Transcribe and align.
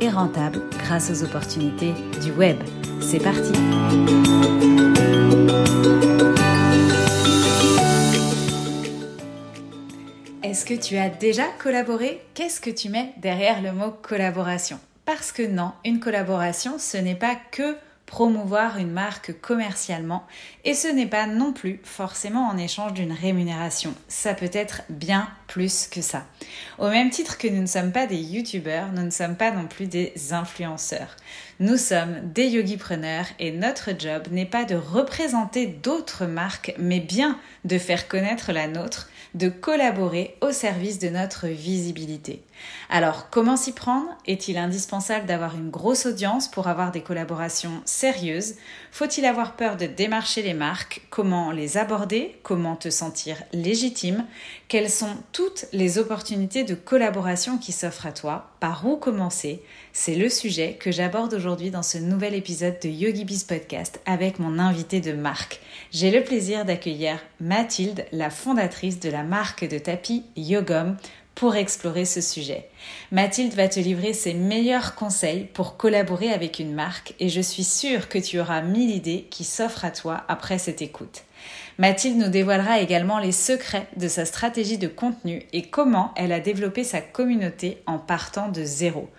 et 0.00 0.08
rentable 0.08 0.60
grâce 0.78 1.10
aux 1.10 1.24
opportunités 1.24 1.92
du 2.22 2.32
web. 2.32 2.56
C'est 3.00 3.22
parti. 3.22 3.52
Est-ce 10.42 10.64
que 10.66 10.74
tu 10.74 10.96
as 10.96 11.08
déjà 11.08 11.44
collaboré? 11.62 12.22
Qu'est-ce 12.34 12.60
que 12.60 12.70
tu 12.70 12.88
mets 12.88 13.12
derrière 13.16 13.60
le 13.60 13.72
mot 13.72 13.90
collaboration? 13.90 14.78
Parce 15.04 15.32
que 15.32 15.42
non, 15.42 15.72
une 15.84 16.00
collaboration, 16.00 16.78
ce 16.78 16.96
n'est 16.96 17.14
pas 17.14 17.36
que 17.50 17.76
promouvoir 18.14 18.78
une 18.78 18.92
marque 18.92 19.40
commercialement 19.40 20.22
et 20.64 20.74
ce 20.74 20.86
n'est 20.86 21.04
pas 21.04 21.26
non 21.26 21.52
plus 21.52 21.80
forcément 21.82 22.46
en 22.46 22.56
échange 22.56 22.92
d'une 22.92 23.10
rémunération. 23.10 23.92
Ça 24.06 24.34
peut 24.34 24.52
être 24.52 24.82
bien 24.88 25.28
plus 25.48 25.88
que 25.88 26.00
ça. 26.00 26.24
Au 26.78 26.90
même 26.90 27.10
titre 27.10 27.38
que 27.38 27.48
nous 27.48 27.60
ne 27.60 27.66
sommes 27.66 27.90
pas 27.90 28.06
des 28.06 28.20
youtubeurs, 28.20 28.92
nous 28.92 29.02
ne 29.02 29.10
sommes 29.10 29.34
pas 29.34 29.50
non 29.50 29.66
plus 29.66 29.88
des 29.88 30.12
influenceurs. 30.30 31.16
Nous 31.58 31.76
sommes 31.76 32.20
des 32.32 32.50
yogipreneurs 32.50 33.26
et 33.40 33.50
notre 33.50 33.90
job 33.98 34.28
n'est 34.30 34.46
pas 34.46 34.64
de 34.64 34.76
représenter 34.76 35.66
d'autres 35.66 36.26
marques 36.26 36.72
mais 36.78 37.00
bien 37.00 37.36
de 37.64 37.78
faire 37.78 38.06
connaître 38.06 38.52
la 38.52 38.68
nôtre 38.68 39.08
de 39.34 39.48
collaborer 39.48 40.36
au 40.40 40.52
service 40.52 40.98
de 40.98 41.08
notre 41.08 41.48
visibilité. 41.48 42.42
Alors, 42.90 43.30
comment 43.30 43.56
s'y 43.56 43.72
prendre? 43.72 44.08
Est-il 44.26 44.58
indispensable 44.58 45.26
d'avoir 45.26 45.56
une 45.56 45.70
grosse 45.70 46.06
audience 46.06 46.48
pour 46.48 46.68
avoir 46.68 46.92
des 46.92 47.00
collaborations 47.00 47.82
sérieuses? 47.84 48.54
Faut-il 48.92 49.24
avoir 49.24 49.56
peur 49.56 49.76
de 49.76 49.86
démarcher 49.86 50.42
les 50.42 50.54
marques? 50.54 51.02
Comment 51.10 51.50
les 51.50 51.76
aborder? 51.76 52.38
Comment 52.42 52.76
te 52.76 52.90
sentir 52.90 53.42
légitime? 53.52 54.24
Quelles 54.68 54.90
sont 54.90 55.16
toutes 55.32 55.66
les 55.72 55.98
opportunités 55.98 56.64
de 56.64 56.74
collaboration 56.74 57.58
qui 57.58 57.72
s'offrent 57.72 58.06
à 58.06 58.12
toi? 58.12 58.50
Par 58.60 58.86
où 58.86 58.96
commencer? 58.96 59.62
C'est 59.92 60.14
le 60.14 60.28
sujet 60.28 60.74
que 60.78 60.92
j'aborde 60.92 61.34
aujourd'hui 61.34 61.70
dans 61.70 61.82
ce 61.82 61.98
nouvel 61.98 62.34
épisode 62.34 62.78
de 62.82 62.88
YogiBiz 62.88 63.44
Podcast 63.44 64.00
avec 64.06 64.38
mon 64.38 64.58
invité 64.58 65.00
de 65.00 65.12
marque. 65.12 65.60
J'ai 65.90 66.10
le 66.10 66.22
plaisir 66.22 66.64
d'accueillir 66.64 67.18
Mathilde, 67.40 68.06
la 68.12 68.30
fondatrice 68.30 69.00
de 69.00 69.10
la 69.10 69.22
marque 69.22 69.68
de 69.68 69.78
tapis 69.78 70.24
Yogom 70.36 70.96
pour 71.34 71.56
explorer 71.56 72.04
ce 72.04 72.20
sujet. 72.20 72.68
Mathilde 73.10 73.54
va 73.54 73.68
te 73.68 73.80
livrer 73.80 74.12
ses 74.12 74.34
meilleurs 74.34 74.94
conseils 74.94 75.48
pour 75.52 75.76
collaborer 75.76 76.30
avec 76.32 76.58
une 76.58 76.74
marque 76.74 77.14
et 77.20 77.28
je 77.28 77.40
suis 77.40 77.64
sûre 77.64 78.08
que 78.08 78.18
tu 78.18 78.38
auras 78.40 78.62
mille 78.62 78.90
idées 78.90 79.26
qui 79.30 79.44
s'offrent 79.44 79.84
à 79.84 79.90
toi 79.90 80.24
après 80.28 80.58
cette 80.58 80.82
écoute. 80.82 81.22
Mathilde 81.78 82.18
nous 82.18 82.28
dévoilera 82.28 82.80
également 82.80 83.18
les 83.18 83.32
secrets 83.32 83.88
de 83.96 84.06
sa 84.06 84.24
stratégie 84.24 84.78
de 84.78 84.86
contenu 84.86 85.42
et 85.52 85.62
comment 85.62 86.12
elle 86.16 86.32
a 86.32 86.38
développé 86.38 86.84
sa 86.84 87.00
communauté 87.00 87.82
en 87.86 87.98
partant 87.98 88.48
de 88.48 88.62
zéro. 88.62 89.10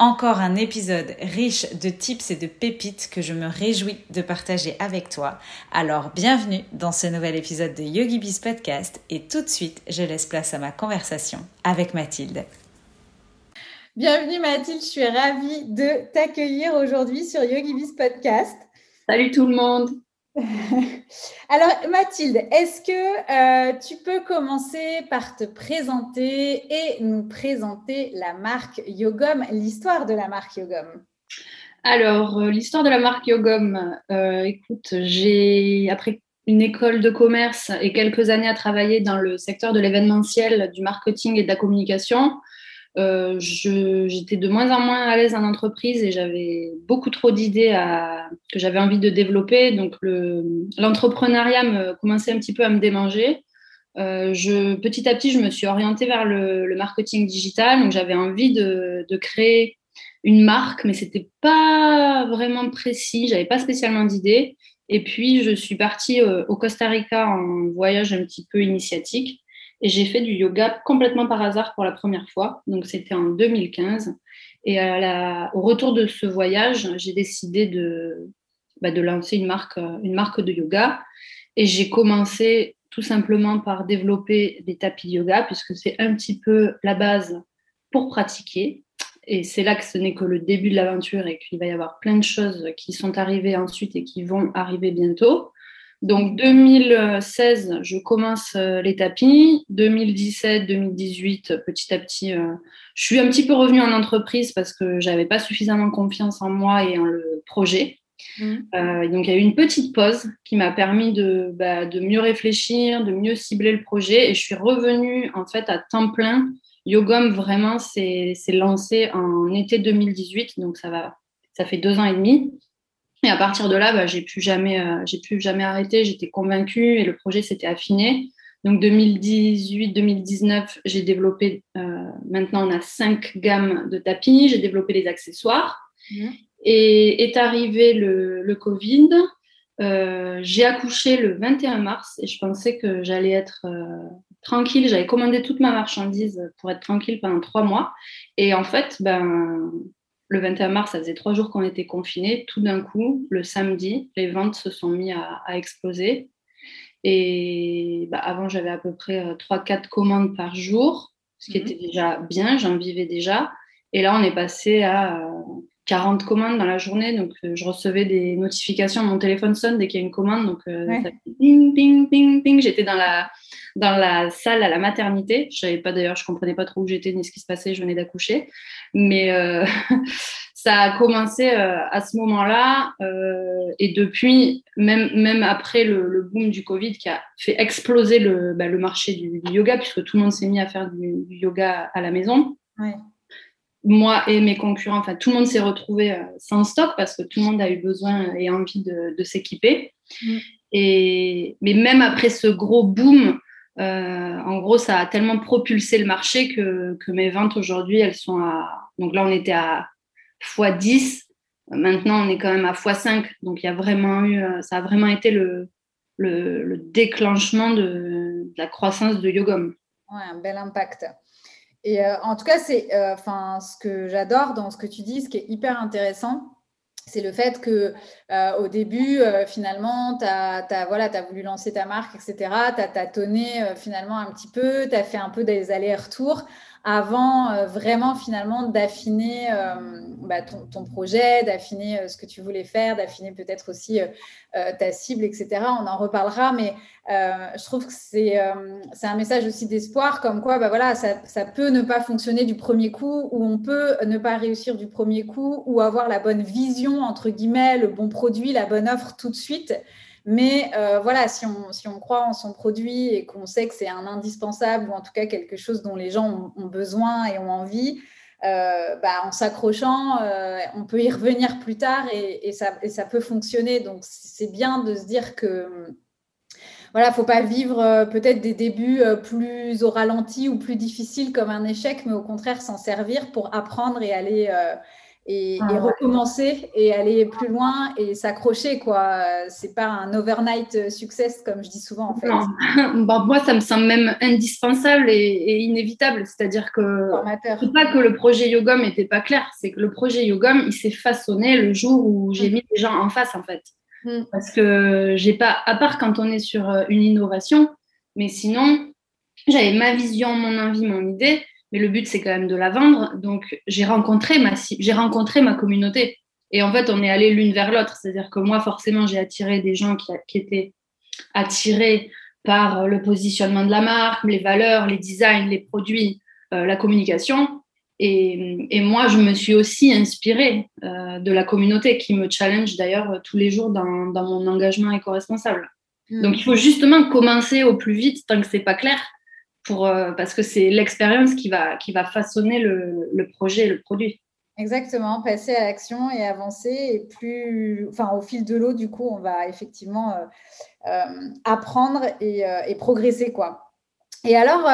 Encore 0.00 0.38
un 0.38 0.54
épisode 0.54 1.16
riche 1.20 1.74
de 1.74 1.88
tips 1.88 2.30
et 2.30 2.36
de 2.36 2.46
pépites 2.46 3.08
que 3.10 3.20
je 3.20 3.32
me 3.32 3.48
réjouis 3.48 3.96
de 4.10 4.22
partager 4.22 4.76
avec 4.78 5.08
toi. 5.08 5.40
Alors 5.72 6.12
bienvenue 6.14 6.62
dans 6.72 6.92
ce 6.92 7.08
nouvel 7.08 7.34
épisode 7.34 7.74
de 7.74 7.82
YogiBiz 7.82 8.38
Podcast 8.38 9.00
et 9.10 9.22
tout 9.22 9.42
de 9.42 9.48
suite 9.48 9.82
je 9.88 10.04
laisse 10.04 10.26
place 10.26 10.54
à 10.54 10.58
ma 10.58 10.70
conversation 10.70 11.40
avec 11.64 11.94
Mathilde. 11.94 12.44
Bienvenue 13.96 14.38
Mathilde, 14.38 14.82
je 14.82 14.86
suis 14.86 15.04
ravie 15.04 15.64
de 15.64 16.12
t'accueillir 16.12 16.74
aujourd'hui 16.74 17.24
sur 17.24 17.42
YogiBiz 17.42 17.96
Podcast. 17.96 18.56
Salut 19.08 19.32
tout 19.32 19.48
le 19.48 19.56
monde. 19.56 19.90
Alors 21.48 21.70
Mathilde, 21.90 22.46
est-ce 22.52 22.80
que 22.82 23.72
euh, 23.72 23.78
tu 23.86 23.96
peux 24.04 24.20
commencer 24.20 25.02
par 25.10 25.36
te 25.36 25.44
présenter 25.44 26.62
et 26.72 27.02
nous 27.02 27.24
présenter 27.24 28.12
la 28.14 28.34
marque 28.34 28.82
Yogom, 28.86 29.44
l'histoire 29.50 30.06
de 30.06 30.14
la 30.14 30.28
marque 30.28 30.56
Yogom? 30.56 30.86
Alors 31.82 32.38
euh, 32.38 32.50
l'histoire 32.50 32.84
de 32.84 32.90
la 32.90 32.98
marque 32.98 33.26
Yogom, 33.26 33.96
euh, 34.10 34.42
écoute, 34.44 34.94
j'ai 35.00 35.88
après 35.90 36.20
une 36.46 36.62
école 36.62 37.00
de 37.00 37.10
commerce 37.10 37.70
et 37.80 37.92
quelques 37.92 38.30
années 38.30 38.48
à 38.48 38.54
travailler 38.54 39.00
dans 39.00 39.18
le 39.18 39.38
secteur 39.38 39.72
de 39.72 39.80
l'événementiel, 39.80 40.70
du 40.72 40.82
marketing 40.82 41.36
et 41.36 41.42
de 41.42 41.48
la 41.48 41.56
communication. 41.56 42.32
Euh, 42.98 43.36
j'étais 43.38 44.36
de 44.36 44.48
moins 44.48 44.70
en 44.70 44.80
moins 44.80 45.02
à 45.02 45.16
l'aise 45.16 45.34
en 45.34 45.44
entreprise 45.44 46.02
et 46.02 46.10
j'avais 46.10 46.72
beaucoup 46.86 47.10
trop 47.10 47.30
d'idées 47.30 47.78
que 48.52 48.58
j'avais 48.58 48.78
envie 48.78 48.98
de 48.98 49.08
développer. 49.08 49.72
Donc, 49.72 49.94
l'entrepreneuriat 50.02 51.62
me 51.62 51.94
commençait 52.00 52.32
un 52.32 52.38
petit 52.38 52.54
peu 52.54 52.64
à 52.64 52.68
me 52.68 52.80
démanger. 52.80 53.44
Euh, 53.98 54.32
petit 54.76 55.08
à 55.08 55.14
petit, 55.14 55.32
je 55.32 55.38
me 55.38 55.50
suis 55.50 55.66
orientée 55.66 56.06
vers 56.06 56.24
le, 56.24 56.74
marketing 56.76 57.26
digital. 57.26 57.80
Donc, 57.80 57.92
j'avais 57.92 58.14
envie 58.14 58.52
de, 58.52 59.06
de, 59.08 59.16
créer 59.16 59.76
une 60.24 60.44
marque, 60.44 60.84
mais 60.84 60.92
c'était 60.92 61.28
pas 61.40 62.26
vraiment 62.28 62.70
précis. 62.70 63.28
J'avais 63.28 63.46
pas 63.46 63.58
spécialement 63.58 64.04
d'idées. 64.04 64.56
Et 64.88 65.04
puis, 65.04 65.42
je 65.42 65.54
suis 65.54 65.76
partie 65.76 66.20
euh, 66.20 66.44
au 66.48 66.56
Costa 66.56 66.88
Rica 66.88 67.28
en 67.28 67.68
voyage 67.74 68.12
un 68.12 68.24
petit 68.24 68.46
peu 68.50 68.62
initiatique. 68.62 69.40
Et 69.80 69.88
j'ai 69.88 70.04
fait 70.04 70.20
du 70.20 70.32
yoga 70.32 70.80
complètement 70.84 71.26
par 71.26 71.40
hasard 71.40 71.74
pour 71.74 71.84
la 71.84 71.92
première 71.92 72.28
fois. 72.30 72.62
Donc, 72.66 72.86
c'était 72.86 73.14
en 73.14 73.30
2015. 73.30 74.14
Et 74.64 74.74
la, 74.74 75.50
au 75.54 75.60
retour 75.60 75.92
de 75.92 76.06
ce 76.06 76.26
voyage, 76.26 76.90
j'ai 76.96 77.12
décidé 77.12 77.66
de, 77.66 78.28
bah, 78.80 78.90
lancer 78.90 79.36
une 79.36 79.46
marque, 79.46 79.78
une 79.78 80.14
marque 80.14 80.40
de 80.40 80.52
yoga. 80.52 81.00
Et 81.56 81.66
j'ai 81.66 81.90
commencé 81.90 82.76
tout 82.90 83.02
simplement 83.02 83.60
par 83.60 83.84
développer 83.84 84.62
des 84.66 84.76
tapis 84.76 85.08
de 85.08 85.12
yoga, 85.14 85.42
puisque 85.44 85.76
c'est 85.76 85.94
un 85.98 86.14
petit 86.14 86.40
peu 86.40 86.74
la 86.82 86.94
base 86.94 87.40
pour 87.92 88.08
pratiquer. 88.08 88.82
Et 89.26 89.44
c'est 89.44 89.62
là 89.62 89.76
que 89.76 89.84
ce 89.84 89.98
n'est 89.98 90.14
que 90.14 90.24
le 90.24 90.40
début 90.40 90.70
de 90.70 90.76
l'aventure 90.76 91.26
et 91.26 91.38
qu'il 91.38 91.58
va 91.58 91.66
y 91.66 91.70
avoir 91.70 91.98
plein 92.00 92.16
de 92.16 92.24
choses 92.24 92.66
qui 92.76 92.92
sont 92.92 93.18
arrivées 93.18 93.56
ensuite 93.56 93.94
et 93.94 94.02
qui 94.02 94.24
vont 94.24 94.50
arriver 94.54 94.90
bientôt. 94.90 95.52
Donc 96.00 96.36
2016, 96.36 97.80
je 97.82 97.98
commence 97.98 98.54
euh, 98.54 98.80
les 98.82 98.94
tapis. 98.94 99.64
2017, 99.68 100.66
2018, 100.66 101.54
petit 101.66 101.92
à 101.92 101.98
petit, 101.98 102.32
euh, 102.32 102.54
je 102.94 103.04
suis 103.04 103.18
un 103.18 103.26
petit 103.26 103.46
peu 103.46 103.54
revenue 103.54 103.80
en 103.80 103.92
entreprise 103.92 104.52
parce 104.52 104.72
que 104.72 105.00
j'avais 105.00 105.26
pas 105.26 105.40
suffisamment 105.40 105.90
confiance 105.90 106.40
en 106.40 106.50
moi 106.50 106.84
et 106.84 106.98
en 106.98 107.04
le 107.04 107.42
projet. 107.46 107.98
Mmh. 108.38 108.54
Euh, 108.74 109.08
donc 109.08 109.26
il 109.26 109.30
y 109.30 109.32
a 109.32 109.36
eu 109.36 109.40
une 109.40 109.54
petite 109.54 109.94
pause 109.94 110.28
qui 110.44 110.56
m'a 110.56 110.70
permis 110.70 111.12
de, 111.12 111.50
bah, 111.52 111.86
de 111.86 112.00
mieux 112.00 112.20
réfléchir, 112.20 113.04
de 113.04 113.12
mieux 113.12 113.34
cibler 113.34 113.72
le 113.72 113.82
projet 113.82 114.30
et 114.30 114.34
je 114.34 114.40
suis 114.40 114.54
revenue 114.54 115.30
en 115.34 115.46
fait 115.46 115.68
à 115.68 115.78
temps 115.78 116.10
plein. 116.10 116.48
Yogom 116.86 117.30
vraiment 117.30 117.78
s'est 117.78 118.34
lancé 118.48 119.10
en 119.12 119.52
été 119.52 119.78
2018, 119.78 120.58
donc 120.58 120.78
ça 120.78 120.90
va, 120.90 121.16
ça 121.52 121.64
fait 121.64 121.76
deux 121.76 121.98
ans 121.98 122.04
et 122.04 122.14
demi. 122.14 122.52
Et 123.24 123.28
à 123.28 123.36
partir 123.36 123.68
de 123.68 123.76
là, 123.76 123.92
bah, 123.92 124.06
j'ai 124.06 124.22
plus 124.22 124.40
jamais, 124.40 124.80
euh, 124.80 125.02
j'ai 125.04 125.20
plus 125.20 125.40
jamais 125.40 125.64
arrêté. 125.64 126.04
J'étais 126.04 126.30
convaincue 126.30 126.98
et 126.98 127.04
le 127.04 127.16
projet 127.16 127.42
s'était 127.42 127.66
affiné. 127.66 128.28
Donc 128.64 128.82
2018-2019, 128.82 130.78
j'ai 130.84 131.02
développé. 131.02 131.64
Euh, 131.76 132.04
maintenant, 132.28 132.68
on 132.68 132.70
a 132.70 132.80
cinq 132.80 133.36
gammes 133.36 133.88
de 133.90 133.98
tapis. 133.98 134.48
J'ai 134.48 134.58
développé 134.58 134.92
les 134.92 135.06
accessoires. 135.06 135.78
Mmh. 136.10 136.28
Et 136.64 137.24
est 137.24 137.36
arrivé 137.36 137.92
le, 137.92 138.42
le 138.42 138.54
Covid. 138.54 139.10
Euh, 139.80 140.40
j'ai 140.42 140.64
accouché 140.64 141.16
le 141.16 141.38
21 141.38 141.78
mars 141.78 142.18
et 142.20 142.26
je 142.26 142.36
pensais 142.38 142.78
que 142.78 143.04
j'allais 143.04 143.30
être 143.30 143.64
tranquille. 144.42 144.88
J'avais 144.88 145.06
commandé 145.06 145.42
toute 145.42 145.60
ma 145.60 145.70
marchandise 145.70 146.40
pour 146.58 146.70
être 146.70 146.80
tranquille 146.80 147.20
pendant 147.20 147.40
trois 147.40 147.62
mois. 147.62 147.92
Et 148.36 148.54
en 148.54 148.64
fait, 148.64 148.96
ben, 149.00 149.70
le 150.28 150.40
21 150.40 150.68
mars, 150.68 150.92
ça 150.92 150.98
faisait 150.98 151.14
trois 151.14 151.32
jours 151.32 151.50
qu'on 151.50 151.62
était 151.62 151.86
confinés. 151.86 152.44
Tout 152.48 152.60
d'un 152.60 152.82
coup, 152.82 153.26
le 153.30 153.42
samedi, 153.42 154.10
les 154.16 154.30
ventes 154.30 154.54
se 154.54 154.70
sont 154.70 154.90
mis 154.90 155.12
à, 155.12 155.42
exploser. 155.48 156.28
Et 157.02 158.08
bah, 158.10 158.18
avant, 158.18 158.48
j'avais 158.48 158.68
à 158.68 158.78
peu 158.78 158.94
près 158.94 159.34
3-4 159.34 159.72
euh, 159.72 159.88
commandes 159.90 160.36
par 160.36 160.54
jour, 160.54 161.14
ce 161.38 161.52
qui 161.52 161.58
mhm. 161.58 161.66
était 161.66 161.86
déjà 161.86 162.16
bien, 162.18 162.58
j'en 162.58 162.76
vivais 162.76 163.06
déjà. 163.06 163.52
Et 163.92 164.02
là, 164.02 164.14
on 164.18 164.22
est 164.22 164.34
passé 164.34 164.82
à 164.82 165.28
40 165.88 166.22
euh, 166.22 166.26
commandes 166.26 166.58
dans 166.58 166.64
la 166.64 166.78
journée. 166.78 167.16
Donc, 167.16 167.32
euh, 167.44 167.52
je 167.54 167.64
recevais 167.64 168.04
des 168.04 168.36
notifications. 168.36 169.02
Mon 169.02 169.18
téléphone 169.18 169.56
sonne 169.56 169.78
dès 169.78 169.88
qu'il 169.88 170.00
y 170.00 170.02
a 170.02 170.06
une 170.06 170.12
commande. 170.12 170.46
Donc, 170.46 170.60
ça 170.64 171.10
ping, 171.40 171.74
ping, 171.74 172.08
ping, 172.08 172.42
ping. 172.42 172.60
J'étais 172.60 172.84
dans 172.84 172.94
la, 172.94 173.30
dans 173.74 173.96
la 173.96 174.30
salle 174.30 174.62
à 174.62 174.68
la 174.68 174.78
maternité. 174.78 175.48
Je 175.50 175.58
savais 175.58 175.78
pas 175.78 175.92
d'ailleurs, 175.92 176.14
je 176.16 176.24
comprenais 176.24 176.54
pas 176.54 176.64
trop 176.64 176.82
où 176.82 176.86
j'étais 176.88 177.12
ni 177.12 177.24
ce 177.24 177.32
qui 177.32 177.40
se 177.40 177.46
passait. 177.46 177.74
Je 177.74 177.80
venais 177.80 177.94
d'accoucher. 177.94 178.48
Mais 178.94 179.32
euh, 179.32 179.64
ça 180.54 180.74
a 180.74 180.98
commencé 180.98 181.48
à 181.48 182.00
ce 182.00 182.16
moment-là. 182.18 182.92
et 183.78 183.92
depuis, 183.94 184.64
même, 184.76 185.10
même 185.14 185.42
après 185.42 185.84
le, 185.84 186.28
boom 186.32 186.50
du 186.50 186.62
Covid 186.62 186.92
qui 186.92 187.08
a 187.08 187.22
fait 187.38 187.60
exploser 187.60 188.18
le, 188.18 188.54
bah, 188.54 188.66
le 188.66 188.78
marché 188.78 189.14
du, 189.14 189.40
yoga, 189.50 189.78
puisque 189.78 190.04
tout 190.04 190.16
le 190.16 190.24
monde 190.24 190.32
s'est 190.32 190.48
mis 190.48 190.60
à 190.60 190.66
faire 190.66 190.90
du, 190.90 191.24
yoga 191.30 191.90
à 191.94 192.00
la 192.00 192.10
maison. 192.10 192.56
Moi 193.84 194.22
et 194.28 194.40
mes 194.40 194.56
concurrents, 194.56 194.98
enfin 194.98 195.14
tout 195.14 195.30
le 195.30 195.36
monde 195.36 195.46
s'est 195.46 195.60
retrouvé 195.60 196.20
sans 196.38 196.64
stock 196.64 196.94
parce 196.96 197.16
que 197.16 197.22
tout 197.22 197.40
le 197.40 197.46
monde 197.46 197.62
a 197.62 197.70
eu 197.70 197.76
besoin 197.76 198.34
et 198.34 198.50
envie 198.50 198.82
de, 198.82 199.22
s'équiper. 199.24 199.94
Mm. 200.20 200.36
Et, 200.72 201.56
mais 201.60 201.74
même 201.74 202.02
après 202.02 202.28
ce 202.28 202.48
gros 202.48 202.82
boom, 202.82 203.38
euh, 203.78 204.38
en 204.38 204.58
gros, 204.58 204.78
ça 204.78 204.98
a 204.98 205.06
tellement 205.06 205.38
propulsé 205.38 205.98
le 205.98 206.04
marché 206.04 206.54
que, 206.54 206.96
que 207.04 207.12
mes 207.12 207.30
ventes 207.30 207.56
aujourd'hui, 207.56 207.98
elles 207.98 208.14
sont 208.14 208.40
à. 208.40 208.90
Donc 208.98 209.14
là, 209.14 209.24
on 209.24 209.30
était 209.30 209.52
à 209.52 209.88
x10. 210.42 211.22
Maintenant, 211.70 212.26
on 212.26 212.28
est 212.28 212.38
quand 212.38 212.52
même 212.52 212.64
à 212.64 212.72
x5. 212.72 213.26
Donc, 213.42 213.62
il 213.62 213.66
y 213.66 213.68
a 213.68 213.74
vraiment 213.74 214.24
eu, 214.24 214.42
euh, 214.42 214.62
ça 214.62 214.78
a 214.78 214.80
vraiment 214.80 215.06
été 215.06 215.30
le, 215.30 215.68
le, 216.16 216.76
déclenchement 216.76 217.70
de, 217.70 218.50
la 218.56 218.66
croissance 218.66 219.20
de 219.20 219.30
Yogom. 219.30 219.74
Ouais, 220.10 220.22
un 220.32 220.40
bel 220.40 220.56
impact. 220.56 221.06
Et 221.84 222.04
euh, 222.04 222.20
en 222.22 222.36
tout 222.36 222.44
cas, 222.44 222.58
c'est 222.58 222.88
enfin 223.12 223.60
ce 223.60 223.76
que 223.78 224.08
j'adore 224.08 224.54
dans 224.54 224.70
ce 224.70 224.76
que 224.76 224.86
tu 224.86 225.02
dis, 225.02 225.22
ce 225.22 225.28
qui 225.28 225.38
est 225.38 225.46
hyper 225.48 225.80
intéressant, 225.80 226.58
c'est 227.08 227.22
le 227.22 227.32
fait 227.32 227.60
que 227.60 227.94
euh, 228.30 228.56
au 228.58 228.68
début, 228.68 229.20
euh, 229.20 229.46
finalement, 229.46 230.18
tu 230.18 230.24
as, 230.26 230.86
voilà, 230.86 231.04
as 231.04 231.22
voulu 231.22 231.42
lancer 231.42 231.72
ta 231.72 231.86
marque, 231.86 232.14
etc. 232.14 232.50
Tu 232.76 232.82
as 232.82 232.88
tâtonné 232.88 233.62
euh, 233.62 233.74
finalement 233.74 234.18
un 234.18 234.30
petit 234.32 234.48
peu, 234.48 234.88
tu 234.88 234.94
as 234.94 235.02
fait 235.02 235.16
un 235.16 235.30
peu 235.30 235.44
des 235.44 235.70
allers-retours 235.70 236.44
avant 236.84 237.50
euh, 237.50 237.66
vraiment 237.66 238.14
finalement 238.14 238.68
d'affiner 238.68 239.48
euh, 239.52 239.74
bah, 240.22 240.42
ton, 240.42 240.84
projet, 240.84 241.42
d'affiner 241.44 242.00
euh, 242.00 242.08
ce 242.08 242.16
que 242.16 242.26
tu 242.26 242.40
voulais 242.40 242.64
faire, 242.64 242.96
d'affiner 242.96 243.32
peut-être 243.32 243.70
aussi 243.70 244.00
ta 244.52 244.92
cible, 244.92 245.24
etc. 245.24 245.48
On 245.80 245.86
en 245.86 245.96
reparlera, 245.96 246.52
mais 246.52 246.74
je 247.08 247.64
trouve 247.64 247.86
que 247.86 247.92
c'est 247.92 248.38
un 248.38 249.16
message 249.16 249.46
aussi 249.46 249.66
d'espoir, 249.66 250.20
comme 250.20 250.40
quoi 250.40 250.58
bah, 250.58 250.68
voilà, 250.68 250.94
ça, 250.94 251.16
ça, 251.24 251.44
peut 251.44 251.68
ne 251.68 251.82
pas 251.82 252.00
fonctionner 252.00 252.44
du 252.44 252.56
premier 252.56 252.90
coup, 252.90 253.28
ou 253.30 253.44
on 253.44 253.58
peut 253.58 253.96
ne 254.04 254.18
pas 254.18 254.36
réussir 254.36 254.76
du 254.76 254.88
premier 254.88 255.26
coup, 255.26 255.62
ou 255.66 255.80
avoir 255.80 256.08
la 256.08 256.18
bonne 256.18 256.42
vision, 256.42 257.02
entre 257.02 257.30
guillemets, 257.30 257.78
le 257.78 257.88
bon 257.88 258.08
produit, 258.08 258.52
la 258.52 258.66
bonne 258.66 258.88
offre 258.88 259.16
tout 259.16 259.28
de 259.28 259.36
suite. 259.36 259.74
Mais 260.30 260.70
euh, 260.76 261.00
voilà, 261.00 261.26
si 261.26 261.46
on, 261.46 262.00
croit 262.00 262.26
en 262.26 262.34
son 262.34 262.52
produit 262.52 263.14
et 263.14 263.24
qu'on 263.24 263.46
sait 263.46 263.66
que 263.66 263.74
c'est 263.74 263.88
un 263.88 264.06
indispensable 264.06 264.90
ou 264.90 264.92
en 264.92 265.00
tout 265.00 265.10
cas 265.14 265.24
quelque 265.24 265.56
chose 265.56 265.80
dont 265.80 265.96
les 265.96 266.10
gens 266.10 266.52
ont, 266.54 266.66
besoin 266.66 267.24
et 267.24 267.38
ont 267.38 267.50
envie, 267.50 268.02
euh, 268.44 268.96
bah, 268.96 269.22
en 269.24 269.32
s'accrochant, 269.32 270.20
euh, 270.20 270.58
on 270.74 270.84
peut 270.84 271.00
y 271.00 271.10
revenir 271.10 271.58
plus 271.60 271.78
tard 271.78 272.04
et, 272.12 272.52
ça, 272.52 272.74
et 272.82 272.90
peut 273.10 273.20
fonctionner. 273.20 273.80
Donc 273.80 274.00
c'est 274.02 274.52
bien 274.52 274.84
de 274.84 274.96
se 274.96 275.06
dire 275.06 275.34
que 275.34 275.96
voilà, 276.92 277.10
faut 277.10 277.24
pas 277.24 277.40
vivre 277.40 278.04
peut-être 278.12 278.42
des 278.42 278.52
débuts 278.52 279.00
plus 279.22 279.82
au 279.82 279.88
ralenti 279.88 280.50
ou 280.50 280.58
plus 280.58 280.76
difficiles 280.76 281.32
comme 281.32 281.48
un 281.48 281.64
échec, 281.64 282.04
mais 282.04 282.12
au 282.12 282.22
contraire 282.22 282.60
s'en 282.60 282.76
servir 282.76 283.32
pour 283.32 283.54
apprendre 283.54 284.02
et 284.02 284.12
aller 284.12 284.50
et, 285.28 285.58
ah 285.60 285.78
recommencer 285.78 286.70
et 286.74 286.92
aller 286.94 287.26
plus 287.26 287.48
loin 287.48 287.92
et 287.98 288.14
s'accrocher 288.14 288.78
quoi. 288.78 289.22
C'est 289.48 289.74
pas 289.74 289.86
un 289.86 290.14
overnight 290.14 290.90
success 290.90 291.42
comme 291.44 291.62
je 291.62 291.68
dis 291.68 291.80
souvent 291.80 292.10
en 292.10 292.16
fait. 292.16 292.28
Bah, 293.06 293.24
moi 293.26 293.38
ça 293.40 293.52
me 293.54 293.60
semble 293.60 293.84
même 293.84 294.16
indispensable 294.20 295.10
et, 295.10 295.58
inévitable. 295.60 296.24
C'est-à-dire 296.24 296.72
que 296.72 297.10
c'est 297.60 297.72
pas 297.72 297.92
que 297.92 297.98
le 297.98 298.14
projet 298.14 298.48
Yogom 298.48 298.80
n'était 298.80 299.04
pas 299.04 299.20
clair 299.20 299.46
c'est 299.58 299.70
que 299.70 299.80
le 299.80 299.90
projet 299.90 300.24
Yogom 300.24 300.62
il 300.66 300.72
s'est 300.72 300.90
façonné 300.90 301.60
le 301.60 301.74
jour 301.74 302.06
où 302.06 302.32
j'ai 302.32 302.48
mm. 302.48 302.54
mis 302.54 302.64
les 302.70 302.80
gens 302.80 302.98
en 302.98 303.10
face 303.10 303.34
en 303.34 303.42
fait. 303.42 303.62
Mm. 304.04 304.22
parce 304.32 304.50
que 304.52 305.14
j'ai 305.16 305.34
pas 305.34 305.58
à 305.66 305.74
part 305.74 305.98
quand 305.98 306.18
on 306.18 306.30
est 306.30 306.38
sur 306.38 306.70
euh, 306.70 306.84
une 306.88 307.02
innovation 307.02 307.68
mais 308.14 308.28
sinon 308.28 308.92
j'avais 309.48 309.72
ma 309.72 309.94
vision 309.94 310.32
mon 310.34 310.56
envie 310.56 310.86
mon 310.86 311.06
idée 311.08 311.42
mais 311.72 311.78
le 311.78 311.88
but, 311.88 312.06
c'est 312.06 312.20
quand 312.20 312.30
même 312.30 312.48
de 312.48 312.56
la 312.56 312.70
vendre. 312.70 313.14
Donc, 313.16 313.60
j'ai 313.66 313.84
rencontré 313.84 314.38
ma, 314.38 314.54
j'ai 314.78 314.92
rencontré 314.92 315.42
ma 315.42 315.54
communauté. 315.54 316.18
Et 316.50 316.62
en 316.62 316.72
fait, 316.72 316.88
on 316.88 317.02
est 317.02 317.10
allé 317.10 317.30
l'une 317.34 317.52
vers 317.52 317.70
l'autre. 317.70 317.96
C'est-à-dire 317.96 318.30
que 318.30 318.40
moi, 318.40 318.60
forcément, 318.60 319.06
j'ai 319.06 319.18
attiré 319.18 319.60
des 319.60 319.74
gens 319.74 319.96
qui, 319.96 320.12
qui, 320.26 320.38
étaient 320.38 320.72
attirés 321.34 322.10
par 322.42 322.88
le 322.88 323.02
positionnement 323.02 323.66
de 323.66 323.70
la 323.70 323.82
marque, 323.82 324.24
les 324.24 324.38
valeurs, 324.38 324.86
les 324.86 324.96
designs, 324.96 325.48
les 325.48 325.58
produits, 325.58 326.20
euh, 326.54 326.64
la 326.64 326.76
communication. 326.76 327.62
Et, 327.98 328.68
et, 328.70 328.80
moi, 328.80 329.08
je 329.08 329.18
me 329.18 329.34
suis 329.34 329.54
aussi 329.54 329.92
inspirée 329.92 330.68
euh, 330.84 331.18
de 331.18 331.32
la 331.32 331.44
communauté 331.44 331.98
qui 331.98 332.14
me 332.14 332.30
challenge 332.30 332.76
d'ailleurs 332.76 333.20
tous 333.24 333.36
les 333.36 333.50
jours 333.50 333.70
dans, 333.70 334.06
dans 334.06 334.24
mon 334.24 334.46
engagement 334.46 334.92
éco-responsable. 334.92 335.68
Hmm. 336.08 336.22
Donc, 336.22 336.38
il 336.38 336.44
faut 336.44 336.54
justement 336.54 337.10
commencer 337.10 337.64
au 337.64 337.76
plus 337.76 337.92
vite 337.92 338.24
tant 338.26 338.40
que 338.40 338.46
c'est 338.46 338.60
pas 338.60 338.74
clair 338.74 338.98
euh, 339.70 340.12
parce 340.12 340.34
que 340.34 340.42
c'est 340.42 340.70
l'expérience 340.70 341.34
qui 341.34 341.48
va, 341.48 341.76
qui 341.76 341.92
va 341.92 342.04
façonner 342.04 342.58
le, 342.58 343.28
projet 343.36 343.66
le 343.66 343.80
produit. 343.80 344.20
Exactement, 344.56 345.22
passer 345.22 345.54
à 345.54 345.64
l'action 345.64 346.10
et 346.10 346.26
avancer. 346.26 346.70
Et 346.70 347.08
plus, 347.08 347.88
enfin, 347.88 348.10
au 348.16 348.20
fil 348.20 348.44
de 348.44 348.56
l'eau, 348.56 348.72
du 348.72 348.90
coup, 348.90 349.08
on 349.08 349.18
va 349.18 349.46
effectivement 349.46 350.14
euh, 350.14 350.24
euh, 350.88 351.30
apprendre 351.44 352.02
et, 352.20 352.42
et, 352.66 352.74
progresser, 352.74 353.32
quoi. 353.32 353.72
Et 354.24 354.36
alors, 354.36 354.68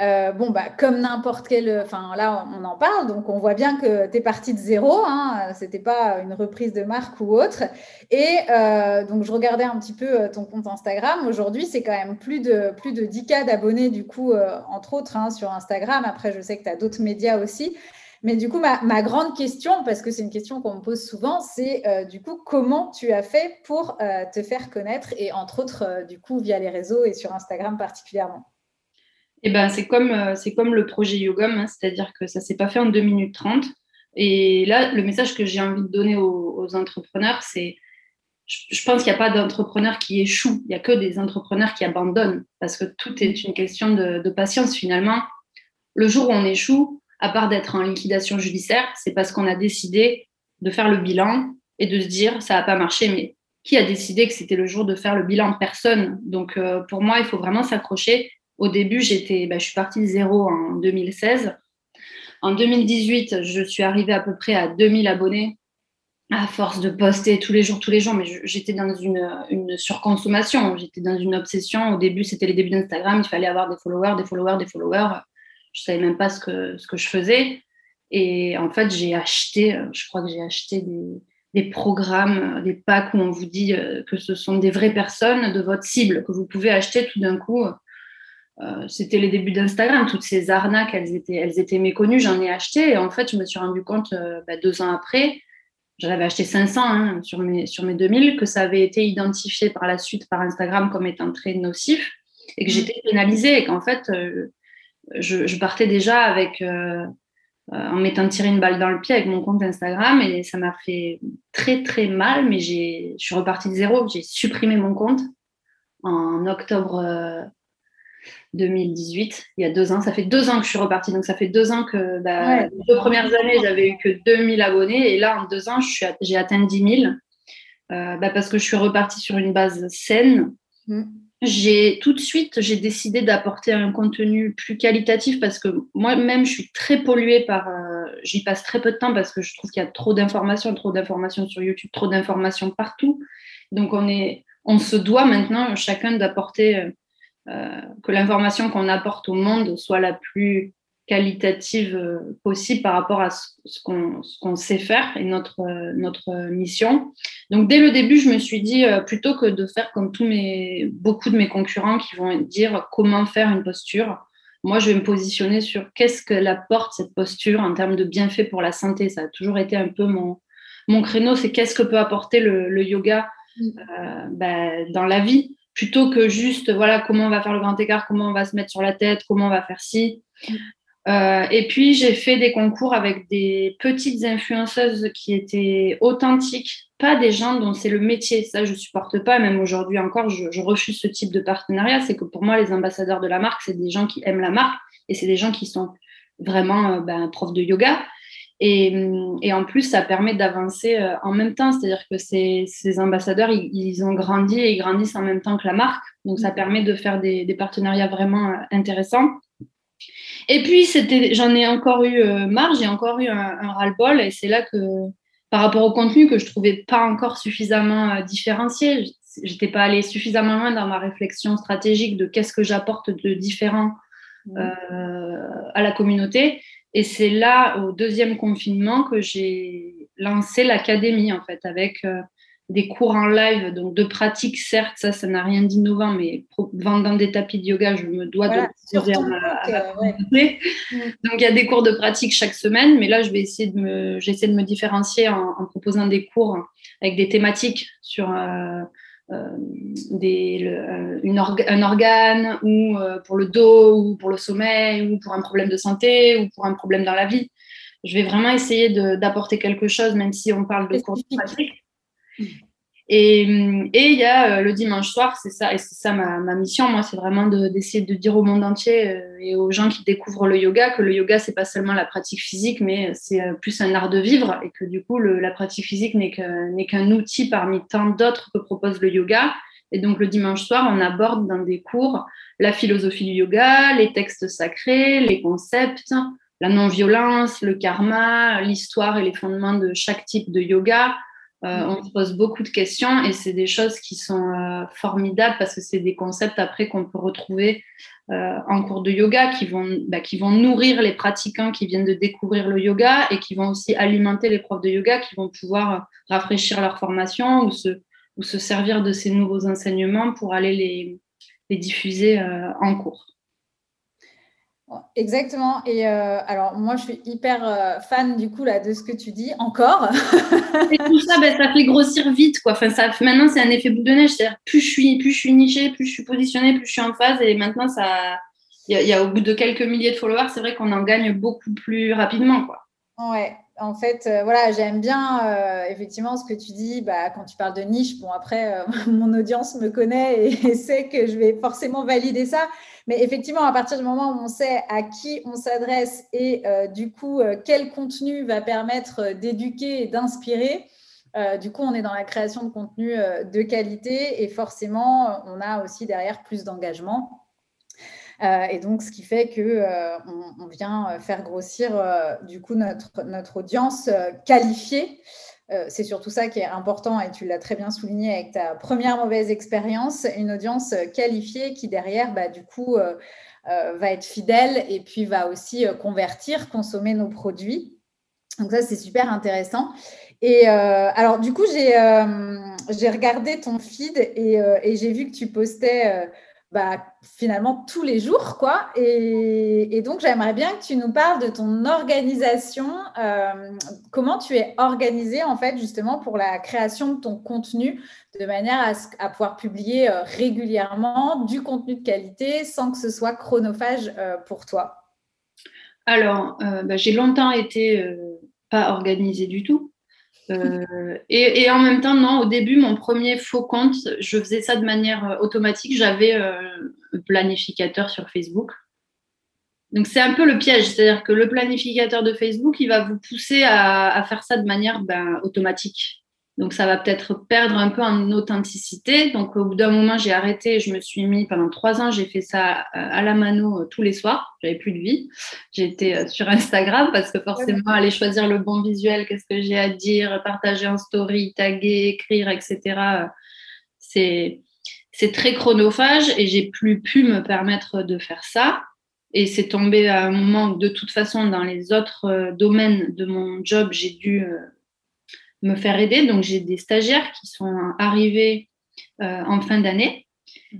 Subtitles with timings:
[0.00, 1.82] euh, bon, bah, comme n'importe quel.
[1.84, 5.02] Enfin, là, on en parle, donc on voit bien que tu es parti de zéro.
[5.06, 7.64] Hein, Ce n'était pas une reprise de marque ou autre.
[8.10, 11.26] Et euh, donc, je regardais un petit peu euh, ton compte Instagram.
[11.26, 14.32] Aujourd'hui, c'est quand même plus de, plus de 10K d'abonnés, du coup,
[14.68, 16.04] entre autres, hein, sur Instagram.
[16.06, 17.76] Après, je sais que tu as d'autres médias aussi.
[18.22, 21.02] Mais du coup, ma, ma grande question, parce que c'est une question qu'on me pose
[21.02, 23.96] souvent, c'est du coup, comment tu as fait pour
[24.32, 28.49] te faire connaître et entre autres, du coup, via les réseaux et sur Instagram particulièrement?
[29.42, 32.56] Eh ben, c'est comme, euh, comme le projet Yogom, hein, c'est-à-dire que ça ne s'est
[32.56, 33.64] pas fait en 2 minutes 30.
[34.16, 37.76] Et là, le message que j'ai envie de donner aux, entrepreneurs, c'est
[38.46, 41.74] je, pense qu'il n'y a pas d'entrepreneur qui échoue, il n'y a que des entrepreneurs
[41.74, 45.20] qui abandonnent, parce que tout est une question de, patience finalement.
[45.94, 49.56] Le jour où on échoue, à part d'être en liquidation judiciaire, c'est parce qu'on a
[49.56, 50.28] décidé
[50.60, 53.84] de faire le bilan et de se dire ça n'a pas marché, mais qui a
[53.84, 55.54] décidé que c'était le jour de faire le bilan?
[55.58, 56.18] Personne.
[56.22, 60.00] Donc euh, pour moi, il faut vraiment s'accrocher au début, j'étais, bah, je suis partie
[60.00, 61.56] de zéro en 2016.
[62.42, 65.56] En 2018, je suis arrivée à peu près à 2000 abonnés
[66.30, 70.76] à force de poster tous les jours, tous les jours, mais j'étais dans une, surconsommation,
[70.76, 71.94] j'étais dans une obsession.
[71.94, 75.22] Au début, c'était les débuts d'Instagram, il fallait avoir des followers, des followers, des followers.
[75.72, 77.62] Je savais même pas ce que, ce que je faisais.
[78.12, 81.22] Et en fait, j'ai acheté, je crois que j'ai acheté des,
[81.54, 85.52] des, programmes, des packs où on vous dit euh, que ce sont des vraies personnes
[85.52, 87.64] de votre cible, que vous pouvez acheter tout d'un coup
[88.62, 92.50] euh, c'était les débuts d'Instagram, toutes ces arnaques, elles étaient, elles étaient méconnues, j'en ai
[92.50, 95.40] acheté et en fait, je me suis rendu compte euh, bah, deux ans après,
[95.98, 99.70] j'en avais acheté 500 hein, sur, mes, sur mes 2000, que ça avait été identifié
[99.70, 102.12] par la suite par Instagram comme étant très nocif
[102.58, 102.74] et que mmh.
[102.74, 104.52] j'étais pénalisée et qu'en fait, euh,
[105.14, 106.62] je, partais déjà avec,
[107.72, 110.76] en m'étant tiré une balle dans le pied avec mon compte Instagram et ça m'a
[110.84, 111.18] fait
[111.52, 115.20] très très mal, mais je suis repartie de zéro, j'ai supprimé mon compte
[116.02, 117.50] en octobre
[118.54, 120.00] 2018, il y a deux ans.
[120.00, 121.12] Ça fait deux ans que je suis repartie.
[121.12, 124.60] Donc, ça fait deux ans que bah, les deux premières années, j'avais eu que 2000
[124.62, 125.14] abonnés.
[125.14, 125.78] Et là, en deux ans,
[126.20, 127.12] j'ai atteint 10 000
[127.92, 130.52] euh, bah, parce que je suis repartie sur une base saine.
[130.88, 131.04] Mm.
[131.42, 136.52] J'ai tout de suite, j'ai décidé d'apporter un contenu plus qualitatif parce que moi-même, je
[136.52, 137.68] suis très polluée par.
[137.68, 140.12] Euh, j'y passe très peu de temps parce que je trouve qu'il y a trop
[140.12, 143.22] d'informations, trop d'informations sur YouTube, trop d'informations partout.
[143.72, 146.90] Donc, on, est, on se doit maintenant chacun d'apporter euh,
[148.02, 150.74] que l'information qu'on apporte au monde soit la plus
[151.10, 157.12] qualitative euh, possible par rapport à ce qu'on sait faire et notre, euh, notre mission.
[157.50, 160.88] Donc dès le début, je me suis dit, plutôt que de faire comme tous mes,
[160.92, 164.18] beaucoup de mes concurrents qui vont dire comment faire une posture,
[164.62, 168.48] moi je vais me positionner sur qu'est-ce que apporte cette posture en termes de bienfaits
[168.48, 169.08] pour la santé.
[169.08, 170.40] Ça a toujours été un peu mon,
[170.86, 173.28] mon créneau, c'est qu'est-ce que peut apporter le, yoga
[173.58, 173.70] mmh.
[174.30, 178.06] ben, dans la vie plutôt que juste voilà comment on va faire le grand écart,
[178.06, 180.22] comment on va se mettre sur la tête, comment on va faire ci.
[181.08, 187.16] Euh, et puis j'ai fait des concours avec des petites influenceuses qui étaient authentiques, pas
[187.16, 188.44] des gens dont c'est le métier.
[188.44, 189.38] Ça, je supporte pas.
[189.38, 192.00] Même aujourd'hui encore, je, refuse ce type de partenariat.
[192.00, 194.50] C'est que pour moi, les ambassadeurs de la marque, c'est des gens qui aiment la
[194.50, 195.88] marque et c'est des gens qui sont
[196.38, 198.02] vraiment euh, ben, profs de yoga.
[198.62, 198.94] Et,
[199.40, 201.72] et, en plus, ça permet d'avancer euh, en même temps.
[201.72, 205.66] C'est-à-dire que ces, ces ambassadeurs, ils, ont grandi et ils grandissent en même temps que
[205.66, 206.04] la marque.
[206.26, 209.30] Donc, ça permet de faire des, des partenariats vraiment euh, intéressants.
[210.48, 210.86] Et puis,
[211.32, 214.20] j'en ai encore eu euh, marre, j'ai encore eu un, un ras-le-bol.
[214.20, 214.76] Et c'est là que,
[215.48, 219.06] par rapport au contenu que je trouvais pas encore suffisamment différencié,
[219.42, 223.92] j'étais pas allée suffisamment loin dans ma réflexion stratégique de qu'est-ce que j'apporte de différent
[224.56, 226.62] euh, à la communauté.
[226.94, 232.20] Et c'est là, au deuxième confinement, que j'ai lancé l'académie, en fait, avec euh,
[232.68, 237.14] des cours en live, donc de pratique, certes, ça, ça n'a rien d'innovant, mais vendant
[237.14, 238.60] des tapis de yoga, je me dois de
[238.92, 239.94] proposer à,
[240.30, 240.48] mm.
[241.24, 243.70] Donc, il y a des cours de pratique chaque semaine, mais là, je vais essayer
[243.70, 246.58] de me, j'essaie de me différencier en, proposant des cours
[247.00, 248.30] avec des thématiques sur...
[248.30, 248.82] Euh,
[250.10, 255.18] des, euh, une un organe ou euh, pour le dos ou pour le sommeil ou
[255.20, 257.50] pour un problème de santé ou pour un problème dans la vie.
[258.02, 261.84] Je vais vraiment essayer d'apporter quelque chose, même si on parle de cours pratique.
[263.12, 266.54] Et il y a euh, le dimanche soir, c'est ça, et c'est ça ma, ma,
[266.54, 270.04] mission, moi, c'est vraiment d'essayer de, dire au monde entier euh, et aux gens qui
[270.04, 273.54] découvrent le yoga que le yoga, c'est pas seulement la pratique physique, mais c'est euh,
[273.54, 277.10] plus un art de vivre et que du coup, le, la pratique physique n'est qu'un
[277.10, 279.54] outil parmi tant d'autres que propose le yoga.
[279.90, 282.24] Et donc, le dimanche soir, on aborde dans des cours
[282.60, 286.14] la philosophie du yoga, les textes sacrés, les concepts,
[286.60, 291.16] la non-violence, le karma, l'histoire et les fondements de chaque type de yoga,
[291.62, 295.56] euh, on se pose beaucoup de questions et c'est des choses qui sont euh, formidables
[295.58, 297.84] parce que c'est des concepts après qu'on peut retrouver
[298.30, 302.06] euh, en cours de yoga qui vont, bah, qui vont nourrir les pratiquants qui viennent
[302.06, 305.50] de découvrir le yoga et qui vont aussi alimenter les profs de yoga qui vont
[305.50, 308.00] pouvoir rafraîchir leur formation ou se,
[308.38, 311.18] ou se servir de ces nouveaux enseignements pour aller les,
[311.68, 312.40] les diffuser
[312.80, 313.26] en cours.
[315.14, 315.82] Exactement.
[315.86, 319.16] Et euh, alors, moi, je suis hyper euh, fan du coup là de ce que
[319.16, 320.08] tu dis encore.
[320.90, 322.72] et tout ça, ben, ça fait grossir vite, quoi.
[322.72, 324.30] Enfin, ça, maintenant, c'est un effet boule de neige.
[324.30, 327.00] C'est-à-dire, plus je suis, plus je suis nichée, plus je suis positionnée, plus je suis
[327.00, 327.40] en phase.
[327.40, 328.38] Et maintenant, ça,
[328.88, 331.32] il y, a au bout de quelques milliers de followers, c'est vrai qu'on en gagne
[331.32, 332.80] beaucoup plus rapidement, quoi.
[333.30, 337.56] Ouais, en fait, euh, voilà, j'aime bien effectivement ce que tu dis bah, quand tu
[337.56, 338.18] parles de niche.
[338.18, 342.66] Bon, après, mon audience me connaît et, sait que je vais forcément valider ça.
[343.10, 346.62] Mais effectivement, à partir du moment où on sait à qui on s'adresse et
[346.94, 350.86] du coup, quel contenu va permettre d'éduquer et d'inspirer,
[351.60, 355.82] du coup, on est dans la création de contenu de qualité et forcément, on a
[355.82, 357.40] aussi derrière plus d'engagement.
[358.42, 360.18] Euh, et donc, ce qui fait que euh,
[360.58, 361.92] on, vient euh, faire grossir
[362.42, 364.08] du coup notre audience
[364.46, 365.20] qualifiée.
[365.88, 369.16] C'est surtout ça qui est important et tu l'as très bien souligné avec ta première
[369.16, 372.96] mauvaise expérience, une audience qualifiée qui derrière, bah, du coup,
[373.64, 377.96] va être fidèle et puis va aussi convertir, consommer nos produits.
[378.58, 379.90] Donc ça, c'est super intéressant.
[380.42, 386.28] Et alors, du coup, j'ai regardé ton feed et j'ai vu que tu postais
[386.72, 388.90] bah, finalement tous les jours, quoi.
[388.94, 392.86] Et, donc, j'aimerais bien que tu nous parles de ton organisation,
[393.18, 393.76] euh,
[394.12, 398.00] comment tu es organisé en fait justement pour la création de ton contenu,
[398.38, 403.34] de manière à, pouvoir publier euh, régulièrement du contenu de qualité sans que ce soit
[403.34, 404.96] chronophage euh, pour toi?
[406.06, 408.16] Alors, bah, j'ai longtemps été
[408.70, 409.89] pas organisée du tout.
[410.50, 414.76] Euh, et, en même temps, non, au début, mon premier faux compte, je faisais ça
[414.76, 415.96] de manière euh, automatique.
[415.96, 416.60] J'avais euh,
[417.26, 418.72] planificateur sur Facebook.
[419.92, 423.18] Donc c'est un peu le piège, c'est-à-dire que le planificateur de Facebook, il va vous
[423.18, 426.19] pousser à, faire ça de manière ben, automatique.
[426.60, 429.30] Donc ça va peut-être perdre un peu en authenticité.
[429.30, 432.26] Donc au bout d'un moment, j'ai arrêté, je me suis mis pendant trois ans, j'ai
[432.26, 434.58] fait ça euh, à la mano euh, tous les soirs.
[434.62, 435.30] J'avais plus de vie.
[435.72, 439.78] J'étais euh, sur Instagram parce que forcément, aller choisir le bon visuel, qu'est-ce que j'ai
[439.78, 442.78] à dire, partager en story, taguer, écrire, etc.
[443.98, 444.60] C'est
[445.12, 448.82] c'est très chronophage et j'ai plus pu me permettre de faire ça.
[449.32, 453.24] Et c'est tombé à un moment où, de toute façon, dans les autres domaines de
[453.24, 454.44] mon job, j'ai dû
[455.62, 456.26] me faire aider.
[456.26, 458.68] Donc, j'ai des stagiaires qui sont arrivés
[459.22, 460.26] euh, en fin d'année,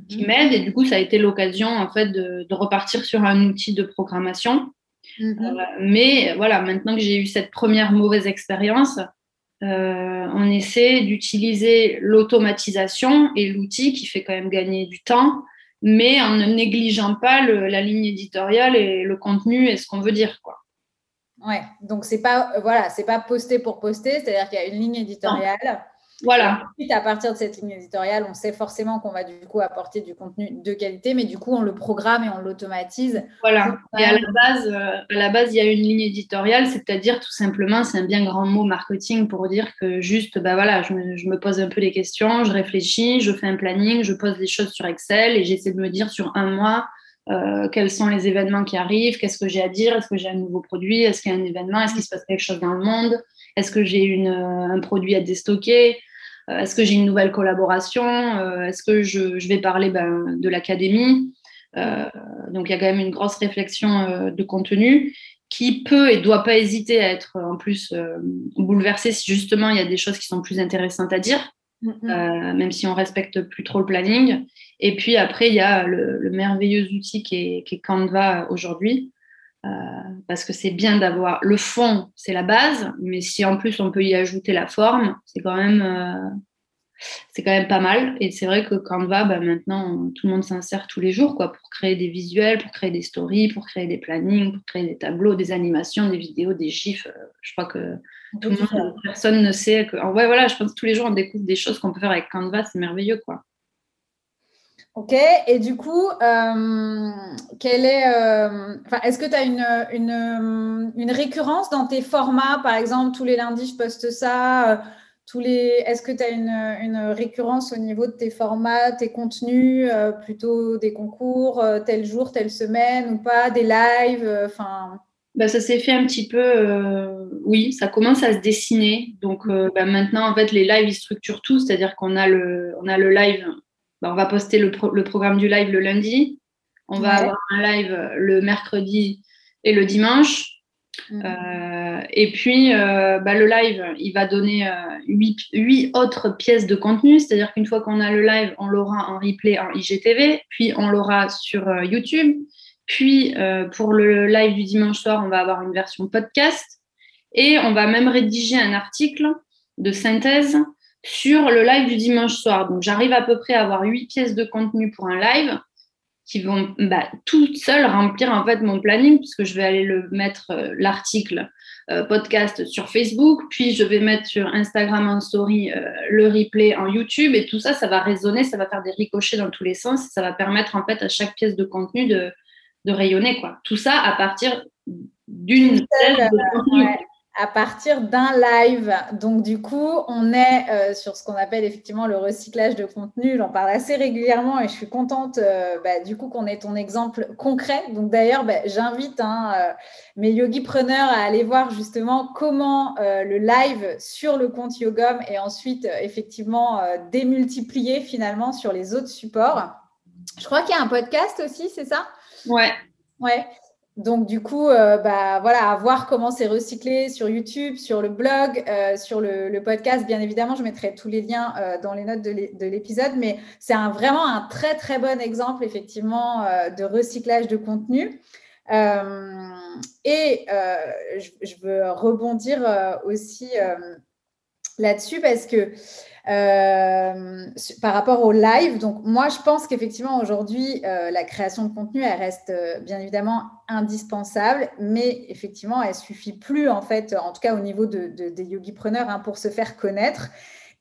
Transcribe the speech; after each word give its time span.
qui 0.09 0.19
mhm. 0.19 0.27
m'aident. 0.27 0.53
Et 0.53 0.61
du 0.61 0.73
coup, 0.73 0.85
ça 0.85 0.97
a 0.97 0.99
été 0.99 1.19
l'occasion, 1.19 1.69
en 1.69 1.91
fait, 1.91 2.09
de, 2.09 2.47
repartir 2.51 3.05
sur 3.05 3.25
un 3.25 3.45
outil 3.47 3.75
de 3.75 3.83
programmation. 3.83 4.73
Mhm. 5.19 5.57
mais 5.81 6.35
voilà, 6.37 6.61
maintenant 6.61 6.95
que 6.95 7.01
j'ai 7.01 7.19
eu 7.21 7.27
cette 7.27 7.51
première 7.51 7.91
mauvaise 7.91 8.27
expérience, 8.27 9.01
on 9.63 10.51
essaie 10.51 11.03
d'utiliser 11.03 11.99
l'automatisation 12.01 13.31
et 13.35 13.51
l'outil 13.51 13.93
qui 13.93 14.07
fait 14.07 14.23
quand 14.23 14.33
même 14.35 14.51
gagner 14.51 14.87
du 14.87 15.03
temps 15.03 15.43
mais 15.83 16.21
en 16.21 16.37
ne 16.37 16.47
négligeant 16.47 17.15
pas 17.15 17.47
la 17.47 17.81
ligne 17.81 18.05
éditoriale 18.05 18.77
et 18.77 19.03
le 19.03 19.17
contenu 19.17 19.69
et 19.69 19.77
ce 19.77 19.87
qu'on 19.87 20.01
veut 20.01 20.13
dire. 20.13 20.41
Quoi. 20.43 20.60
Ouais, 21.47 21.63
donc 21.81 22.05
c'est 22.05 22.21
pas 22.21 22.53
euh, 22.57 22.61
voilà, 22.61 22.91
c'est 22.91 23.05
pas 23.05 23.19
poster 23.21 23.59
pour 23.59 23.81
poster, 23.81 24.21
c'est-à-dire 24.21 24.49
qu'il 24.49 24.59
y 24.59 24.63
a 24.63 24.67
une 24.67 24.81
ligne 24.81 24.97
éditoriale. 24.97 25.85
Voilà. 26.23 26.65
Et 26.79 26.93
à 26.93 27.01
partir 27.01 27.33
de 27.33 27.37
cette 27.37 27.57
ligne 27.59 27.71
éditoriale, 27.71 28.27
on 28.29 28.35
sait 28.35 28.53
forcément 28.53 29.01
qu'on 29.01 29.11
va 29.11 29.25
du 29.25 29.35
coup 29.49 29.61
apporter 29.61 30.01
du 30.01 30.15
contenu 30.15 30.51
de 30.51 30.75
qualité, 30.75 31.15
mais 31.15 31.25
du 31.25 31.39
coup, 31.39 31.55
on 31.55 31.63
le 31.63 31.75
programme 31.75 32.25
et 32.25 32.29
on 32.29 32.43
l'automatise. 32.43 33.23
Voilà. 33.43 33.79
Et 33.99 34.05
à 34.05 34.13
la 34.13 34.19
base, 34.31 34.69
euh, 34.69 35.17
à 35.17 35.19
la 35.19 35.31
base, 35.31 35.55
il 35.55 35.57
y 35.57 35.61
a 35.61 35.65
une 35.65 35.81
ligne 35.81 36.01
éditoriale, 36.01 36.67
c'est-à-dire 36.67 37.21
tout 37.21 37.33
simplement, 37.33 37.85
c'est 37.85 37.99
un 37.99 38.05
bien 38.05 38.25
grand 38.25 38.47
mot 38.47 38.65
marketing 38.65 39.29
pour 39.29 39.49
dire 39.49 39.69
que 39.81 40.01
juste, 40.01 40.39
bah 40.39 40.55
voilà, 40.55 40.83
je 40.83 40.93
me, 40.93 41.17
je 41.17 41.29
me, 41.29 41.39
pose 41.39 41.61
un 41.61 41.69
peu 41.69 41.81
des 41.81 41.93
questions, 41.93 42.45
je 42.45 42.53
réfléchis, 42.53 43.21
je 43.21 43.33
fais 43.33 43.47
un 43.47 43.57
planning, 43.57 44.03
je 44.03 44.13
pose 44.13 44.37
des 44.37 44.47
choses 44.47 44.73
sur 44.73 44.87
Excel 44.87 45.37
et 45.37 45.45
j'essaie 45.45 45.73
de 45.73 45.81
me 45.81 45.89
dire 45.89 46.11
sur 46.11 46.33
un 46.35 46.51
mois. 46.51 46.87
Euh, 47.31 47.69
quels 47.69 47.91
sont 47.91 48.09
les 48.09 48.27
événements 48.27 48.65
qui 48.65 48.77
arrivent, 48.77 49.19
qu'est-ce 49.19 49.39
que 49.39 49.49
j'ai 49.49 49.63
à 49.63 49.69
dire, 49.69 49.97
est-ce 49.97 50.09
que 50.09 50.17
j'ai 50.17 50.29
un 50.29 50.35
nouveau 50.35 50.61
produit, 50.61 51.03
est-ce 51.03 51.23
qu'il 51.23 51.33
y 51.33 51.35
a 51.35 51.39
un 51.39 51.45
événement, 51.45 51.81
est-ce 51.81 51.95
qu'il 51.95 52.03
se 52.03 52.09
passe 52.09 52.25
quelque 52.27 52.41
chose 52.41 52.59
dans 52.59 52.73
le 52.73 52.85
monde, 52.85 53.17
est-ce 53.57 53.71
que 53.71 53.85
j'ai 53.85 54.03
une, 54.03 54.29
un 54.29 54.81
produit 54.81 55.15
à 55.15 55.21
déstocker, 55.21 55.97
euh, 56.51 56.59
est-ce 56.59 56.75
que 56.75 56.85
j'ai 56.85 56.95
une 56.95 57.07
nouvelle 57.07 57.33
collaboration? 57.33 58.05
Euh, 58.05 58.63
Est-ce 58.63 58.83
que 58.83 59.03
je, 59.03 59.47
vais 59.49 59.59
parler 59.59 59.91
ben, 59.91 60.37
de 60.39 60.49
l'académie? 60.49 61.33
Euh, 61.77 62.07
Donc 62.51 62.69
il 62.69 62.73
y 62.73 62.75
a 62.75 62.79
quand 62.79 62.87
même 62.87 63.01
une 63.01 63.11
grosse 63.11 63.37
réflexion 63.37 64.31
de 64.31 64.43
contenu 64.43 65.15
qui 65.49 65.83
peut 65.83 66.11
et 66.11 66.19
doit 66.19 66.45
pas 66.45 66.57
hésiter 66.57 67.01
à 67.01 67.11
être 67.11 67.37
en 67.37 67.57
plus 67.57 67.93
bouleversé 68.57 69.13
si 69.13 69.33
justement 69.33 69.69
il 69.69 69.77
y 69.77 69.81
a 69.81 69.85
des 69.85 69.97
choses 69.97 70.19
qui 70.19 70.27
sont 70.27 70.43
plus 70.43 70.59
intéressantes 70.61 71.13
à 71.13 71.19
dire, 71.19 71.53
mm-hmm. 71.83 72.57
même 72.57 72.73
si 72.73 72.87
on 72.87 72.95
respecte 72.95 73.41
plus 73.43 73.65
trop 73.65 73.81
le 73.81 73.87
planning. 73.87 74.47
Et 74.79 74.97
puis 74.97 75.17
après, 75.17 75.49
il 75.49 75.55
y 75.55 75.61
a 75.61 75.87
le, 75.87 76.31
merveilleux 76.31 76.89
outil 76.93 77.23
qui 77.23 77.65
est, 77.67 77.79
Canva 77.81 78.51
aujourd'hui, 78.51 79.13
parce 80.27 80.45
que 80.45 80.53
c'est 80.53 80.71
bien 80.71 80.99
d'avoir 80.99 81.39
le 81.43 81.57
fond, 81.57 82.11
c'est 82.15 82.33
la 82.33 82.43
base, 82.43 82.93
mais 83.01 83.21
si 83.21 83.45
en 83.45 83.57
plus 83.57 83.81
on 83.81 83.91
peut 83.91 84.05
y 84.05 84.15
ajouter 84.15 84.53
la 84.53 84.67
forme, 84.67 85.17
c'est 85.25 85.41
quand 85.41 85.57
même, 85.57 85.83
euh, 85.83 86.31
c'est 87.33 87.43
quand 87.43 87.51
même 87.51 87.69
pas 87.69 87.81
mal. 87.81 88.17
Et 88.21 88.31
c'est 88.31 88.47
vrai 88.47 88.65
que 88.65 88.75
Canva, 88.75 89.25
bah, 89.25 89.41
maintenant, 89.41 90.11
tout 90.15 90.27
le 90.27 90.33
monde 90.33 90.45
s'insère 90.45 90.87
tous 90.87 91.01
les 91.01 91.13
jours 91.13 91.35
quoi, 91.35 91.53
pour 91.53 91.71
créer 91.71 91.97
des 91.97 92.09
visuels, 92.09 92.59
pour 92.59 92.71
créer 92.71 92.91
des 92.91 93.03
stories, 93.03 93.49
pour 93.49 93.67
créer 93.67 93.87
des 93.87 93.99
plannings, 93.99 94.53
pour 94.53 94.65
créer 94.67 94.87
des 94.87 94.99
tableaux, 94.99 95.35
des 95.35 95.53
animations, 95.53 96.09
des 96.09 96.19
vidéos, 96.19 96.53
des 96.53 96.69
gifs. 96.69 97.07
Euh, 97.07 97.27
je 97.43 97.53
crois 97.53 97.67
que 97.67 97.97
tout 98.41 98.51
le 98.51 98.57
monde, 98.57 98.95
personne 99.03 99.43
ne 99.43 99.53
sait 99.53 99.87
que. 99.87 99.97
En 99.97 100.13
vrai, 100.13 100.27
voilà, 100.27 100.49
je 100.49 100.57
pense 100.57 100.73
que 100.73 100.79
tous 100.79 100.87
les 100.87 100.95
jours 100.95 101.07
on 101.07 101.11
découvre 101.11 101.45
des 101.45 101.57
choses 101.57 101.79
qu'on 101.79 101.93
peut 101.93 102.01
faire 102.01 102.11
avec 102.11 102.29
Canva, 102.31 102.65
c'est 102.65 102.79
merveilleux 102.79 103.21
quoi. 103.25 103.43
Ok, 104.97 105.15
et 105.47 105.61
du 105.61 105.77
coup, 105.77 106.09
euh, 106.09 107.11
quelle 107.61 107.85
est, 107.85 108.13
euh, 108.13 108.77
est-ce 109.05 109.21
que 109.21 109.27
tu 109.27 109.35
as 109.35 109.45
une, 109.45 109.65
une, 109.93 110.93
une, 110.97 111.11
récurrence 111.13 111.71
dans 111.71 111.87
tes 111.87 112.03
formats? 112.03 112.59
Par 112.65 112.75
exemple, 112.75 113.17
tous 113.17 113.25
les 113.25 113.37
lundis, 113.37 113.69
je 113.69 113.77
poste 113.77 114.11
ça. 114.11 114.83
Euh, 115.31 115.33
tous 115.33 115.41
les, 115.41 115.83
est-ce 115.87 116.03
que 116.03 116.13
tu 116.13 116.23
as 116.23 116.31
une, 116.31 116.49
une, 116.49 117.13
récurrence 117.13 117.73
au 117.73 117.77
niveau 117.77 118.07
de 118.07 118.13
tes 118.13 118.31
formats, 118.31 118.93
tes 118.93 119.13
contenus, 119.13 119.91
plutôt 120.25 120.79
des 120.79 120.93
concours, 120.93 121.65
tel 121.87 122.05
jour, 122.05 122.33
telle 122.33 122.51
semaine 122.51 123.15
ou 123.15 123.19
pas, 123.19 123.51
des 123.51 123.63
lives 123.63 124.29
enfin... 124.45 125.01
Bah, 125.37 125.47
ça 125.47 125.61
s'est 125.61 125.79
fait 125.79 125.93
un 125.93 126.07
petit 126.07 126.27
peu, 126.27 126.43
oui, 127.45 127.73
ça 127.73 127.87
commence 127.87 128.25
à 128.25 128.33
se 128.33 128.39
dessiner. 128.39 129.15
Donc 129.23 129.47
bah, 129.47 129.87
maintenant, 129.87 130.29
en 130.29 130.35
fait, 130.35 130.51
les 130.51 130.65
lives, 130.65 130.89
ils 130.89 130.95
structurent 130.95 131.43
tout, 131.43 131.61
c'est-à-dire 131.61 131.95
qu'on 131.95 132.17
a 132.17 132.27
le, 132.27 132.75
on 132.83 132.89
a 132.89 132.99
le 132.99 133.11
live 133.11 133.47
bah, 134.03 134.11
on 134.13 134.17
va 134.17 134.27
poster 134.27 134.59
le, 134.59 134.71
programme 135.05 135.39
du 135.39 135.49
live 135.49 135.71
le 135.71 135.81
lundi. 135.81 136.41
On 136.89 136.99
va 136.99 137.15
avoir 137.15 137.39
un 137.51 137.63
live 137.63 138.11
le 138.17 138.41
mercredi 138.41 139.23
et 139.63 139.73
le 139.73 139.85
dimanche. 139.85 140.61
Euh, 141.13 141.25
et 142.11 142.33
puis, 142.33 142.73
euh, 142.73 143.19
bah, 143.19 143.35
le 143.35 143.47
live, 143.47 143.85
il 143.99 144.13
va 144.13 144.27
donner 144.27 144.67
euh, 144.67 144.73
huit, 145.07 145.91
autres 145.95 146.37
pièces 146.37 146.67
de 146.67 146.75
contenu. 146.75 147.19
C'est-à-dire 147.19 147.53
qu'une 147.53 147.67
fois 147.67 147.81
qu'on 147.81 148.01
a 148.01 148.11
le 148.11 148.23
live, 148.23 148.55
on 148.59 148.67
l'aura 148.69 149.11
en 149.11 149.19
replay 149.19 149.59
en 149.59 149.71
IGTV, 149.73 150.43
puis 150.49 150.73
on 150.77 150.89
l'aura 150.89 151.29
sur 151.29 151.83
YouTube. 151.85 152.37
Puis, 152.87 153.35
pour 153.77 153.93
le 153.93 154.27
live 154.27 154.55
du 154.55 154.65
dimanche 154.65 154.99
soir, 154.99 155.23
on 155.25 155.29
va 155.29 155.41
avoir 155.41 155.63
une 155.63 155.73
version 155.73 156.09
podcast. 156.09 156.81
Et 157.33 157.59
on 157.59 157.73
va 157.73 157.87
même 157.87 158.09
rédiger 158.09 158.57
un 158.57 158.73
article 158.73 159.29
de 159.79 159.93
synthèse 159.93 160.57
sur 161.05 161.51
le 161.51 161.63
live 161.63 161.89
du 161.89 161.97
dimanche 161.97 162.35
soir. 162.35 162.69
Donc, 162.69 162.83
j'arrive 162.83 163.13
à 163.13 163.23
peu 163.23 163.39
près 163.39 163.55
à 163.55 163.63
avoir 163.63 163.83
huit 163.83 164.07
pièces 164.07 164.35
de 164.35 164.45
contenu 164.45 164.91
pour 164.91 165.09
un 165.09 165.21
live 165.21 165.61
qui 166.31 166.41
vont 166.43 166.75
bah, 166.79 167.09
toutes 167.25 167.57
seules 167.57 167.85
remplir 167.85 168.31
en 168.31 168.45
fait 168.45 168.61
mon 168.61 168.81
planning 168.81 169.19
puisque 169.19 169.43
je 169.43 169.55
vais 169.55 169.65
aller 169.65 169.83
le 169.83 170.09
mettre 170.13 170.51
euh, 170.51 170.75
l'article 170.79 171.51
euh, 171.91 172.05
podcast 172.05 172.65
sur 172.67 172.89
Facebook, 172.89 173.43
puis 173.51 173.73
je 173.73 173.83
vais 173.83 173.99
mettre 173.99 174.27
sur 174.27 174.47
Instagram 174.47 175.09
en 175.09 175.21
story 175.21 175.73
euh, 175.73 175.91
le 176.09 176.29
replay 176.29 176.77
en 176.77 176.87
YouTube 176.87 177.35
et 177.35 177.47
tout 177.47 177.59
ça, 177.59 177.75
ça 177.75 177.89
va 177.89 178.01
résonner, 178.01 178.45
ça 178.45 178.57
va 178.57 178.69
faire 178.69 178.83
des 178.85 178.93
ricochets 178.93 179.39
dans 179.39 179.51
tous 179.51 179.65
les 179.65 179.75
sens, 179.75 180.09
ça 180.11 180.23
va 180.23 180.33
permettre 180.33 180.77
en 180.77 180.85
fait 180.85 181.03
à 181.03 181.09
chaque 181.09 181.35
pièce 181.35 181.57
de 181.57 181.65
contenu 181.65 182.07
de, 182.07 182.33
de 182.85 182.93
rayonner 182.93 183.41
quoi. 183.41 183.59
Tout 183.65 183.77
ça 183.77 184.01
à 184.01 184.17
partir 184.17 184.63
d'une 185.27 185.85
pièce 185.85 186.31
de 186.31 186.53
contenu 186.53 186.87
à 187.41 187.47
partir 187.47 188.03
d'un 188.03 188.33
live. 188.37 188.95
Donc, 189.13 189.43
du 189.43 189.63
coup, 189.63 189.91
on 190.09 190.33
est 190.33 190.67
euh, 190.69 190.95
sur 190.95 191.17
ce 191.17 191.25
qu'on 191.25 191.37
appelle 191.37 191.65
effectivement 191.65 192.07
le 192.07 192.19
recyclage 192.19 192.77
de 192.77 192.85
contenu. 192.85 193.39
J'en 193.39 193.49
parle 193.49 193.71
assez 193.71 193.97
régulièrement 193.97 194.61
et 194.61 194.69
je 194.69 194.73
suis 194.73 194.91
contente 194.91 195.39
euh, 195.39 195.79
bah, 195.83 196.01
du 196.05 196.19
coup 196.19 196.29
qu'on 196.29 196.47
ait 196.47 196.59
ton 196.59 196.77
exemple 196.77 197.29
concret. 197.39 197.83
Donc, 197.93 198.11
d'ailleurs, 198.11 198.45
bah, 198.45 198.61
j'invite 198.67 199.21
hein, 199.21 199.53
euh, 199.57 199.73
mes 200.17 200.33
yogi-preneurs 200.33 201.09
à 201.09 201.23
aller 201.23 201.43
voir 201.43 201.71
justement 201.71 202.29
comment 202.35 202.95
le 202.99 203.39
live 203.39 203.97
sur 203.99 204.37
le 204.37 204.49
compte 204.49 204.79
Yogom 204.79 205.21
est 205.29 205.39
ensuite 205.39 205.89
effectivement 206.03 206.81
démultiplié 207.11 208.01
finalement 208.01 208.53
sur 208.53 208.73
les 208.73 208.95
autres 208.95 209.09
supports. 209.09 209.71
Je 210.39 210.45
crois 210.45 210.63
qu'il 210.63 210.75
y 210.75 210.79
a 210.79 210.83
un 210.83 210.89
podcast 210.89 211.41
aussi, 211.45 211.71
c'est 211.71 211.87
ça? 211.87 212.07
Ouais. 212.47 212.71
Ouais. 213.19 213.47
Donc, 213.97 214.27
du 214.27 214.41
coup, 214.41 214.69
euh, 214.69 214.99
bah, 214.99 215.41
voilà, 215.41 215.71
à 215.71 215.77
voir 215.77 216.07
comment 216.07 216.31
c'est 216.31 216.47
recyclé 216.47 217.09
sur 217.09 217.29
YouTube, 217.29 217.77
sur 217.77 218.01
le 218.01 218.09
blog, 218.09 218.65
euh, 218.69 218.97
sur 218.97 219.21
le, 219.21 219.61
podcast. 219.63 220.07
Bien 220.07 220.21
évidemment, 220.21 220.55
je 220.55 220.63
mettrai 220.63 220.95
tous 220.95 221.09
les 221.09 221.21
liens 221.21 221.53
euh, 221.59 221.79
dans 221.83 221.93
les 221.93 222.05
notes 222.05 222.23
de 222.23 222.67
l'épisode, 222.67 223.13
mais 223.17 223.39
c'est 223.59 223.75
vraiment 223.75 224.27
un 224.27 224.47
très, 224.49 224.77
très 224.77 224.99
bon 224.99 225.21
exemple, 225.21 225.65
effectivement, 225.65 226.45
de 226.77 226.85
recyclage 226.85 227.49
de 227.49 227.57
contenu. 227.57 228.21
et 230.05 230.47
je, 230.49 231.55
veux 231.63 231.91
rebondir 231.91 233.01
aussi 233.05 233.51
là-dessus 234.79 235.21
parce 235.21 235.47
que 235.47 235.73
euh, 236.31 237.47
par 237.83 237.93
rapport 237.93 238.25
au 238.25 238.31
live, 238.31 238.79
donc 238.79 239.01
moi 239.05 239.29
je 239.31 239.39
pense 239.45 239.67
qu'effectivement 239.67 240.21
aujourd'hui 240.21 240.81
euh, 240.85 241.11
la 241.11 241.25
création 241.25 241.67
de 241.67 241.75
contenu 241.75 242.03
elle 242.03 242.21
reste 242.21 242.51
euh, 242.51 242.79
bien 242.79 243.01
évidemment 243.01 243.51
indispensable, 243.67 244.71
mais 244.79 245.25
effectivement 245.29 245.83
elle 245.83 245.95
suffit 245.95 246.33
plus 246.33 246.69
en 246.69 246.83
fait, 246.83 247.17
en 247.21 247.33
tout 247.33 247.41
cas 247.41 247.57
au 247.57 247.59
niveau 247.59 247.87
de, 247.87 248.07
des 248.07 248.45
yogi 248.45 248.71
preneurs 248.71 249.11
hein, 249.11 249.19
pour 249.19 249.39
se 249.39 249.49
faire 249.49 249.77
connaître. 249.77 250.31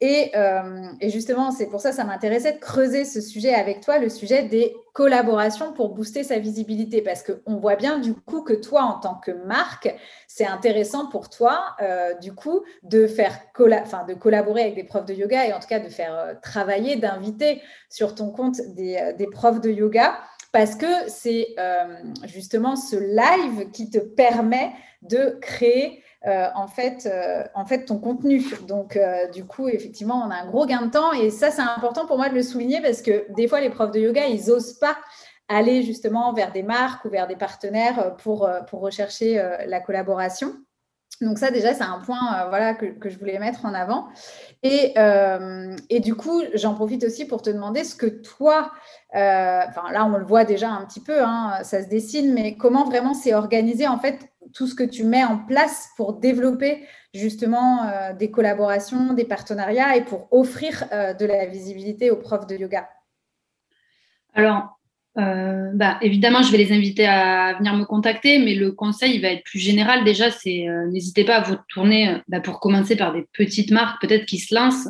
Et, 0.01 0.31
euh, 0.35 0.87
et 1.01 1.09
justement, 1.09 1.51
c'est 1.51 1.67
pour 1.67 1.81
ça 1.81 1.89
que 1.89 1.95
ça 1.95 2.05
m'intéressait 2.05 2.53
de 2.53 2.59
creuser 2.59 3.03
ce 3.03 3.19
sujet 3.19 3.53
avec 3.53 3.81
toi, 3.81 3.97
le 3.97 4.07
sujet 4.07 4.43
des 4.43 4.73
collaborations 4.93 5.73
pour 5.73 5.89
booster 5.89 6.23
sa 6.23 6.39
visibilité. 6.39 7.01
Parce 7.01 7.21
qu'on 7.21 7.57
voit 7.57 7.75
bien 7.75 7.99
du 7.99 8.13
coup 8.13 8.41
que 8.41 8.53
toi, 8.53 8.83
en 8.83 8.99
tant 8.99 9.15
que 9.15 9.31
marque, 9.31 9.93
c'est 10.27 10.45
intéressant 10.45 11.07
pour 11.09 11.29
toi, 11.29 11.75
euh, 11.81 12.13
du 12.15 12.33
coup, 12.33 12.63
de 12.83 13.07
faire 13.07 13.37
enfin, 13.83 14.05
de 14.05 14.13
collaborer 14.13 14.61
avec 14.61 14.75
des 14.75 14.85
profs 14.85 15.05
de 15.05 15.13
yoga 15.13 15.45
et 15.45 15.53
en 15.53 15.59
tout 15.59 15.67
cas 15.67 15.79
de 15.79 15.89
faire 15.89 16.17
euh, 16.17 16.33
travailler, 16.41 16.95
d'inviter 16.95 17.61
sur 17.89 18.15
ton 18.15 18.31
compte 18.31 18.61
des, 18.75 19.13
des 19.17 19.27
profs 19.27 19.59
de 19.59 19.69
yoga 19.69 20.17
parce 20.51 20.73
que 20.75 20.87
c'est 21.07 21.55
justement 22.25 22.75
ce 22.75 22.95
live 22.95 23.69
qui 23.69 23.91
te 23.91 23.99
permet 23.99 24.71
de 25.03 25.37
créer 25.41 26.03
en, 26.25 26.67
fait, 26.67 27.05
euh, 27.05 27.43
en 27.55 27.65
fait 27.65 27.85
ton 27.85 27.97
contenu. 27.97 28.43
Donc, 28.67 28.97
euh, 28.97 29.27
du 29.27 29.45
coup, 29.45 29.69
effectivement, 29.69 30.21
on 30.25 30.29
a 30.29 30.35
un 30.35 30.47
gros 30.47 30.65
gain 30.65 30.81
de 30.81 30.91
temps. 30.91 31.13
Et 31.13 31.29
ça, 31.29 31.49
c'est 31.51 31.61
important 31.61 32.05
pour 32.05 32.17
moi 32.17 32.29
de 32.29 32.35
le 32.35 32.43
souligner 32.43 32.81
parce 32.81 33.01
que 33.01 33.25
des 33.33 33.47
fois, 33.47 33.61
les 33.61 33.69
profs 33.69 33.91
de 33.91 33.99
yoga, 33.99 34.25
ils 34.25 34.47
n'osent 34.47 34.73
pas 34.73 34.97
aller 35.47 35.81
justement 35.81 36.33
vers 36.33 36.51
des 36.51 36.63
marques 36.63 37.05
ou 37.05 37.09
vers 37.09 37.27
des 37.27 37.35
partenaires 37.35 38.15
pour, 38.17 38.49
pour 38.67 38.81
rechercher 38.81 39.41
la 39.65 39.79
collaboration. 39.79 40.53
Donc 41.21 41.37
ça 41.37 41.51
déjà 41.51 41.73
c'est 41.73 41.83
un 41.83 41.99
point 41.99 42.47
voilà 42.47 42.75
que, 42.75 42.85
que, 42.85 43.09
je 43.09 43.17
voulais 43.19 43.39
mettre 43.39 43.65
en 43.65 43.73
avant 43.73 44.07
et, 44.63 44.93
et 45.89 45.99
du 45.99 46.15
coup 46.15 46.43
j'en 46.53 46.75
profite 46.75 47.03
aussi 47.03 47.25
pour 47.25 47.41
te 47.41 47.49
demander 47.49 47.83
ce 47.83 47.95
que 47.95 48.05
toi 48.05 48.71
enfin 49.11 49.91
là 49.91 50.05
on 50.05 50.17
le 50.17 50.23
voit 50.23 50.45
déjà 50.45 50.69
un 50.69 50.85
petit 50.85 51.01
peu 51.01 51.21
hein, 51.21 51.59
ça 51.63 51.83
se 51.83 51.89
dessine 51.89 52.33
mais 52.33 52.55
comment 52.55 52.85
vraiment 52.85 53.13
c'est 53.13 53.33
organisé 53.33 53.85
en 53.85 53.99
fait 53.99 54.28
tout 54.53 54.67
ce 54.67 54.75
que 54.75 54.83
tu 54.83 55.03
mets 55.03 55.23
en 55.23 55.37
place 55.37 55.89
pour 55.97 56.19
développer 56.19 56.83
justement 57.13 57.87
euh, 57.87 58.13
des 58.13 58.31
collaborations, 58.31 59.13
des 59.13 59.25
partenariats 59.25 59.95
et 59.95 60.03
pour 60.03 60.27
offrir 60.31 60.85
euh, 60.91 61.13
de 61.13 61.25
la 61.25 61.45
visibilité 61.45 62.11
aux 62.11 62.17
profs 62.17 62.47
de 62.47 62.55
yoga 62.55 62.87
Alors, 64.33 64.79
euh, 65.17 65.71
bah, 65.73 65.97
évidemment, 66.01 66.41
je 66.41 66.51
vais 66.51 66.57
les 66.57 66.71
inviter 66.71 67.05
à 67.05 67.55
venir 67.57 67.73
me 67.75 67.83
contacter, 67.83 68.39
mais 68.39 68.55
le 68.55 68.71
conseil 68.71 69.19
va 69.19 69.29
être 69.29 69.43
plus 69.43 69.59
général. 69.59 70.03
Déjà, 70.03 70.31
c'est 70.31 70.65
n'hésitez 70.91 71.25
pas 71.25 71.37
à 71.37 71.41
vous 71.41 71.57
tourner 71.67 72.21
bah, 72.27 72.39
pour 72.39 72.59
commencer 72.59 72.95
par 72.95 73.13
des 73.13 73.25
petites 73.33 73.71
marques 73.71 74.01
peut-être 74.01 74.25
qui 74.25 74.37
se 74.37 74.53
lancent, 74.53 74.89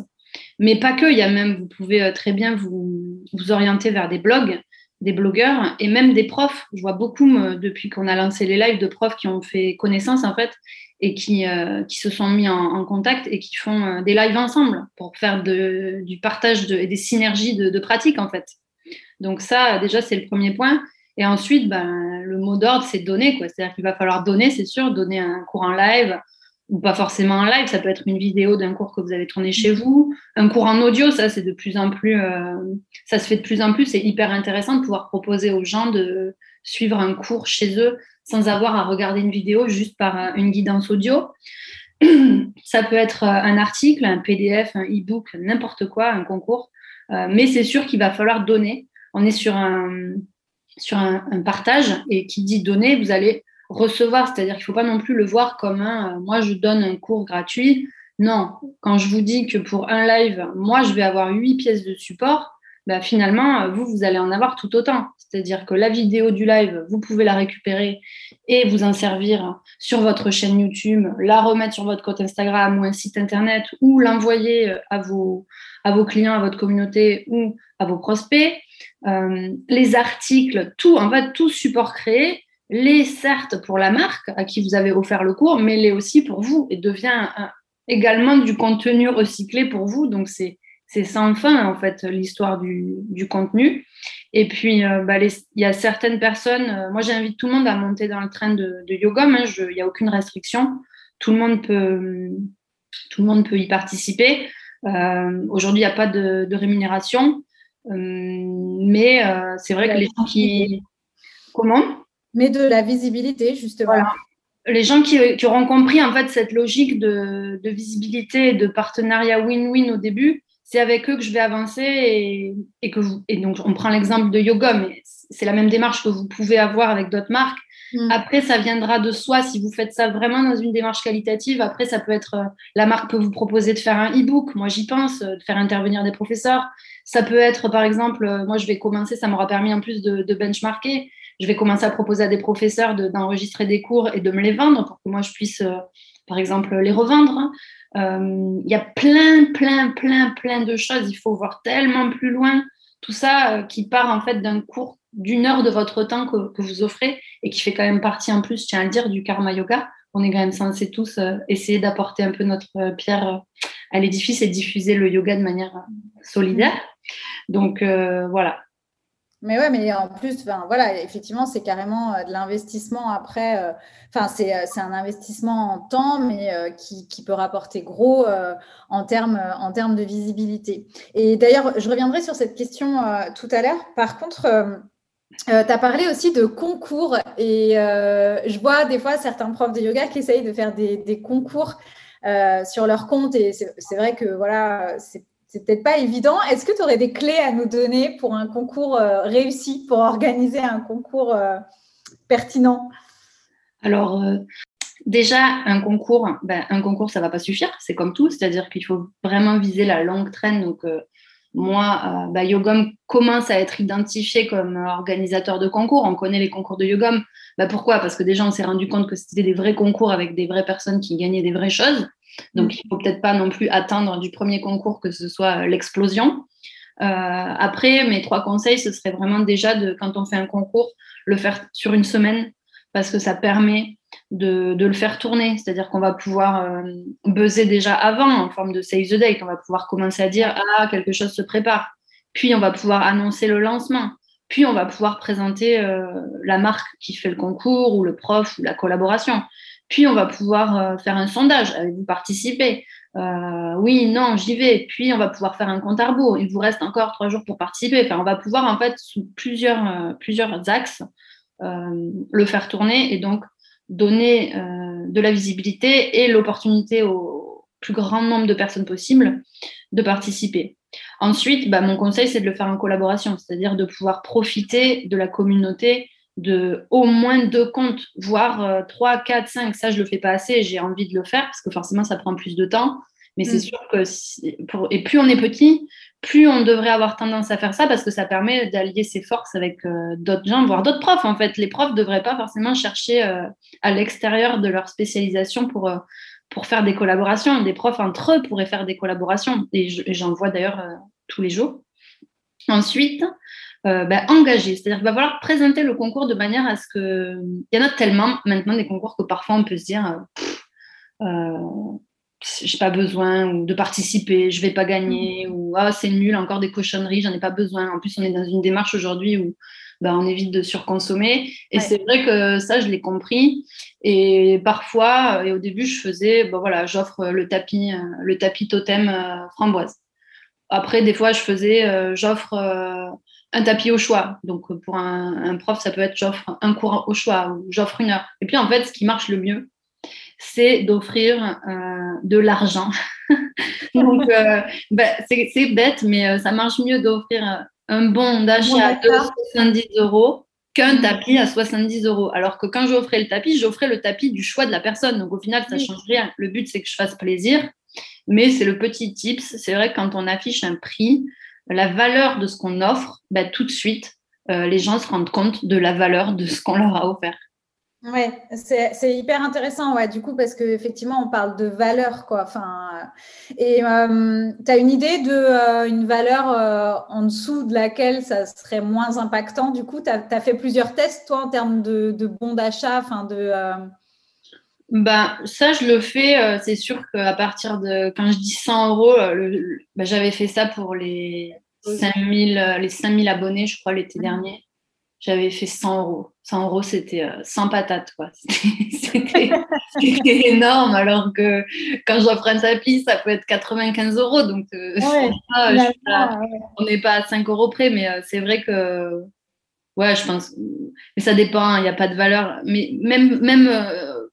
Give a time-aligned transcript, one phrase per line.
[0.60, 1.10] mais pas que.
[1.10, 4.62] Il y a même, vous pouvez très bien vous, vous orienter vers des blogs
[5.02, 6.68] des blogueurs et même des profs.
[6.74, 10.24] Je vois beaucoup, depuis qu'on a lancé les lives, de profs qui ont fait connaissance
[10.24, 10.52] en fait
[11.02, 14.36] et qui, euh, qui se sont mis en, contact et qui font euh, des lives
[14.36, 18.46] ensemble pour faire du partage et des synergies de, de pratiques en fait.
[19.20, 20.82] Donc ça, déjà, c'est le premier point.
[21.18, 23.38] Et ensuite, ben, le mot d'ordre, c'est donner.
[23.40, 26.18] C'est-à-dire qu'il va falloir donner, c'est sûr, donner un cours en live,
[26.69, 29.25] ou pas forcément en live, ça peut être une vidéo d'un cours que vous avez
[29.25, 32.58] tourné chez vous, un cours en audio, ça c'est de plus en plus, euh,
[33.05, 35.89] ça se fait de plus en plus, c'est hyper intéressant de pouvoir proposer aux gens
[35.91, 40.29] de suivre un cours chez eux sans avoir à regarder une vidéo juste par euh,
[40.36, 41.29] une guidance audio.
[42.63, 46.69] ça peut être euh, un article, un PDF, un e-book, n'importe quoi, un concours,
[47.12, 48.88] mais c'est sûr qu'il va falloir donner.
[49.15, 50.13] On est sur un,
[50.77, 54.73] sur un, un partage et qui dit donner, vous allez recevoir, c'est-à-dire qu'il ne faut
[54.73, 57.88] pas non plus le voir comme un euh, moi je donne un cours gratuit.
[58.17, 58.51] Non,
[58.82, 61.95] quand je vous dis que pour un live, moi je vais avoir huit pièces de
[61.95, 65.08] support, bah, finalement, euh, vous, vous allez en avoir tout autant.
[65.17, 68.01] C'est-à-dire que la vidéo du live, vous pouvez la récupérer
[68.47, 72.84] et vous en servir sur votre chaîne YouTube, la remettre sur votre compte Instagram ou
[72.84, 75.45] un site internet ou l'envoyer euh, à vos,
[75.84, 78.58] à vos clients, à votre communauté ou à vos prospects.
[79.69, 84.62] les articles, tout, en fait, tout support créé, les certes pour la marque à qui
[84.62, 87.27] vous avez offert le cours, mais les aussi pour vous et devient
[87.88, 90.08] également du contenu recyclé pour vous.
[90.08, 90.60] Donc c'est
[91.03, 93.86] sans fin en fait l'histoire du, contenu.
[94.34, 97.67] Et puis euh, bah, il y a certaines personnes, euh, moi j'invite tout le monde
[97.67, 100.79] à monter dans le train de, yoga, hein, il n'y a aucune restriction,
[101.17, 102.29] tout le monde peut,
[103.10, 104.47] tout le monde peut y participer.
[104.86, 107.43] Euh, aujourd'hui il n'y a pas de, de rémunération,
[107.86, 109.23] mais
[109.58, 110.84] c'est vrai que les gens qui...
[111.53, 112.05] Comment?
[112.34, 114.04] Mais de la visibilité, justement.
[114.65, 119.92] Les gens qui, auront compris en fait cette logique de, visibilité et de partenariat win-win
[119.94, 123.58] au début, c'est avec eux que je vais avancer et, et que vous, et donc
[123.65, 127.10] on prend l'exemple de yoga, mais c'est la même démarche que vous pouvez avoir avec
[127.10, 127.58] d'autres marques.
[127.94, 128.12] Mm.
[128.12, 131.62] Après, ça viendra de soi si vous faites ça vraiment dans une démarche qualitative.
[131.62, 132.44] Après, ça peut être euh,
[132.76, 134.56] la marque peut vous proposer de faire un e-book.
[134.56, 136.65] Moi, j'y pense, euh, de faire intervenir des professeurs.
[137.04, 140.02] Ça peut être, par exemple, euh, moi, je vais commencer, ça m'aura permis en plus
[140.02, 144.19] de, de benchmarker je vais commencer à proposer à des professeurs d'enregistrer des cours et
[144.19, 145.78] de me les vendre pour que moi je puisse, euh,
[146.28, 147.38] par exemple, les revendre.
[147.38, 147.52] Hein.
[147.97, 151.10] Euh, il y a plein, plein, plein, plein de choses.
[151.10, 152.63] Il faut voir tellement plus loin.
[153.02, 156.62] Tout ça euh, qui part en fait d'un cours d'une heure de votre temps que,
[156.62, 159.10] vous offrez et qui fait quand même partie en plus, je tiens à le dire,
[159.10, 159.89] du karma yoga.
[160.13, 163.41] On est quand même censé tous essayer d'apporter un peu notre pierre
[163.91, 165.71] à l'édifice et diffuser le yoga de manière
[166.21, 166.73] solidaire.
[167.47, 168.60] Donc voilà,
[169.41, 173.63] mais ouais, mais en plus, voilà, effectivement, c'est carrément euh, de l'investissement après.
[173.63, 173.71] Euh,
[174.13, 178.25] enfin, euh, c'est un investissement en temps, mais qui, qui, peut rapporter gros
[178.89, 180.88] en termes en termes de visibilité.
[181.13, 183.02] Et d'ailleurs, je reviendrai sur cette question
[183.36, 183.80] tout à l'heure.
[183.95, 184.82] Par contre,
[185.45, 190.08] tu as parlé aussi de concours et je vois des fois certains profs de yoga
[190.08, 191.78] qui essayent de faire des, des concours
[192.65, 196.38] sur leur compte et c'est vrai que voilà, c'est c'est peut-être pas évident.
[196.44, 199.98] Est-ce que tu aurais des clés à nous donner pour un concours euh, réussi, pour
[199.98, 201.58] organiser un concours euh,
[202.28, 202.88] pertinent?
[203.82, 204.38] Alors, euh,
[205.08, 207.72] déjà, un concours, ben, un concours, ça va pas suffire.
[207.80, 210.64] C'est comme tout, c'est-à-dire qu'il faut vraiment viser la longue traîne.
[210.64, 210.86] Donc,
[211.56, 216.04] moi, Yogom commence à être identifié comme organisateur de concours.
[216.06, 217.24] On connaît les concours de Yogom.
[217.58, 217.98] Bah, pourquoi?
[217.98, 220.66] Parce que déjà, on s'est rendu compte que c'était des vrais concours avec des vraies
[220.66, 222.08] personnes qui gagnaient des vraies choses.
[222.54, 225.67] Donc, il ne faut peut-être pas non plus attendre du premier concours que ce soit
[225.67, 226.45] l'explosion.
[227.02, 230.91] Euh, après, mes trois conseils, ce serait vraiment déjà de, quand on fait un concours,
[231.25, 232.52] le faire sur une semaine
[232.91, 233.97] parce que ça permet
[234.32, 235.58] de, le faire tourner.
[235.58, 236.84] C'est-à-dire qu'on va pouvoir euh,
[237.25, 239.38] buzzer déjà avant en forme de save the date.
[239.41, 241.91] On va pouvoir commencer à dire Ah, quelque chose se prépare.
[242.34, 244.12] Puis on va pouvoir annoncer le lancement.
[244.49, 246.06] Puis on va pouvoir présenter euh,
[246.43, 249.41] la marque qui fait le concours ou le prof ou la collaboration.
[249.89, 251.71] Puis on va pouvoir euh, faire un sondage.
[251.71, 254.86] Avez-vous participé Oui, non, j'y vais.
[254.88, 256.38] Puis on va pouvoir faire un compte à rebours.
[256.38, 258.06] Il vous reste encore trois jours pour participer.
[258.06, 261.04] Enfin, on va pouvoir en fait sous plusieurs, plusieurs axes
[261.62, 263.43] le faire tourner et donc
[263.89, 269.43] donner euh, de la visibilité et l'opportunité au plus grand nombre de personnes possible
[269.91, 270.78] de participer.
[271.19, 275.17] Ensuite, bah, mon conseil, c'est de le faire en collaboration, c'est-à-dire de pouvoir profiter de
[275.17, 279.75] la communauté de au moins deux comptes, voire euh, trois, quatre, cinq.
[279.75, 282.04] Ça, je ne le fais pas assez, j'ai envie de le faire parce que forcément,
[282.04, 282.99] ça prend plus de temps.
[283.38, 283.62] Mais c'est mm.
[283.62, 285.88] sûr que, pour, et plus on est petit,
[286.21, 289.56] plus on devrait avoir tendance à faire ça parce que ça permet d'allier ses forces
[289.56, 291.23] avec euh, d'autres gens, voire d'autres profs.
[291.23, 293.43] En fait, les profs ne devraient pas forcément chercher euh,
[293.82, 295.97] à l'extérieur de leur spécialisation pour, euh,
[296.49, 297.62] pour faire des collaborations.
[297.62, 300.84] Des profs entre eux pourraient faire des collaborations et j'en vois d'ailleurs
[301.28, 301.82] tous les jours.
[302.67, 303.23] Ensuite,
[303.84, 307.38] ben, engager, c'est-à-dire qu'il va falloir présenter le concours de manière à ce que.
[307.72, 310.20] Il y en a tellement maintenant des concours que parfois on peut se dire
[312.62, 315.52] j'ai pas besoin ou de participer, je vais pas gagner mm.
[315.52, 317.92] ou ah c'est nul, encore des cochonneries, j'en ai pas besoin.
[317.92, 319.56] En plus, on est dans une démarche aujourd'hui où
[320.02, 321.52] bah, on évite de surconsommer.
[321.72, 323.65] Et c'est vrai que ça, je l'ai compris.
[324.02, 328.68] Et parfois, et au début, je faisais, bah, voilà, j'offre le tapis, euh, le tapis
[328.68, 329.96] totem euh, framboise.
[330.70, 332.54] Après, des fois, je faisais, euh, j'offre
[333.54, 334.40] un tapis au choix.
[334.44, 338.02] Donc, pour un, un prof, ça peut être j'offre un cours au choix ou j'offre
[338.02, 338.26] une heure.
[338.42, 339.70] Et puis, en fait, ce qui marche le mieux,
[340.38, 342.90] c'est d'offrir euh, de l'argent.
[343.96, 349.10] Donc, euh, bah, c'est bête, mais euh, ça marche mieux d'offrir un bon d'achat de
[349.54, 352.32] 70 euros qu'un tapis à 70 euros.
[352.34, 355.20] Alors que quand j'offrais le tapis, j'offrais le tapis du choix de la personne.
[355.20, 356.32] Donc au final, ça ne change rien.
[356.38, 357.68] Le but, c'est que je fasse plaisir.
[358.28, 359.58] Mais c'est le petit tips.
[359.58, 361.26] C'est vrai que quand on affiche un prix,
[361.69, 364.15] la valeur de ce qu'on offre, bah, tout de suite,
[364.47, 367.38] les gens se rendent compte de la valeur de ce qu'on leur a offert.
[368.01, 372.43] Ouais, c'est hyper intéressant, ouais, du coup, parce qu'effectivement, on parle de valeur, quoi.
[372.43, 373.12] Enfin,
[373.58, 378.23] et euh, tu as une idée de euh, une valeur euh, en dessous de laquelle
[378.23, 379.71] ça serait moins impactant?
[379.71, 383.25] Du coup, tu as, fait plusieurs tests, toi, en termes de, de bons d'achat, enfin,
[383.25, 383.51] de.
[384.91, 386.60] Ben, ça, je le fais.
[386.63, 388.12] c'est sûr qu'à partir de.
[388.15, 389.15] Quand je dis 100 euros,
[389.95, 394.23] ben, j'avais fait ça pour les 5000, les 5000 abonnés, je crois, l'été mmh.
[394.23, 394.65] dernier
[395.19, 396.32] j'avais fait 100 euros.
[396.43, 398.32] 100 euros, c'était euh, sans patate, quoi.
[398.49, 401.63] C'était énorme, alors que
[402.08, 404.43] quand j'offre un tapis, ça peut être 95 euros.
[404.43, 404.95] Donc, euh,
[406.78, 409.23] on n'est pas à 5 euros près, mais euh, c'est vrai que,
[409.97, 410.56] ouais, je pense,
[411.17, 412.62] mais ça dépend, hein, il n'y a pas de valeur.
[412.63, 413.69] Mais même, même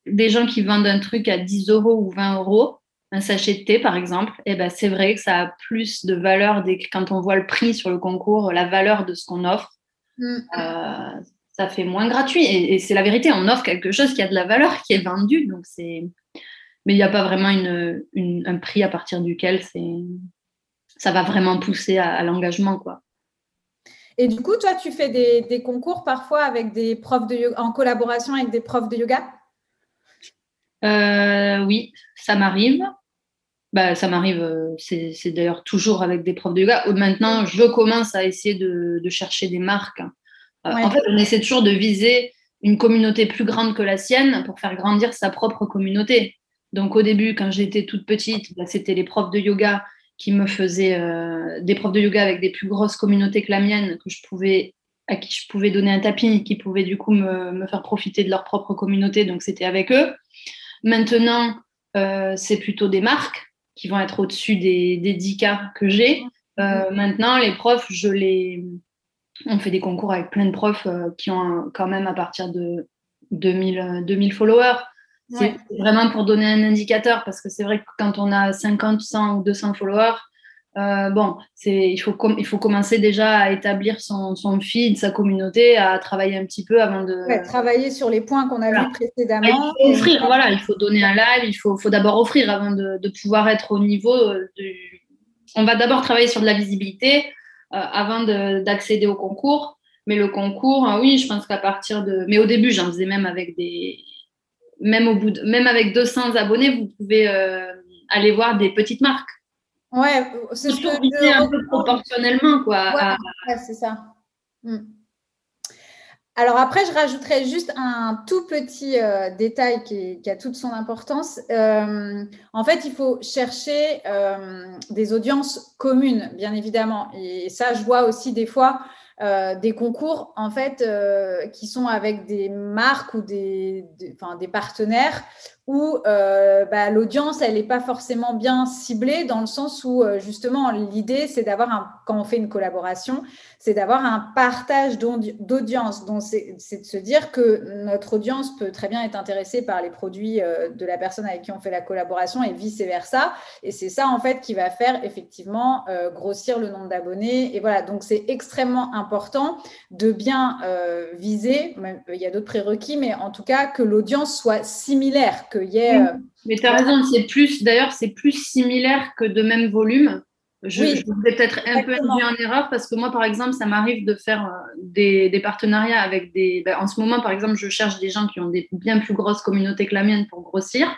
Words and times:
des 0.06 0.28
gens 0.28 0.46
qui 0.46 0.62
vendent 0.62 0.86
un 0.86 1.00
truc 1.00 1.28
à 1.28 1.38
10 1.38 1.70
euros 1.70 2.00
ou 2.00 2.10
20 2.10 2.36
euros, 2.36 2.78
un 3.12 3.20
sachet 3.20 3.54
de 3.54 3.64
thé, 3.64 3.78
par 3.78 3.96
exemple, 3.96 4.32
eh 4.46 4.56
ben, 4.56 4.68
c'est 4.68 4.88
vrai 4.88 5.14
que 5.14 5.20
ça 5.20 5.42
a 5.42 5.54
plus 5.68 6.04
de 6.04 6.14
valeur 6.14 6.62
dès 6.64 6.78
que, 6.78 6.86
quand 6.90 7.12
on 7.12 7.20
voit 7.20 7.36
le 7.36 7.46
prix 7.46 7.74
sur 7.74 7.90
le 7.90 7.98
concours, 7.98 8.52
la 8.52 8.66
valeur 8.66 9.04
de 9.04 9.14
ce 9.14 9.24
qu'on 9.24 9.44
offre 9.44 9.76
Mm. 10.18 10.36
Euh, 10.58 11.22
ça 11.52 11.68
fait 11.68 11.84
moins 11.84 12.08
gratuit. 12.08 12.44
Et, 12.44 12.78
c'est 12.78 12.94
la 12.94 13.02
vérité, 13.02 13.30
on 13.32 13.48
offre 13.48 13.62
quelque 13.62 13.92
chose 13.92 14.14
qui 14.14 14.22
a 14.22 14.28
de 14.28 14.34
la 14.34 14.44
valeur, 14.44 14.82
qui 14.82 14.94
est 14.94 15.02
vendu. 15.02 15.46
Donc 15.46 15.64
c'est... 15.64 16.04
Mais 16.84 16.92
il 16.92 16.96
n'y 16.96 17.02
a 17.02 17.08
pas 17.08 17.24
vraiment 17.24 17.48
une, 17.50 18.46
un 18.46 18.58
prix 18.58 18.82
à 18.82 18.88
partir 18.88 19.20
duquel 19.20 19.62
c'est... 19.62 20.04
ça 20.98 21.10
va 21.10 21.22
vraiment 21.22 21.58
pousser 21.58 21.98
à, 21.98 22.22
l'engagement. 22.22 22.78
quoi. 22.78 23.02
Et 24.18 24.28
du 24.28 24.40
coup, 24.40 24.56
toi, 24.56 24.74
tu 24.74 24.92
fais 24.92 25.08
des, 25.08 25.62
concours 25.62 26.04
parfois 26.04 26.42
avec 26.44 26.72
des 26.72 26.94
profs 26.94 27.26
de 27.26 27.34
yoga, 27.34 27.60
en 27.60 27.72
collaboration 27.72 28.34
avec 28.34 28.50
des 28.50 28.60
profs 28.60 28.88
de 28.88 28.96
yoga? 28.96 29.26
Euh, 30.84 31.64
Oui, 31.64 31.92
ça 32.14 32.36
m'arrive. 32.36 32.82
Bah, 33.76 33.94
ça 33.94 34.08
m'arrive, 34.08 34.40
euh, 34.42 34.74
c'est, 34.78 35.32
d'ailleurs 35.32 35.62
toujours 35.62 36.02
avec 36.02 36.22
des 36.22 36.32
profs 36.32 36.54
de 36.54 36.62
yoga. 36.62 36.84
Maintenant, 36.92 37.44
je 37.44 37.64
commence 37.64 38.14
à 38.14 38.24
essayer 38.24 38.54
de, 38.54 39.02
chercher 39.10 39.48
des 39.48 39.58
marques. 39.58 40.00
Euh, 40.66 40.70
en 40.70 40.90
fait, 40.90 41.02
on 41.08 41.16
essaie 41.18 41.40
toujours 41.40 41.62
de 41.62 41.70
viser 41.70 42.32
une 42.62 42.78
communauté 42.78 43.26
plus 43.26 43.44
grande 43.44 43.74
que 43.74 43.82
la 43.82 43.98
sienne 43.98 44.44
pour 44.44 44.58
faire 44.60 44.76
grandir 44.76 45.12
sa 45.12 45.28
propre 45.28 45.66
communauté. 45.66 46.36
Donc 46.72 46.96
au 46.96 47.02
début, 47.02 47.34
quand 47.34 47.50
j'étais 47.50 47.84
toute 47.84 48.06
petite, 48.06 48.56
bah, 48.56 48.64
c'était 48.64 48.94
les 48.94 49.04
profs 49.04 49.30
de 49.30 49.38
yoga 49.38 49.84
qui 50.16 50.32
me 50.32 50.46
faisaient 50.46 50.98
euh, 50.98 51.60
des 51.60 51.74
profs 51.74 51.92
de 51.92 52.00
yoga 52.00 52.22
avec 52.22 52.40
des 52.40 52.52
plus 52.52 52.68
grosses 52.68 52.96
communautés 52.96 53.42
que 53.42 53.50
la 53.50 53.60
mienne, 53.60 53.98
que 53.98 54.08
je 54.08 54.22
pouvais, 54.26 54.74
à 55.06 55.16
qui 55.16 55.30
je 55.30 55.46
pouvais 55.48 55.70
donner 55.70 55.92
un 55.92 56.00
tapis, 56.00 56.44
qui 56.44 56.56
pouvaient 56.56 56.84
du 56.84 56.96
coup 56.96 57.12
me, 57.12 57.52
me 57.52 57.66
faire 57.66 57.82
profiter 57.82 58.24
de 58.24 58.30
leur 58.30 58.44
propre 58.44 58.72
communauté. 58.72 59.26
Donc 59.26 59.42
c'était 59.42 59.66
avec 59.66 59.92
eux. 59.92 60.14
Maintenant, 60.86 61.54
c'est 62.36 62.58
plutôt 62.58 62.88
des 62.88 63.02
marques 63.02 63.46
qui 63.76 63.88
vont 63.88 64.00
être 64.00 64.18
au-dessus 64.20 64.56
des, 64.56 64.96
des 64.96 65.12
10 65.14 65.36
cas 65.36 65.70
que 65.76 65.88
j'ai. 65.88 66.24
Euh, 66.58 66.90
maintenant, 66.90 67.38
les 67.38 67.54
profs, 67.54 67.86
je 67.90 68.08
les... 68.08 68.64
on 69.44 69.58
fait 69.58 69.70
des 69.70 69.80
concours 69.80 70.12
avec 70.12 70.30
plein 70.30 70.46
de 70.46 70.50
profs 70.50 70.86
euh, 70.86 71.10
qui 71.18 71.30
ont 71.30 71.70
quand 71.72 71.86
même 71.86 72.06
à 72.06 72.14
partir 72.14 72.50
de 72.50 72.88
2000, 73.30 74.04
2000 74.06 74.32
followers. 74.32 74.78
C'est 75.28 75.56
vraiment 75.76 76.08
pour 76.10 76.24
donner 76.24 76.46
un 76.46 76.62
indicateur 76.62 77.24
parce 77.24 77.40
que 77.40 77.48
c'est 77.48 77.64
vrai 77.64 77.80
que 77.80 77.84
quand 77.98 78.16
on 78.18 78.30
a 78.30 78.52
50, 78.52 79.00
100 79.00 79.38
ou 79.38 79.42
200 79.42 79.74
followers, 79.74 80.14
euh, 80.76 81.08
bon, 81.08 81.36
il 81.64 81.96
faut, 81.98 82.14
il 82.36 82.44
faut 82.44 82.58
commencer 82.58 82.98
déjà 82.98 83.38
à 83.38 83.50
établir 83.50 83.98
son, 84.00 84.34
son, 84.34 84.60
feed, 84.60 84.98
sa 84.98 85.10
communauté, 85.10 85.78
à 85.78 85.98
travailler 85.98 86.36
un 86.36 86.44
petit 86.44 86.66
peu 86.66 86.82
avant 86.82 87.02
de. 87.02 87.44
travailler 87.44 87.90
sur 87.90 88.10
les 88.10 88.20
points 88.20 88.46
qu'on 88.48 88.60
a 88.60 88.70
vus 88.70 88.92
précédemment. 88.92 89.72
Il 89.80 89.86
faut 89.86 89.92
offrir, 89.92 90.26
voilà, 90.26 90.50
il 90.50 90.58
faut 90.58 90.74
donner 90.74 91.02
un 91.02 91.14
live, 91.14 91.44
il 91.44 91.54
faut, 91.54 91.78
faut 91.78 91.88
d'abord 91.88 92.20
offrir 92.20 92.50
avant 92.50 92.72
de, 92.72 92.98
de, 93.00 93.12
pouvoir 93.22 93.48
être 93.48 93.72
au 93.72 93.78
niveau 93.78 94.34
du, 94.56 95.06
on 95.54 95.64
va 95.64 95.76
d'abord 95.76 96.02
travailler 96.02 96.28
sur 96.28 96.42
de 96.42 96.46
la 96.46 96.54
visibilité 96.54 97.24
avant 97.70 98.24
d'accéder 98.24 99.06
au 99.06 99.14
concours. 99.14 99.78
Mais 100.06 100.16
le 100.16 100.28
concours, 100.28 100.88
oui, 101.00 101.18
je 101.18 101.26
pense 101.26 101.46
qu'à 101.46 101.58
partir 101.58 102.04
de. 102.04 102.26
Mais 102.28 102.38
au 102.38 102.46
début, 102.46 102.70
j'en 102.70 102.86
faisais 102.86 103.06
même 103.06 103.24
avec 103.24 103.56
des. 103.56 103.98
Même, 104.78 105.08
au 105.08 105.14
bout 105.14 105.30
de... 105.30 105.40
même 105.40 105.66
avec 105.66 105.94
200 105.94 106.36
abonnés, 106.36 106.76
vous 106.76 106.92
pouvez 106.98 107.26
aller 108.10 108.32
voir 108.32 108.58
des 108.58 108.74
petites 108.74 109.00
marques. 109.00 109.35
Ouais, 109.92 110.32
c'est 110.52 110.70
ce 110.70 110.80
que 110.80 111.42
un 111.42 111.48
peu 111.48 111.64
proportionnellement, 111.66 112.64
quoi. 112.64 113.16
Ouais, 113.48 113.56
c'est 113.64 113.74
ça. 113.74 114.14
Hmm. 114.62 114.78
Alors 116.38 116.58
après, 116.58 116.84
je 116.84 116.92
rajouterais 116.92 117.46
juste 117.46 117.72
un 117.76 118.22
tout 118.26 118.46
petit 118.46 119.00
euh, 119.00 119.30
détail 119.34 119.82
qui, 119.84 120.20
a 120.28 120.36
toute 120.36 120.54
son 120.54 120.70
importance. 120.70 121.40
Euh, 121.50 122.24
en 122.52 122.62
fait, 122.62 122.84
il 122.84 122.92
faut 122.92 123.18
chercher 123.22 124.02
euh, 124.06 124.66
des 124.90 125.14
audiences 125.14 125.74
communes, 125.78 126.30
bien 126.36 126.52
évidemment. 126.52 127.08
Et 127.14 127.48
ça, 127.48 127.72
je 127.72 127.82
vois 127.84 128.04
aussi 128.04 128.32
des 128.32 128.46
fois 128.46 128.80
des 129.62 129.74
concours, 129.74 130.34
en 130.36 130.50
fait, 130.50 130.86
qui 131.54 131.68
sont 131.68 131.86
avec 131.86 132.26
des 132.26 132.50
marques 132.50 133.14
ou 133.14 133.22
des, 133.22 133.86
enfin, 134.12 134.36
des 134.36 134.46
partenaires 134.46 135.24
où 135.66 135.98
euh, 136.06 136.64
bah, 136.64 136.90
l'audience, 136.90 137.42
elle 137.42 137.54
n'est 137.54 137.64
pas 137.64 137.80
forcément 137.80 138.34
bien 138.34 138.66
ciblée 138.66 139.24
dans 139.24 139.40
le 139.40 139.46
sens 139.46 139.82
où, 139.82 140.02
euh, 140.02 140.20
justement, 140.20 140.70
l'idée, 140.70 141.26
c'est 141.26 141.42
d'avoir, 141.42 141.72
un, 141.72 141.90
quand 142.06 142.20
on 142.20 142.24
fait 142.24 142.36
une 142.36 142.48
collaboration, 142.48 143.24
c'est 143.58 143.74
d'avoir 143.74 144.04
un 144.04 144.30
partage 144.36 144.96
d'audience. 144.98 146.04
Donc, 146.04 146.22
c'est 146.22 146.78
de 146.78 146.84
se 146.84 146.96
dire 146.96 147.32
que 147.32 147.82
notre 147.84 148.14
audience 148.14 148.56
peut 148.56 148.70
très 148.70 148.86
bien 148.86 149.02
être 149.02 149.16
intéressée 149.16 149.62
par 149.62 149.82
les 149.82 149.90
produits 149.90 150.40
euh, 150.40 150.68
de 150.68 150.86
la 150.86 150.98
personne 150.98 151.26
avec 151.26 151.42
qui 151.42 151.50
on 151.50 151.58
fait 151.58 151.72
la 151.72 151.80
collaboration 151.80 152.44
et 152.44 152.52
vice-versa. 152.52 153.32
Et 153.64 153.72
c'est 153.72 153.88
ça, 153.88 154.06
en 154.06 154.20
fait, 154.20 154.40
qui 154.40 154.54
va 154.54 154.70
faire 154.70 155.04
effectivement 155.04 155.84
grossir 156.14 156.58
le 156.58 156.68
nombre 156.68 156.88
d'abonnés. 156.88 157.56
Et 157.56 157.60
voilà, 157.60 157.82
donc 157.82 158.02
c'est 158.02 158.24
extrêmement 158.28 158.94
important 158.94 159.58
de 159.90 160.12
bien 160.12 160.58
viser, 161.14 161.76
il 162.08 162.20
y 162.20 162.26
a 162.26 162.30
d'autres 162.30 162.46
prérequis, 162.46 162.96
mais 162.96 163.14
en 163.14 163.30
tout 163.30 163.42
cas, 163.42 163.66
que 163.66 163.82
l'audience 163.82 164.36
soit 164.36 164.64
similaire 164.64 165.48
euh, 165.58 166.12
mais 166.46 166.56
tu 166.56 166.66
as 166.66 166.76
raison, 166.76 167.02
c'est 167.04 167.24
plus, 167.24 167.62
d'ailleurs, 167.62 167.92
c'est 167.92 168.08
plus 168.08 168.32
similaire 168.32 169.12
que 169.16 169.24
de 169.24 169.42
même 169.42 169.70
volume. 169.70 170.22
Je, 170.62 170.82
oui, 170.82 171.04
vais 171.24 171.36
peut-être 171.36 171.60
un 171.66 171.82
peu 171.82 171.92
induit 171.92 172.24
en 172.24 172.34
erreur 172.42 172.68
parce 172.70 172.88
que 172.88 172.96
moi, 172.96 173.12
par 173.12 173.22
exemple, 173.22 173.52
ça 173.52 173.66
m'arrive 173.66 174.04
de 174.06 174.14
faire 174.14 174.46
euh, 174.46 174.80
des, 174.82 175.40
partenariats 175.40 176.00
avec 176.00 176.32
des. 176.32 176.62
Ben, 176.64 176.76
en 176.80 176.86
ce 176.86 176.98
moment, 177.00 177.20
par 177.20 177.30
exemple, 177.30 177.56
je 177.56 177.68
cherche 177.68 178.00
des 178.00 178.10
gens 178.10 178.26
qui 178.26 178.40
ont 178.40 178.48
des 178.48 178.68
bien 178.72 178.98
plus 178.98 179.14
grosses 179.14 179.42
communautés 179.42 179.86
que 179.86 179.94
la 179.94 180.02
mienne 180.02 180.26
pour 180.28 180.42
grossir. 180.42 180.88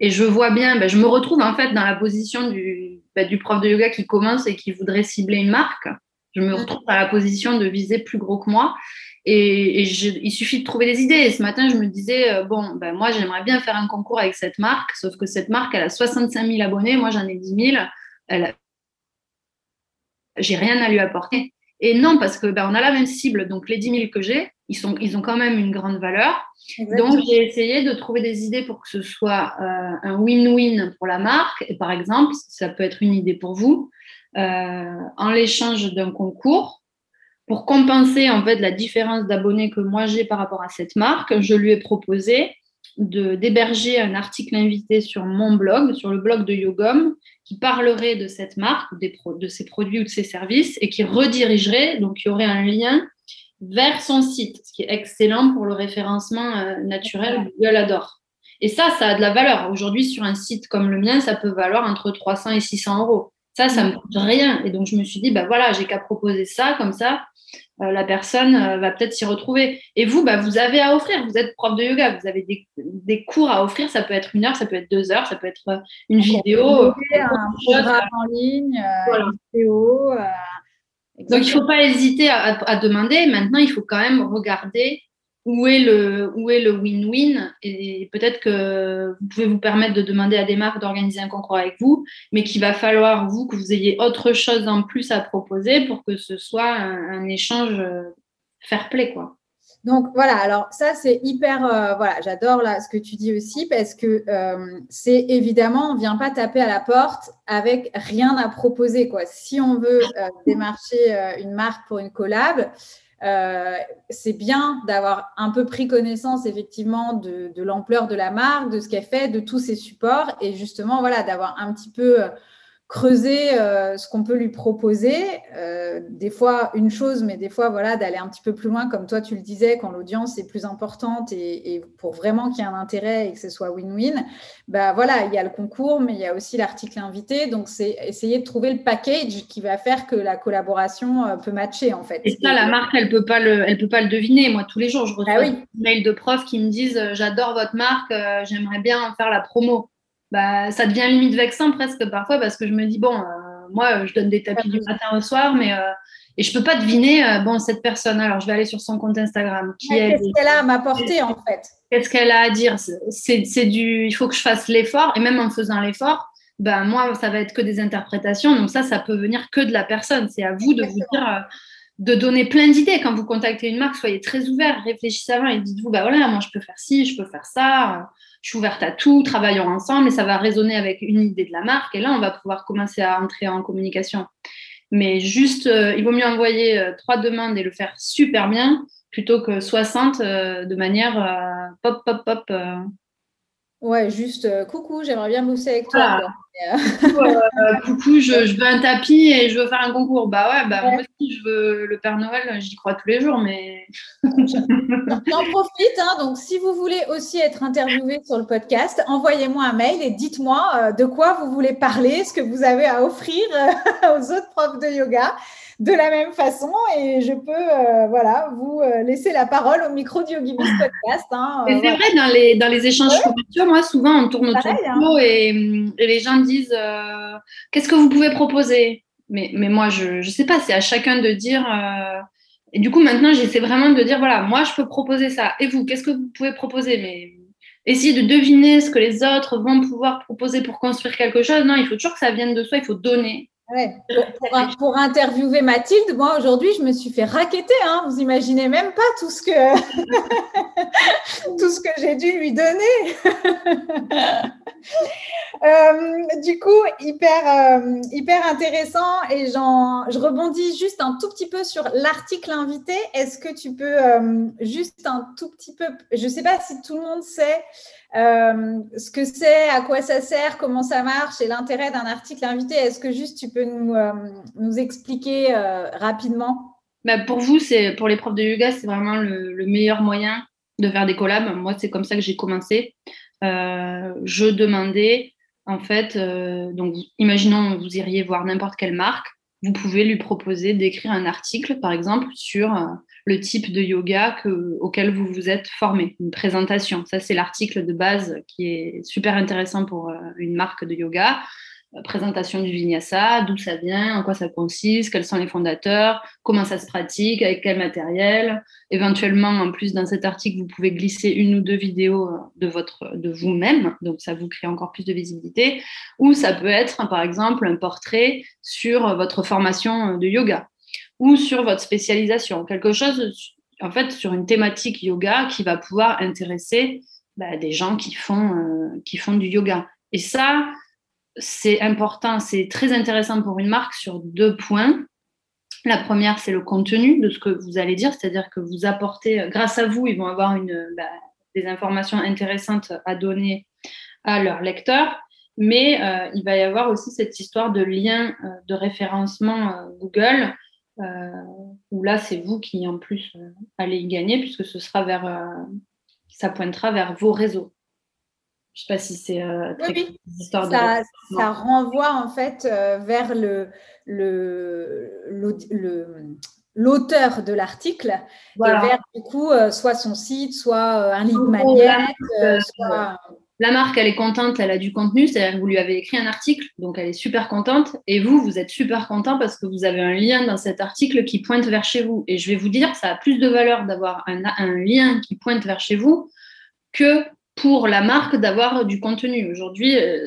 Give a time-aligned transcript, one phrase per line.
[0.00, 3.26] Et je vois bien, ben, je me retrouve en fait dans la position du, ben,
[3.26, 5.88] du prof de yoga qui commence et qui voudrait cibler une marque.
[6.34, 6.54] Je me mm.
[6.54, 8.74] retrouve dans la position de viser plus gros que moi.
[9.30, 11.14] Et, il suffit de trouver des idées.
[11.14, 14.18] Et ce matin, je me disais, euh, bon, ben, moi, j'aimerais bien faire un concours
[14.18, 17.34] avec cette marque, sauf que cette marque, elle a 65 000 abonnés, moi, j'en ai
[17.36, 17.84] 10 000.
[18.26, 18.54] Elle
[20.38, 21.52] J'ai rien à lui apporter.
[21.80, 23.48] Et non, parce que ben, on a la même cible.
[23.48, 26.42] Donc, les 10 000 que j'ai, ils, sont, ils ont quand même une grande valeur.
[26.96, 31.06] Donc, j'ai essayé de trouver des idées pour que ce soit euh, un win-win pour
[31.06, 31.66] la marque.
[31.68, 33.90] Et par exemple, ça peut être une idée pour vous,
[34.38, 36.82] euh, en l'échange d'un concours,
[37.48, 41.40] pour compenser en fait la différence d'abonnés que moi j'ai par rapport à cette marque,
[41.40, 42.54] je lui ai proposé
[42.96, 48.26] d'héberger un article invité sur mon blog, sur le blog de Yogom, qui parlerait de
[48.26, 52.28] cette marque, des de ses produits ou de ses services, et qui redirigerait, donc il
[52.28, 53.06] y aurait un lien
[53.60, 58.20] vers son site, ce qui est excellent pour le référencement euh, naturel Google adore.
[58.60, 59.70] Et ça, ça a de la valeur.
[59.70, 63.32] Aujourd'hui, sur un site comme le mien, ça peut valoir entre 300 et 600 euros.
[63.58, 64.62] Ça, ça me coûte rien.
[64.64, 67.24] Et donc, je me suis dit, bah voilà, j'ai qu'à proposer ça, comme ça,
[67.82, 69.82] euh, la personne euh, va peut-être s'y retrouver.
[69.96, 71.26] Et vous, bah, vous avez à offrir.
[71.26, 73.90] Vous êtes prof de yoga, vous avez des, cours à offrir.
[73.90, 76.20] Ça peut être une heure, ça peut être deux heures, ça peut être euh, une
[76.20, 76.92] vidéo.
[76.92, 76.94] Un
[77.64, 80.12] programme en ligne, une vidéo.
[81.28, 83.26] Donc, il ne faut pas hésiter à, demander.
[83.26, 85.02] Maintenant, il faut quand même regarder
[85.48, 90.02] où est le où est le win-win et peut-être que vous pouvez vous permettre de
[90.02, 93.56] demander à des marques d'organiser un concours avec vous, mais qu'il va falloir vous que
[93.56, 98.14] vous ayez autre chose en plus à proposer pour que ce soit un, échange euh,
[98.60, 99.36] fair play quoi.
[99.84, 103.66] Donc voilà, alors ça c'est hyper, euh, voilà, j'adore là ce que tu dis aussi
[103.68, 108.50] parce que euh, c'est évidemment, on vient pas taper à la porte avec rien à
[108.50, 109.22] proposer quoi.
[109.24, 110.02] Si on veut
[110.46, 112.70] démarcher une marque pour une collab,
[113.24, 113.76] euh,
[114.10, 118.80] c'est bien d'avoir un peu pris connaissance effectivement de, de l'ampleur de la marque, de
[118.80, 122.22] ce qu'elle fait, de tous ses supports et justement voilà d'avoir un petit peu
[122.88, 125.14] creuser euh, ce qu'on peut lui proposer.
[125.54, 128.88] Euh, des fois, une chose, mais des fois, voilà, d'aller un petit peu plus loin,
[128.88, 132.66] comme toi, tu le disais, quand l'audience est plus importante et, pour vraiment qu'il y
[132.66, 134.24] ait un intérêt et que ce soit win-win,
[134.68, 137.48] bah voilà, il y a le concours, mais il y a aussi l'article invité.
[137.48, 141.52] Donc, c'est essayer de trouver le package qui va faire que la collaboration euh, peut
[141.52, 142.22] matcher, en fait.
[142.24, 144.48] Et ça, la marque, elle peut pas le, elle peut pas le deviner.
[144.48, 147.52] Moi, tous les jours, je reçois ah des mails de profs qui me disent, j'adore
[147.52, 149.90] votre marque, j'aimerais bien en faire la promo
[150.30, 153.22] bah, ça devient limite vexant presque parfois parce que je me dis, bon, euh,
[153.72, 155.92] moi, je donne des tapis du matin au soir, mais euh,
[156.36, 158.98] et je peux pas deviner, euh, bon, cette personne, alors je vais aller sur son
[158.98, 159.74] compte Instagram.
[159.78, 161.62] Qu'est-ce qu'elle a à m'apporter en fait?
[161.90, 162.76] Qu'est-ce qu'elle a à dire?
[163.10, 167.14] C'est du, il faut que je fasse l'effort, et même en faisant l'effort, ben moi,
[167.14, 170.28] ça va être que des interprétations, donc ça, ça peut venir que de la personne.
[170.28, 171.44] C'est à vous de vous dire,
[171.98, 173.00] de donner plein d'idées.
[173.00, 176.40] Quand vous contactez une marque, soyez très ouvert, réfléchissez avant et dites-vous, bah voilà, moi
[176.40, 178.10] je peux faire ci, je peux faire ça
[178.42, 181.52] je suis ouverte à tout, travaillons ensemble et ça va résonner avec une idée de
[181.52, 181.94] la marque.
[181.94, 184.26] Et là, on va pouvoir commencer à entrer en communication.
[184.90, 188.86] Mais juste, euh, il vaut mieux envoyer euh, trois demandes et le faire super bien
[189.10, 192.44] plutôt que 60 euh, de manière pop, pop, pop.
[193.80, 196.20] Ouais, juste euh, coucou, j'aimerais bien bosser avec toi.
[196.66, 196.76] Euh,
[197.84, 200.26] coucou, je, veux un tapis et je veux faire un concours.
[200.26, 203.38] Bah ouais, bah moi aussi je veux le Père Noël, j'y crois tous les jours,
[203.38, 203.86] mais.
[204.24, 209.74] J'en profite, hein, donc si vous voulez aussi être interviewé sur le podcast, envoyez-moi un
[209.74, 213.44] mail et dites-moi euh, de quoi vous voulez parler, ce que vous avez à offrir
[214.02, 215.36] aux autres profs de yoga
[215.78, 219.92] de la même façon et je peux euh, voilà, vous euh, laisser la parole au
[219.92, 221.26] micro du Yogi Podcast.
[221.30, 225.18] Hein, c'est vrai, dans les, dans les échanges commerciaux, moi, souvent, on tourne autour hein.
[225.20, 225.50] et,
[225.98, 227.34] et, les gens disent euh,
[227.70, 229.04] Qu'est-ce que vous pouvez proposer?
[229.28, 231.64] Mais, mais moi, je ne sais pas, c'est à chacun de dire.
[232.72, 235.52] et du coup, maintenant, j'essaie vraiment de dire voilà, moi, je peux proposer ça.
[235.60, 236.98] Et vous, qu'est-ce que vous pouvez proposer?
[236.98, 237.34] Mais
[237.86, 241.64] essayer de deviner ce que les autres vont pouvoir proposer pour construire quelque chose.
[241.64, 243.50] Non, il faut toujours que ça vienne de soi, il faut donner.
[243.70, 243.98] Ouais.
[244.78, 247.74] Pour, interviewer Mathilde, moi aujourd'hui, je me suis fait raqueter.
[247.84, 248.06] Hein.
[248.08, 249.50] Vous imaginez même pas tout ce que
[251.58, 253.14] tout ce que j'ai dû lui donner.
[255.64, 256.70] Euh, du coup,
[257.00, 259.22] hyper euh, hyper intéressant.
[259.28, 262.92] Et je rebondis juste un tout petit peu sur l'article invité.
[263.12, 266.80] Est-ce que tu peux euh, juste un tout petit peu, je ne sais pas si
[266.82, 267.64] tout le monde sait.
[268.14, 272.76] Ce que c'est, à quoi ça sert, comment ça marche et l'intérêt d'un article invité.
[272.76, 273.96] Est-ce que juste tu peux nous,
[274.54, 275.54] nous expliquer
[275.94, 276.78] rapidement?
[277.04, 280.44] Bah Pour vous, c'est pour les profs de yoga, c'est vraiment le, meilleur moyen
[280.78, 281.56] de faire des collabs.
[281.56, 282.94] Moi, c'est comme ça que j'ai commencé.
[283.42, 285.34] Je demandais,
[285.66, 289.26] en fait, donc imaginons vous iriez voir n'importe quelle marque,
[289.62, 292.72] vous pouvez lui proposer d'écrire un article, par exemple, sur
[293.28, 294.36] le type de yoga
[294.80, 297.04] auquel vous vous êtes formé, une présentation.
[297.04, 301.40] Ça, c'est l'article de base qui est super intéressant pour euh, une marque de yoga.
[301.96, 306.22] Euh, présentation du vinyasa, d'où ça vient, en quoi ça consiste, quels sont les fondateurs,
[306.42, 308.62] comment ça se pratique, avec quel matériel.
[308.90, 312.66] Éventuellement, en plus, dans cet article, vous pouvez glisser une ou deux vidéos euh, de,
[312.66, 315.82] votre, de vous-même, donc ça vous crée encore plus de visibilité.
[316.18, 320.68] Ou ça peut être, par exemple, un portrait sur votre formation de yoga
[321.18, 322.64] ou sur votre spécialisation.
[322.64, 323.32] Quelque chose,
[323.80, 327.00] en fait, sur une thématique yoga qui va pouvoir intéresser
[327.36, 329.88] bah, des gens qui font, euh, qui font du yoga.
[330.12, 330.70] Et ça,
[331.38, 335.04] c'est important, c'est très intéressant pour une marque sur deux points.
[335.84, 339.48] La première, c'est le contenu de ce que vous allez dire, c'est-à-dire que vous apportez,
[339.48, 340.58] grâce à vous, ils vont avoir
[340.96, 341.04] bah,
[341.54, 343.66] des informations intéressantes à donner
[344.24, 345.16] à leurs lecteurs,
[345.56, 350.54] mais euh, il va y avoir aussi cette histoire de lien euh, de référencement Google
[351.00, 351.30] euh,
[351.90, 355.26] où là, c'est vous qui, en plus, euh, allez y gagner, puisque ce sera vers,
[355.26, 355.64] euh,
[356.28, 357.72] ça pointera vers vos réseaux.
[358.78, 359.42] Je ne sais pas si c'est
[359.80, 361.36] très oui, histoire ça, de...
[361.36, 363.70] ça renvoie en fait vers le,
[364.06, 365.10] le,
[366.76, 368.20] l'auteur de l'article
[368.56, 372.06] et vers du coup soit son site, soit un lead magnet,
[372.60, 373.18] soit
[373.60, 376.16] la marque, elle est contente, elle a du contenu, c'est-à-dire que vous lui avez écrit
[376.16, 377.96] un article, donc elle est super contente.
[378.06, 381.24] Et vous, vous êtes super content parce que vous avez un lien dans cet article
[381.24, 382.24] qui pointe vers chez vous.
[382.28, 384.36] Et je vais vous dire, ça a plus de valeur d'avoir un,
[384.76, 386.30] lien qui pointe vers chez vous
[386.92, 387.24] que
[387.60, 389.50] pour la marque d'avoir du contenu.
[389.50, 390.24] Aujourd'hui, euh,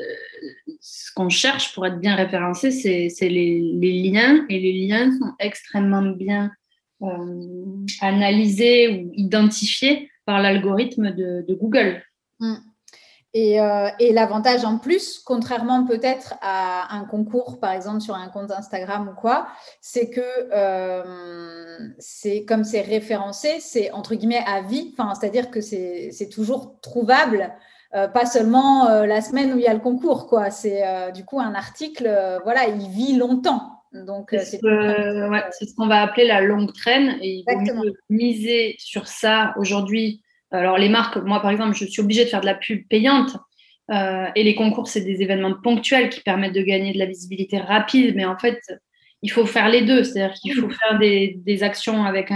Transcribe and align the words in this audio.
ce 0.80 1.12
qu'on 1.14 1.30
cherche 1.30 1.74
pour 1.74 1.86
être 1.86 2.00
bien 2.00 2.16
référencé, 2.16 2.72
c'est 2.72 3.30
les, 3.30 4.12
liens. 4.12 4.46
Et 4.50 4.60
les 4.60 4.74
liens 4.88 5.12
sont 5.12 5.34
extrêmement 5.40 6.02
bien 6.02 6.52
euh, 7.02 7.86
analysés 8.02 8.90
ou 8.90 9.12
identifiés 9.14 10.10
par 10.26 10.42
l'algorithme 10.42 11.12
de, 11.12 11.54
Google. 11.54 12.04
Mm. 12.40 12.56
Euh, 13.34 13.88
et, 14.00 14.12
l'avantage 14.12 14.66
en 14.66 14.78
plus, 14.78 15.20
contrairement 15.20 15.86
peut-être 15.86 16.34
à 16.42 16.94
un 16.94 17.06
concours, 17.06 17.62
par 17.62 17.72
exemple 17.72 18.02
sur 18.02 18.14
un 18.14 18.28
compte 18.28 18.52
Instagram 18.52 19.10
ou 19.10 19.20
quoi, 19.20 19.48
c'est 19.80 20.10
que 20.10 20.22
euh, 20.52 21.78
c'est 21.98 22.44
comme 22.44 22.66
c'est 22.66 22.82
référencé, 22.82 23.60
c'est 23.62 23.90
entre 23.92 24.16
guillemets 24.16 24.44
à 24.46 24.62
vie, 24.62 24.94
c'est-à-dire 25.18 25.50
que 25.50 25.62
c'est 25.62 26.30
toujours 26.30 26.76
trouvable, 26.82 27.54
euh, 27.96 28.10
pas 28.10 28.26
seulement 28.26 28.90
la 29.06 29.22
semaine 29.22 29.54
où 29.54 29.58
il 29.58 29.64
y 29.64 29.68
a 29.68 29.74
le 29.74 29.80
concours, 29.80 30.28
quoi. 30.28 30.52
C'est 30.52 30.84
du 31.14 31.24
coup 31.24 31.40
un 31.40 31.56
article, 31.56 32.40
voilà, 32.44 32.68
il 32.68 32.90
vit 32.90 33.16
longtemps. 33.16 33.78
Donc, 33.94 34.30
c'est 34.32 34.58
ce 34.58 35.76
qu'on 35.76 35.88
va 35.88 36.02
appeler 36.02 36.28
la 36.28 36.42
longue 36.42 36.74
traîne 36.74 37.18
et 37.22 37.44
il 37.46 37.46
faut 37.46 37.86
miser 38.10 38.76
sur 38.78 39.08
ça 39.08 39.54
aujourd'hui 39.58 40.21
alors 40.52 40.78
les 40.78 40.89
marques, 40.89 41.18
moi 41.18 41.41
par 41.41 41.52
exemple, 41.52 41.76
je 41.76 41.86
suis 41.86 42.02
obligée 42.02 42.26
de 42.26 42.30
faire 42.30 42.41
de 42.41 42.45
la 42.45 42.56
pub 42.56 42.88
payante. 42.88 43.36
Euh, 43.91 44.28
et 44.36 44.43
les 44.43 44.56
concours, 44.56 44.88
c'est 44.88 45.02
des 45.02 45.22
événements 45.22 45.54
ponctuels 45.62 46.10
qui 46.10 46.22
permettent 46.22 46.54
de 46.54 46.62
gagner 46.62 46.93
de 46.93 46.99
la 46.99 47.06
visibilité 47.06 47.60
rapide. 47.60 48.16
Mais 48.16 48.26
en 48.26 48.38
fait, 48.38 48.60
il 49.22 49.32
faut 49.32 49.45
faire 49.45 49.70
les 49.70 49.82
deux. 49.82 50.04
C'est-à-dire 50.04 50.36
qu'il 50.36 50.54
faut 50.54 50.70
faire 50.70 50.99
des, 50.99 51.64
actions 51.64 52.04
avec 52.04 52.32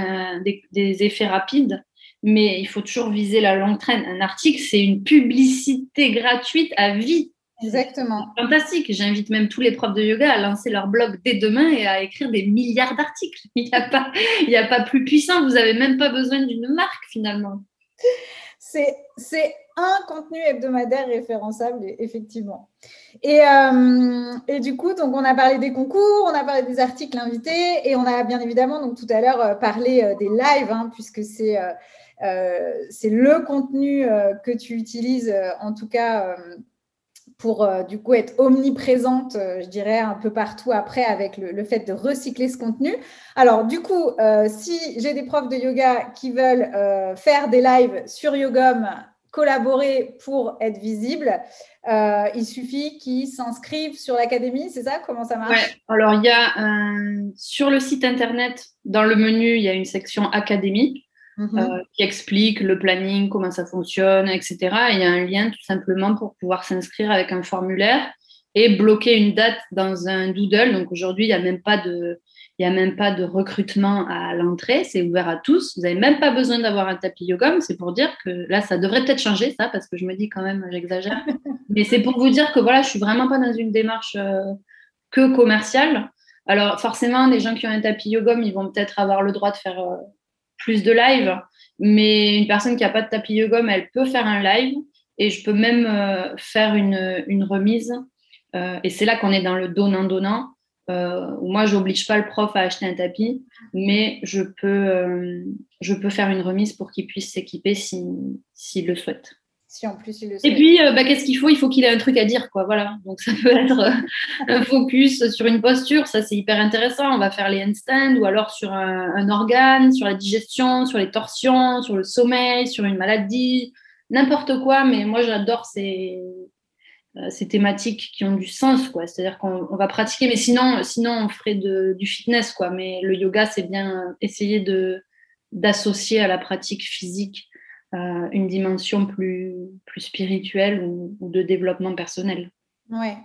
des, 0.74 1.04
effets 1.04 1.28
rapides, 1.28 1.84
mais 2.24 2.60
il 2.60 2.66
faut 2.66 2.82
toujours 2.82 3.10
viser 3.10 3.40
la 3.40 3.56
longue 3.56 3.80
traîne. 3.80 4.06
Un 4.06 4.22
article, 4.22 4.60
c'est 4.60 4.84
une 4.84 5.04
publicité 5.04 6.12
gratuite 6.12 6.74
à 6.78 6.96
vie. 6.98 7.32
Exactement. 7.64 8.28
Fantastique. 8.38 8.88
J'invite 8.90 9.30
même 9.30 9.48
tous 9.48 9.62
les 9.62 9.72
profs 9.72 9.94
de 9.94 10.04
yoga 10.04 10.30
à 10.34 10.42
lancer 10.42 10.70
leur 10.70 10.88
blog 10.88 11.22
dès 11.24 11.36
demain 11.36 11.70
et 11.70 11.88
à 11.88 12.02
écrire 12.02 12.30
des 12.30 12.48
milliards 12.48 12.98
d'articles. 12.98 13.48
Il 13.56 13.64
n'y 13.64 13.74
a, 13.74 13.88
pas, 13.88 14.12
a 14.56 14.68
pas 14.68 14.84
plus 14.84 15.06
puissant. 15.06 15.42
Vous 15.44 15.54
n'avez 15.54 15.74
même 15.74 15.98
pas 15.98 16.10
besoin 16.10 16.46
d'une 16.46 16.68
marque 16.74 17.06
finalement. 17.10 17.64
C'est 19.18 19.56
un 19.78 20.00
contenu 20.08 20.40
hebdomadaire 20.40 21.08
référençable, 21.08 21.86
effectivement. 22.00 22.70
Et, 23.24 23.42
euh, 23.42 24.34
et, 24.48 24.60
du 24.60 24.76
coup, 24.76 24.94
donc 24.94 25.14
on 25.14 25.24
a 25.24 25.36
parlé 25.36 25.58
des 25.58 25.74
concours, 25.74 26.26
on 26.26 26.34
a 26.34 26.44
parlé 26.44 26.64
des 26.64 26.80
articles 26.80 27.18
invités 27.18 27.88
et 27.88 27.96
on 27.96 28.06
a 28.06 28.24
bien 28.24 28.40
évidemment 28.40 28.82
donc 28.82 28.98
tout 28.98 29.08
à 29.10 29.22
l'heure 29.22 29.42
euh, 29.42 29.56
parlé 29.56 30.04
euh, 30.04 30.16
des 30.16 30.30
lives, 30.30 30.72
hein, 30.72 30.90
puisque 30.94 31.24
c'est 31.24 31.58
c'est 32.90 33.10
le 33.10 33.44
contenu 33.46 34.08
que 34.46 34.52
tu 34.58 34.76
utilises, 34.76 35.36
en 35.60 35.74
tout 35.74 35.90
cas 35.90 36.38
pour 37.38 37.64
euh, 37.64 37.84
du 37.84 38.00
coup 38.00 38.14
être 38.14 38.34
omniprésente, 38.38 39.36
euh, 39.36 39.62
je 39.62 39.68
dirais, 39.68 40.00
un 40.00 40.14
peu 40.14 40.32
partout 40.32 40.72
après 40.72 41.04
avec 41.04 41.38
le, 41.38 41.64
fait 41.64 41.88
de 41.88 41.94
recycler 41.94 42.48
ce 42.48 42.58
contenu. 42.58 42.96
Alors 43.36 43.66
du 43.66 43.82
coup, 43.82 44.12
euh, 44.20 44.48
si 44.50 45.00
j'ai 45.00 45.14
des 45.14 45.24
profs 45.24 45.50
de 45.50 45.56
yoga 45.56 46.12
qui 46.16 46.32
veulent 46.32 46.70
faire 47.18 47.50
des 47.50 47.62
lives 47.62 48.04
sur 48.06 48.36
Yogom, 48.36 48.88
collaborer 49.32 50.16
pour 50.24 50.58
être 50.62 50.80
visible, 50.80 51.42
il 51.88 52.46
suffit 52.46 52.98
qu'ils 53.00 53.28
s'inscrivent 53.28 54.00
sur 54.00 54.16
l'académie, 54.16 54.70
c'est 54.70 54.84
ça? 54.84 55.00
Comment 55.06 55.26
ça 55.26 55.38
marche? 55.38 55.82
Alors, 55.90 56.14
il 56.14 56.24
y 56.24 56.30
a 56.30 56.54
sur 57.36 57.70
le 57.70 57.80
site 57.80 58.06
internet, 58.06 58.66
dans 58.86 59.04
le 59.04 59.16
menu, 59.16 59.56
il 59.56 59.62
y 59.62 59.68
a 59.68 59.74
une 59.74 59.86
section 59.86 60.30
académie 60.30 61.05
mhm. 61.38 61.60
euh, 61.60 61.84
qui 61.94 62.04
explique 62.04 62.60
le 62.60 62.80
planning, 62.80 63.30
comment 63.30 63.52
ça 63.52 63.66
fonctionne, 63.66 64.28
etc. 64.28 64.58
Et 64.60 64.94
il 64.94 65.00
y 65.00 65.04
a 65.04 65.12
un 65.12 65.26
lien 65.26 65.50
tout 65.50 65.64
simplement 65.64 66.16
pour 66.16 66.36
pouvoir 66.36 66.64
s'inscrire 66.64 67.12
avec 67.12 67.32
un 67.32 67.44
formulaire 67.44 68.12
et 68.56 68.76
bloquer 68.78 69.18
une 69.18 69.36
date 69.36 69.60
dans 69.72 70.08
un 70.08 70.30
doodle. 70.30 70.74
Donc 70.74 70.92
aujourd'hui, 70.92 71.26
il 71.26 71.28
n'y 71.28 71.34
a 71.34 71.40
même 71.40 71.62
pas 71.62 71.78
de, 71.78 72.20
il 72.58 72.66
n'y 72.66 72.72
a 72.72 72.74
même 72.74 72.96
pas 72.96 73.12
de 73.12 73.26
recrutement 73.26 74.08
à 74.08 74.34
l'entrée, 74.34 74.86
c'est 74.86 75.02
ouvert 75.02 75.28
à 75.28 75.36
tous. 75.36 75.76
Vous 75.76 75.84
n'avez 75.84 76.00
même 76.00 76.20
pas 76.20 76.32
besoin 76.32 76.60
d'avoir 76.60 76.88
un 76.88 76.96
tapis 76.96 77.26
yoga. 77.26 77.58
C'est 77.60 77.76
pour 77.76 77.92
dire 77.92 78.10
que 78.24 78.30
là, 78.48 78.62
ça 78.62 78.78
devrait 78.78 79.04
peut-être 79.04 79.22
changer, 79.22 79.54
ça, 79.60 79.68
parce 79.68 79.88
que 79.88 79.98
je 79.98 80.06
me 80.06 80.16
dis 80.16 80.30
quand 80.30 80.42
même, 80.42 80.66
j'exagère. 80.72 81.22
Mais 81.70 81.84
c'est 81.84 82.00
pour 82.00 82.18
vous 82.18 82.30
dire 82.30 82.54
que 82.54 82.62
voilà, 82.62 82.82
je 82.82 82.90
suis 82.90 83.00
vraiment 83.00 83.28
pas 83.28 83.40
dans 83.40 83.52
une 83.52 83.72
démarche 83.72 84.16
euh, 84.18 84.54
que 85.12 85.36
commerciale. 85.36 86.10
Alors 86.48 86.80
forcément, 86.80 87.28
les 87.28 87.42
gens 87.42 87.56
qui 87.56 87.68
ont 87.68 87.72
un 87.72 87.82
tapis 87.82 88.12
yoga, 88.12 88.36
ils 88.42 88.54
vont 88.54 88.72
peut-être 88.72 89.00
avoir 89.00 89.22
le 89.22 89.34
droit 89.34 89.52
de 89.52 89.58
faire 89.58 89.80
euh, 89.80 89.98
plus 90.66 90.84
de 90.84 90.92
live. 90.92 91.40
Mais 91.80 92.38
une 92.38 92.48
personne 92.48 92.76
qui 92.76 92.84
n'a 92.84 92.90
pas 92.90 93.04
de 93.04 93.10
tapis 93.10 93.36
yoga, 93.36 93.62
elle 93.70 93.90
peut 93.94 94.06
faire 94.06 94.26
un 94.26 94.42
live. 94.42 94.76
Et 95.18 95.30
je 95.30 95.44
peux 95.46 95.54
même 95.54 95.86
euh, 95.86 96.36
faire 96.38 96.76
une, 96.76 97.44
remise. 97.50 97.94
et 98.84 98.90
c'est 98.90 99.06
là 99.06 99.18
qu'on 99.18 99.32
est 99.32 99.44
dans 99.44 99.56
le 99.56 99.70
donnant-donnant 99.70 100.56
euh, 100.90 101.36
moi, 101.42 101.66
je 101.66 101.76
n'oblige 101.76 102.06
pas 102.06 102.18
le 102.18 102.28
prof 102.28 102.56
à 102.56 102.62
acheter 102.62 102.86
un 102.86 102.94
tapis, 102.94 103.44
mais 103.74 104.20
je 104.24 104.42
peux, 104.42 104.68
euh, 104.68 105.44
je 105.82 105.94
peux 105.94 106.10
faire 106.10 106.30
une 106.30 106.42
remise 106.42 106.74
pour 106.74 106.92
qu'il 106.92 107.08
puisse 107.08 107.32
s'équiper 107.32 107.74
s'il 107.74 108.38
si, 108.54 108.82
le 108.84 108.96
souhaite. 108.96 109.34
Si 109.76 109.86
en 109.86 109.98
plus 109.98 110.22
il 110.22 110.30
le 110.30 110.40
souhaite. 110.40 110.54
Et 110.54 110.56
puis, 110.56 110.82
euh, 110.82 110.94
bah, 110.94 111.04
qu'est-ce 111.04 111.26
qu'il 111.26 111.38
faut? 111.38 111.50
Il 111.50 111.58
faut 111.58 111.68
qu'il 111.68 111.84
ait 111.84 111.90
un 111.90 111.98
truc 111.98 112.18
à 112.18 112.24
dire, 112.24 112.50
quoi. 112.50 112.64
Voilà. 112.64 112.96
Donc, 113.04 113.20
ça 113.20 113.34
peut 113.44 113.50
être 113.50 113.78
euh, 113.78 113.92
un 114.48 114.64
focus 114.64 115.30
sur 115.32 115.46
une 115.48 115.62
posture, 115.62 116.08
ça 116.08 116.22
c'est 116.22 116.38
hyper 116.38 116.62
intéressant. 116.62 117.14
On 117.14 117.18
va 117.18 117.30
faire 117.30 117.50
les 117.50 117.62
handstands 117.62 118.16
ou 118.16 118.24
alors 118.24 118.52
sur 118.52 118.72
un, 118.72 119.14
un, 119.18 119.30
organe, 119.30 119.92
sur 119.92 120.06
la 120.06 120.14
digestion, 120.14 120.86
sur 120.86 120.98
les 120.98 121.12
torsions, 121.12 121.82
sur 121.82 121.98
le 121.98 122.06
sommeil, 122.06 122.68
sur 122.68 122.86
une 122.86 122.96
maladie, 122.96 123.74
n'importe 124.10 124.64
quoi. 124.64 124.86
Mais 124.86 125.04
moi, 125.04 125.24
j'adore 125.24 125.66
ces, 125.66 126.22
euh, 127.18 127.30
ces 127.30 127.50
thématiques 127.50 128.12
qui 128.16 128.24
ont 128.24 128.38
du 128.38 128.48
sens, 128.48 128.88
quoi. 128.88 129.08
C'est-à-dire 129.08 129.38
qu'on 129.40 129.76
va 129.76 129.88
pratiquer, 129.90 130.30
mais 130.30 130.38
sinon, 130.38 130.84
sinon 130.84 131.26
on 131.26 131.28
ferait 131.28 131.56
du 131.56 132.06
fitness, 132.06 132.54
quoi. 132.54 132.70
Mais 132.70 133.02
le 133.04 133.14
yoga, 133.14 133.46
c'est 133.46 133.70
bien 133.70 134.16
essayer 134.22 134.62
de 134.62 135.04
d'associer 135.52 136.22
à 136.22 136.28
la 136.28 136.38
pratique 136.38 136.84
physique 136.84 137.50
euh, 137.96 138.28
une 138.32 138.48
dimension 138.48 139.06
plus, 139.06 139.56
plus 139.86 140.02
spirituelle 140.02 140.84
ou, 140.84 141.18
de 141.22 141.42
développement 141.42 141.96
personnel. 141.96 142.52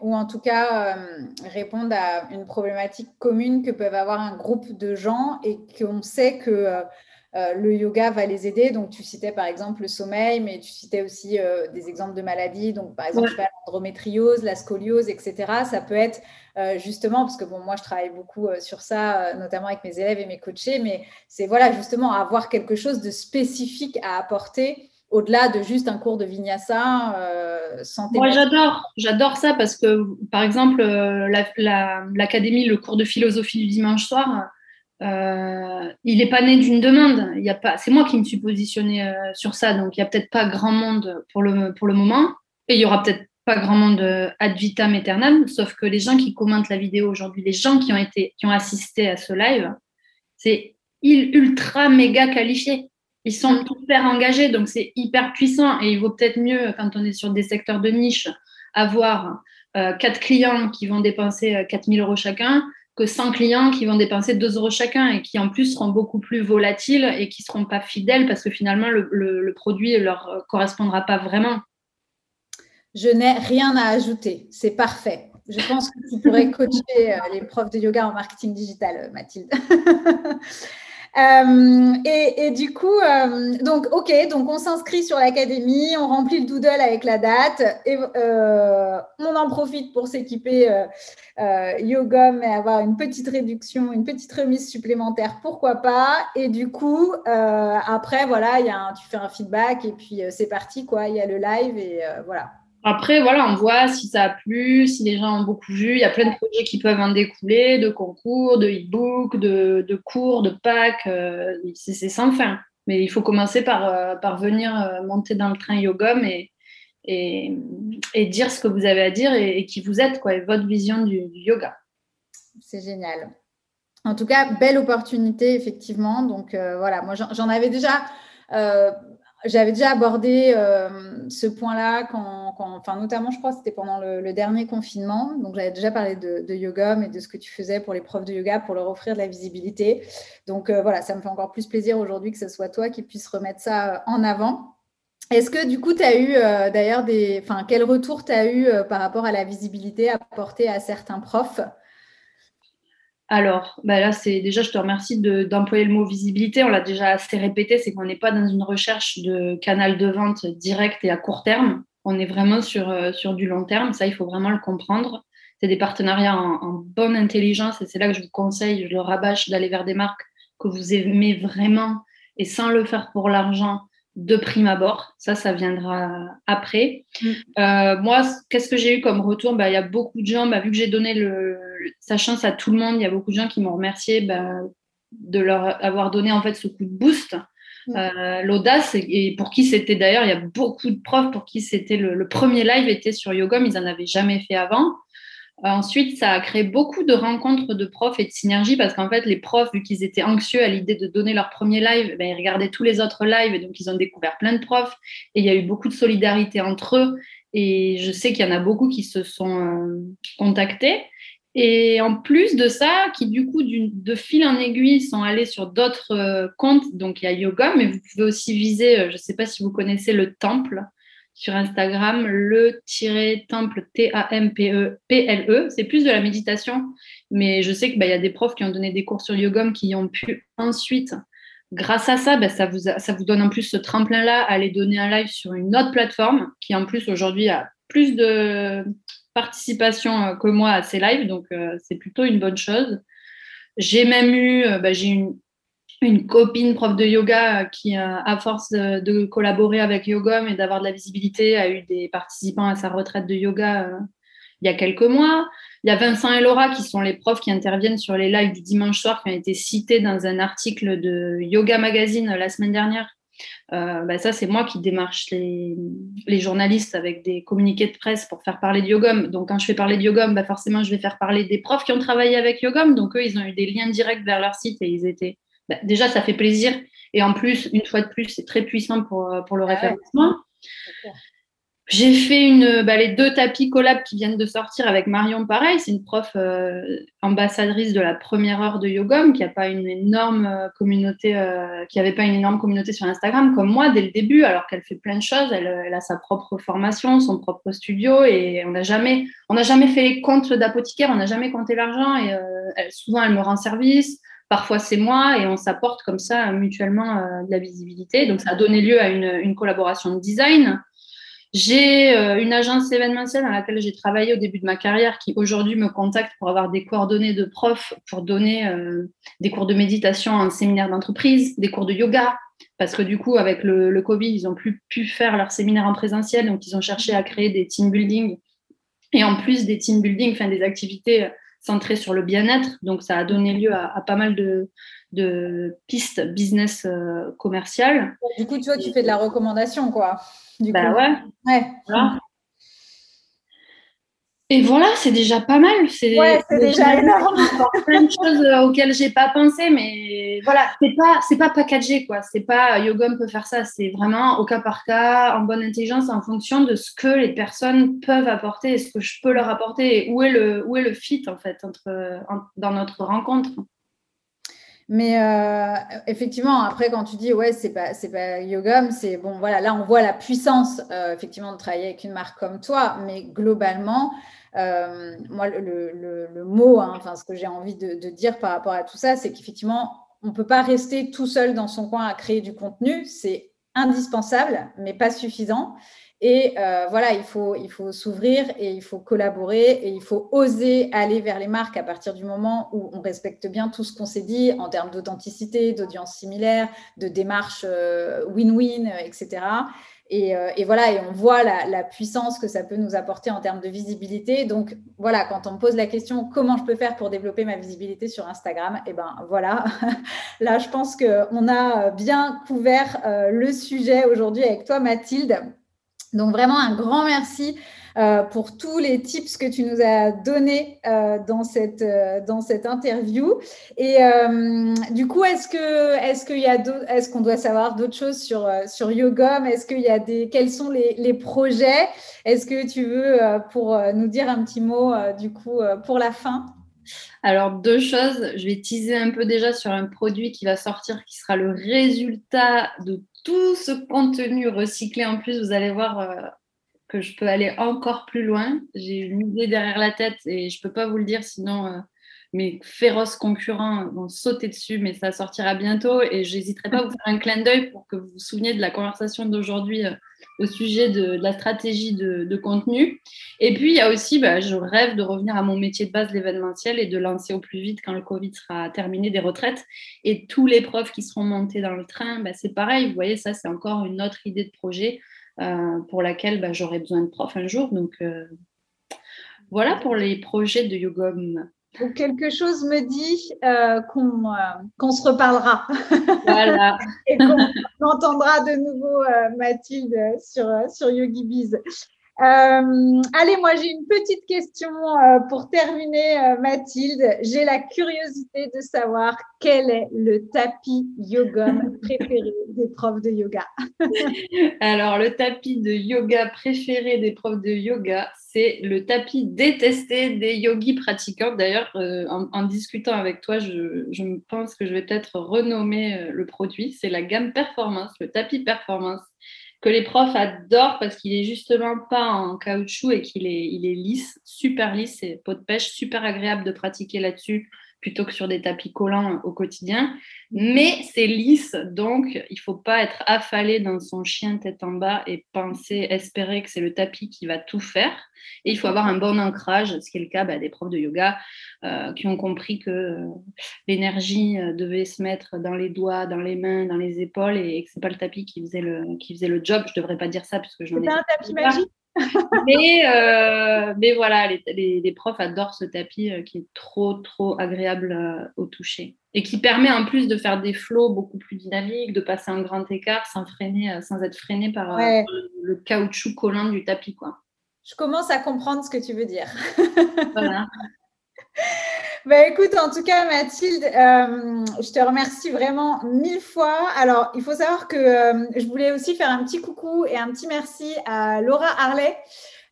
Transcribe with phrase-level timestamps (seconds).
[0.01, 4.73] Ou en tout cas euh, répondre à une problématique commune que peuvent avoir un groupe
[4.79, 6.83] de gens et qu'on sait que
[7.37, 8.71] euh, le yoga va les aider.
[8.71, 12.23] Donc, tu citais par exemple le sommeil, mais tu citais aussi euh, des exemples de
[12.23, 12.73] maladies.
[12.73, 13.31] Donc, par exemple,
[13.67, 15.35] l'endométriose, la scoliose, etc.
[15.65, 16.21] Ça peut être
[16.57, 20.19] euh, justement, parce que bon, moi, je travaille beaucoup sur ça, notamment avec mes élèves
[20.19, 25.49] et mes coachés, mais c'est voilà, justement, avoir quelque chose de spécifique à apporter au-delà
[25.49, 27.17] de juste un cours de vinyasa
[27.85, 28.19] santé.
[28.19, 34.07] Moi, j'adore, j'adore ça parce que, par exemple, l'académie, le cours de philosophie du dimanche
[34.07, 34.51] soir,
[35.03, 37.33] euh, il n'est pas né d'une demande.
[37.37, 40.01] Il y a pas, c'est moi qui me suis positionnée euh, sur ça, donc il
[40.01, 42.35] n'y a peut-être pas grand monde pour le, pour le moment,
[42.69, 46.01] et il y aura peut-être pas grand monde euh, ad vitam aeternam, sauf que les
[46.01, 49.17] gens qui commentent la vidéo aujourd'hui, les gens qui ont été, qui ont assisté à
[49.17, 49.75] ce live,
[50.37, 52.89] c'est ultra méga qualifié.
[53.25, 57.05] Ils sont hyper engagés, donc c'est hyper puissant, et il vaut peut-être mieux quand on
[57.05, 58.29] est sur des secteurs de niche
[58.75, 59.43] avoir
[59.73, 62.65] quatre clients qui vont dépenser 4000 euros chacun
[63.01, 66.19] que 100 clients qui vont dépenser 2 euros chacun et qui en plus seront beaucoup
[66.19, 70.45] plus volatiles et qui ne seront pas fidèles parce que finalement le, produit ne leur
[70.51, 71.61] correspondra pas vraiment.
[72.95, 75.31] Je n'ai rien à ajouter, c'est parfait.
[75.49, 79.49] Je pense que tu pourrais coacher euh, les profs de yoga en marketing digital, Mathilde.
[81.19, 86.47] Euh, et, du coup, euh, donc, ok, donc on s'inscrit sur l'académie, on remplit le
[86.47, 90.69] doodle avec la date, et euh, on en profite pour s'équiper
[91.79, 96.27] Yogom et avoir une petite réduction, une petite remise supplémentaire, pourquoi pas.
[96.37, 100.87] Et du coup, après, voilà, y a tu fais un feedback et puis c'est parti,
[100.87, 101.09] quoi.
[101.09, 102.60] Il y a le live et voilà.
[102.83, 105.93] Après, voilà, on voit si ça a plu, si les gens ont beaucoup vu.
[105.93, 110.03] Il y a plein de projets qui peuvent en découler, de concours, de e-books, de,
[110.05, 111.07] cours, de packs.
[111.07, 112.59] Euh, c'est sans fin.
[112.87, 116.51] Mais il faut commencer par, euh, par venir euh, monter dans le train Yogom et,
[117.05, 120.67] et, dire ce que vous avez à dire et, qui vous êtes, quoi, et votre
[120.67, 121.77] vision du, yoga.
[122.63, 123.31] C'est génial.
[124.05, 126.23] En tout cas, belle opportunité, effectivement.
[126.23, 128.03] Donc voilà, moi j'en avais déjà
[129.45, 134.67] j'avais déjà abordé euh, ce point-là, quand, enfin, notamment, je crois, c'était pendant le, dernier
[134.67, 135.33] confinement.
[135.39, 138.25] Donc, j'avais déjà parlé de, yoga, mais de ce que tu faisais pour les profs
[138.25, 140.03] de yoga pour leur offrir de la visibilité.
[140.47, 143.03] Donc, euh, voilà, ça me fait encore plus plaisir aujourd'hui que ce soit toi qui
[143.03, 144.77] puisse remettre ça euh, en avant.
[145.31, 146.33] Est-ce que du coup, tu as eu
[146.73, 147.41] d'ailleurs des.
[147.41, 151.61] Enfin, quel retour tu as eu par rapport à la visibilité apportée à certains profs?
[153.33, 156.65] Alors, bah là, c'est déjà, je te remercie d'employer le mot visibilité.
[156.65, 160.09] On l'a déjà assez répété, c'est qu'on n'est pas dans une recherche de canal de
[160.09, 161.85] vente direct et à court terme.
[162.05, 163.93] On est vraiment sur, euh, sur du long terme.
[163.93, 165.25] Ça, il faut vraiment le comprendre.
[165.61, 169.01] C'est des partenariats en, bonne intelligence et c'est là que je vous conseille, je le
[169.01, 170.23] rabâche d'aller vers des marques
[170.59, 172.01] que vous aimez vraiment
[172.37, 173.83] et sans le faire pour l'argent
[174.17, 175.15] de prime abord.
[175.19, 177.05] Ça, ça viendra après.
[177.23, 177.29] Mm.
[177.59, 179.55] Euh, moi, qu'est-ce que j'ai eu comme retour?
[179.55, 181.59] Bah, Il y a beaucoup de gens, bah, vu que j'ai donné le,
[182.01, 184.23] sa chance à tout le monde, il y a beaucoup de gens qui m'ont remercié
[184.23, 184.61] bah,
[185.13, 187.37] de leur avoir donné en fait ce coup de boost.
[187.87, 187.97] Mm.
[187.97, 191.63] Euh, l'audace et, pour qui c'était d'ailleurs il y a beaucoup de profs pour qui
[191.63, 194.93] c'était le, premier live était sur Yogom ils en avaient jamais fait avant
[195.63, 199.27] Ensuite, ça a créé beaucoup de rencontres de profs et de synergie parce qu'en fait,
[199.27, 202.35] les profs, vu qu'ils étaient anxieux à l'idée de donner leur premier live, ben, ils
[202.35, 204.95] regardaient tous les autres lives et donc ils ont découvert plein de profs.
[205.35, 207.19] Et il y a eu beaucoup de solidarité entre eux.
[207.53, 209.99] Et je sais qu'il y en a beaucoup qui se sont euh,
[210.39, 211.03] contactés.
[211.55, 215.67] Et en plus de ça, qui du coup, de fil en aiguille, sont allés sur
[215.67, 216.95] d'autres euh, comptes.
[216.95, 219.47] Donc il y a Yoga, mais vous pouvez aussi viser, euh, je ne sais pas
[219.47, 220.83] si vous connaissez le Temple
[221.35, 225.67] sur Instagram, le-temple, T-A-M-P-E-P-L-E.
[225.67, 225.69] E.
[225.71, 226.85] C'est plus de la méditation,
[227.31, 229.35] mais je sais qu'il bah, y a des profs qui ont donné des cours sur
[229.35, 231.15] Yogom qui ont pu ensuite,
[231.73, 234.71] grâce à ça, bah, ça, vous ça vous donne en plus ce tremplin-là à aller
[234.71, 238.85] donner un live sur une autre plateforme qui en plus aujourd'hui a plus de
[239.35, 243.01] participation euh, que moi à ces lives, donc euh, c'est plutôt une bonne chose.
[243.77, 245.37] J'ai même eu, euh, bah, j'ai une,
[246.29, 250.93] copine prof de yoga qui, à force de, collaborer avec Yogom et d'avoir de la
[250.93, 253.91] visibilité, a eu des participants à sa retraite de yoga
[254.63, 255.49] il y a quelques mois.
[255.85, 258.53] Il y a Vincent et Laura qui sont les profs qui interviennent sur les lives
[258.53, 262.73] du dimanche soir qui ont été cités dans un article de Yoga Magazine la semaine
[262.73, 263.11] dernière.
[263.73, 265.77] Euh, bah ça, c'est moi qui démarche les,
[266.27, 269.29] les, journalistes avec des communiqués de presse pour faire parler de Yogom.
[269.29, 271.85] Donc, quand je fais parler de Yogom, bah forcément, je vais faire parler des profs
[271.85, 272.95] qui ont travaillé avec Yogom.
[272.95, 275.39] Donc, eux, ils ont eu des liens directs vers leur site et ils étaient
[275.69, 276.73] bah, déjà, ça fait plaisir.
[277.13, 279.69] Et en plus, une fois de plus, c'est très puissant pour, euh, pour le ah
[279.69, 280.35] référencement.
[281.91, 285.81] J'ai fait une, bah, les deux tapis collab qui viennent de sortir avec Marion, pareil.
[285.81, 286.83] C'est une prof euh,
[287.21, 291.37] ambassadrice de la première heure de Yogom qui a pas une énorme euh, communauté,
[291.89, 294.83] qui n'avait pas une énorme communauté sur Instagram comme moi dès le début, alors qu'elle
[294.83, 295.53] fait plein de choses.
[295.53, 299.65] Elle, elle, a sa propre formation, son propre studio et on n'a jamais, on n'a
[299.65, 302.37] jamais fait les comptes d'apothicaire, on n'a jamais compté l'argent et
[302.91, 304.21] souvent elle me rend service.
[304.51, 308.27] Parfois, c'est moi et on s'apporte comme ça mutuellement euh, de la visibilité.
[308.27, 310.83] Donc, ça a donné lieu à une, collaboration de design.
[311.53, 315.33] J'ai euh, une agence événementielle dans laquelle j'ai travaillé au début de ma carrière qui
[315.35, 319.75] aujourd'hui me contacte pour avoir des coordonnées de profs pour donner euh, des cours de
[319.75, 322.39] méditation en séminaire d'entreprise, des cours de yoga.
[322.79, 325.93] Parce que du coup, avec le, Covid, ils n'ont plus pu faire leur séminaire en
[325.93, 326.47] présentiel.
[326.47, 328.39] Donc, ils ont cherché à créer des team building.
[329.13, 331.31] Et en plus des team building, des activités
[331.61, 332.79] centré sur le bien-être.
[332.83, 338.17] Donc, ça a donné lieu à, pas mal de, pistes business euh, commerciales.
[338.39, 340.21] Du coup, tu vois, tu fais de la recommandation, quoi.
[340.61, 341.17] Du bah ouais.
[341.47, 341.67] ouais.
[341.87, 342.19] Voilà.
[344.53, 345.89] Et voilà, c'est déjà pas mal.
[345.89, 347.37] C'est ouais, déjà énorme.
[347.39, 351.51] Il plein de choses euh, auxquelles j'ai pas pensé, mais voilà, c'est pas c'est pas
[351.51, 352.21] packagé quoi.
[352.23, 353.65] C'est pas Yogom peut faire ça.
[353.65, 357.33] C'est vraiment au cas par cas, en bonne intelligence, en fonction de ce que les
[357.33, 360.09] personnes peuvent apporter et ce que je peux leur apporter.
[360.09, 362.21] Et où est le où est le fit en fait entre
[362.57, 363.51] dans notre rencontre.
[364.93, 365.77] Mais euh,
[366.09, 369.73] effectivement, après, quand tu dis ouais, c'est pas c'est pas Yogom, c'est bon, voilà, là
[369.73, 374.13] on voit la puissance euh, effectivement de travailler avec une marque comme toi, mais globalement,
[374.57, 378.83] euh, moi, le, mot, hein, enfin, ce que j'ai envie de, dire par rapport à
[378.83, 379.93] tout ça, c'est qu'effectivement,
[380.25, 383.05] on ne peut pas rester tout seul dans son coin à créer du contenu.
[383.05, 385.77] C'est indispensable, mais pas suffisant.
[386.23, 390.29] Et euh, voilà, il faut, il faut s'ouvrir et il faut collaborer et il faut
[390.33, 393.97] oser aller vers les marques à partir du moment où on respecte bien tout ce
[393.97, 396.69] qu'on s'est dit en termes d'authenticité, d'audience similaire,
[396.99, 399.41] de démarche euh, win-win, etc.
[400.13, 403.61] Euh, et, voilà, et on voit la, puissance que ça peut nous apporter en termes
[403.61, 404.45] de visibilité.
[404.45, 407.57] Donc voilà, quand on me pose la question comment je peux faire pour développer ma
[407.57, 409.65] visibilité sur Instagram, et eh ben voilà,
[410.41, 413.01] là je pense qu'on a bien couvert
[413.31, 415.55] le sujet aujourd'hui avec toi Mathilde.
[416.13, 417.57] Donc vraiment un grand merci
[417.97, 422.41] euh, pour tous les tips que tu nous as donnés euh, dans, cette, euh, dans
[422.41, 423.41] cette interview.
[423.77, 423.99] Et
[424.91, 426.57] du coup, est-ce que est-ce qu'il y a
[426.89, 429.45] est-ce qu'on doit savoir d'autres choses sur sur Yogom?
[429.47, 431.89] Est-ce qu'il y a des quels sont les, les projets?
[432.25, 433.19] Est-ce que tu veux
[433.53, 436.47] pour nous dire un petit mot du coup pour la fin?
[437.23, 438.33] Alors, deux choses.
[438.37, 441.51] Je vais teaser un peu déjà sur un produit qui va sortir, qui sera le
[441.51, 445.05] résultat de tout ce contenu recyclé.
[445.05, 446.35] En plus, vous allez voir,
[446.91, 448.61] que je peux aller encore plus loin.
[448.75, 451.67] J'ai une idée derrière la tête et je ne peux pas vous le dire, sinon
[451.67, 451.79] euh,
[452.33, 456.85] mes féroces concurrents vont sauter dessus, mais ça sortira bientôt et je n'hésiterai pas à
[456.85, 459.95] vous faire un clin d'œil pour que vous vous souveniez de la conversation d'aujourd'hui euh,
[460.39, 463.01] au sujet de, la stratégie de, contenu.
[463.41, 465.93] Et puis, il y a aussi, bah, je rêve de revenir à mon métier de
[465.93, 469.65] base, l'événementiel, et de lancer au plus vite quand le Covid sera terminé des retraites.
[470.05, 472.89] Et tous les profs qui seront montés dans le train, bah, c'est pareil.
[472.89, 475.01] Vous voyez, ça, c'est encore une autre idée de projet
[475.41, 477.73] euh, pour laquelle bah, j'aurai besoin de prof un jour.
[477.73, 478.27] Donc euh,
[479.51, 481.49] voilà pour les projets de Yogom.
[481.79, 483.81] Donc quelque chose me dit euh,
[484.79, 485.67] qu'on se reparlera.
[486.27, 486.79] Voilà.
[487.07, 487.37] Et qu'on
[487.81, 489.05] entendra de nouveau
[489.37, 491.57] Mathilde sur, sur YogiBiz.
[492.21, 497.17] Euh, allez, moi j'ai une petite question euh, pour terminer, euh, Mathilde.
[497.23, 503.47] J'ai la curiosité de savoir quel est le tapis yoga préféré des profs de yoga?
[504.61, 510.37] Alors, le tapis de yoga préféré des profs de yoga, c'est le tapis détesté des
[510.37, 511.35] yogis pratiquants.
[511.35, 516.73] D'ailleurs, en, discutant avec toi, je, je pense que je vais peut-être renommer le produit.
[516.73, 519.01] C'est la gamme Performance, le tapis Performance
[519.61, 523.67] que les profs adorent parce qu'il est justement pas en caoutchouc et qu'il est, il
[523.67, 527.51] est lisse, super lisse, c'est peau de pêche, super agréable de pratiquer là-dessus
[527.81, 529.97] plutôt que sur des tapis collants au quotidien.
[530.31, 535.03] Mais c'est lisse, donc il faut pas être affalé dans son chien tête en bas
[535.07, 537.93] et penser, espérer que c'est le tapis qui va tout faire.
[538.45, 540.71] Et il faut avoir un bon ancrage, ce qui est le cas bah, des profs
[540.71, 541.19] de yoga
[541.65, 543.07] euh, qui ont compris que euh,
[543.67, 547.65] l'énergie euh, devait se mettre dans les doigts, dans les mains, dans les épaules et,
[547.65, 549.65] que c'est pas le tapis qui faisait le, qui faisait le job.
[549.67, 550.97] Je devrais pas dire ça parce que je n'en ai pas.
[550.97, 551.71] un tapis magique
[552.47, 557.39] mais, euh, mais voilà, les, les, profs adorent ce tapis euh, qui est trop, trop
[557.41, 561.37] agréable euh, au toucher et qui permet en plus de faire des flots beaucoup plus
[561.37, 566.49] dynamiques, de passer un grand écart sans, freiner, sans être freiné par, le caoutchouc collant
[566.49, 566.95] du tapis.
[566.95, 567.19] Quoi.
[567.65, 569.27] Je commence à comprendre ce que tu veux dire.
[570.15, 570.47] voilà.
[572.07, 576.57] Bah, écoute, en tout cas, Mathilde, euh, je te remercie vraiment mille fois.
[576.79, 580.09] Alors, il faut savoir que euh, je voulais aussi faire un petit coucou et un
[580.11, 581.95] petit merci à Laura Harley.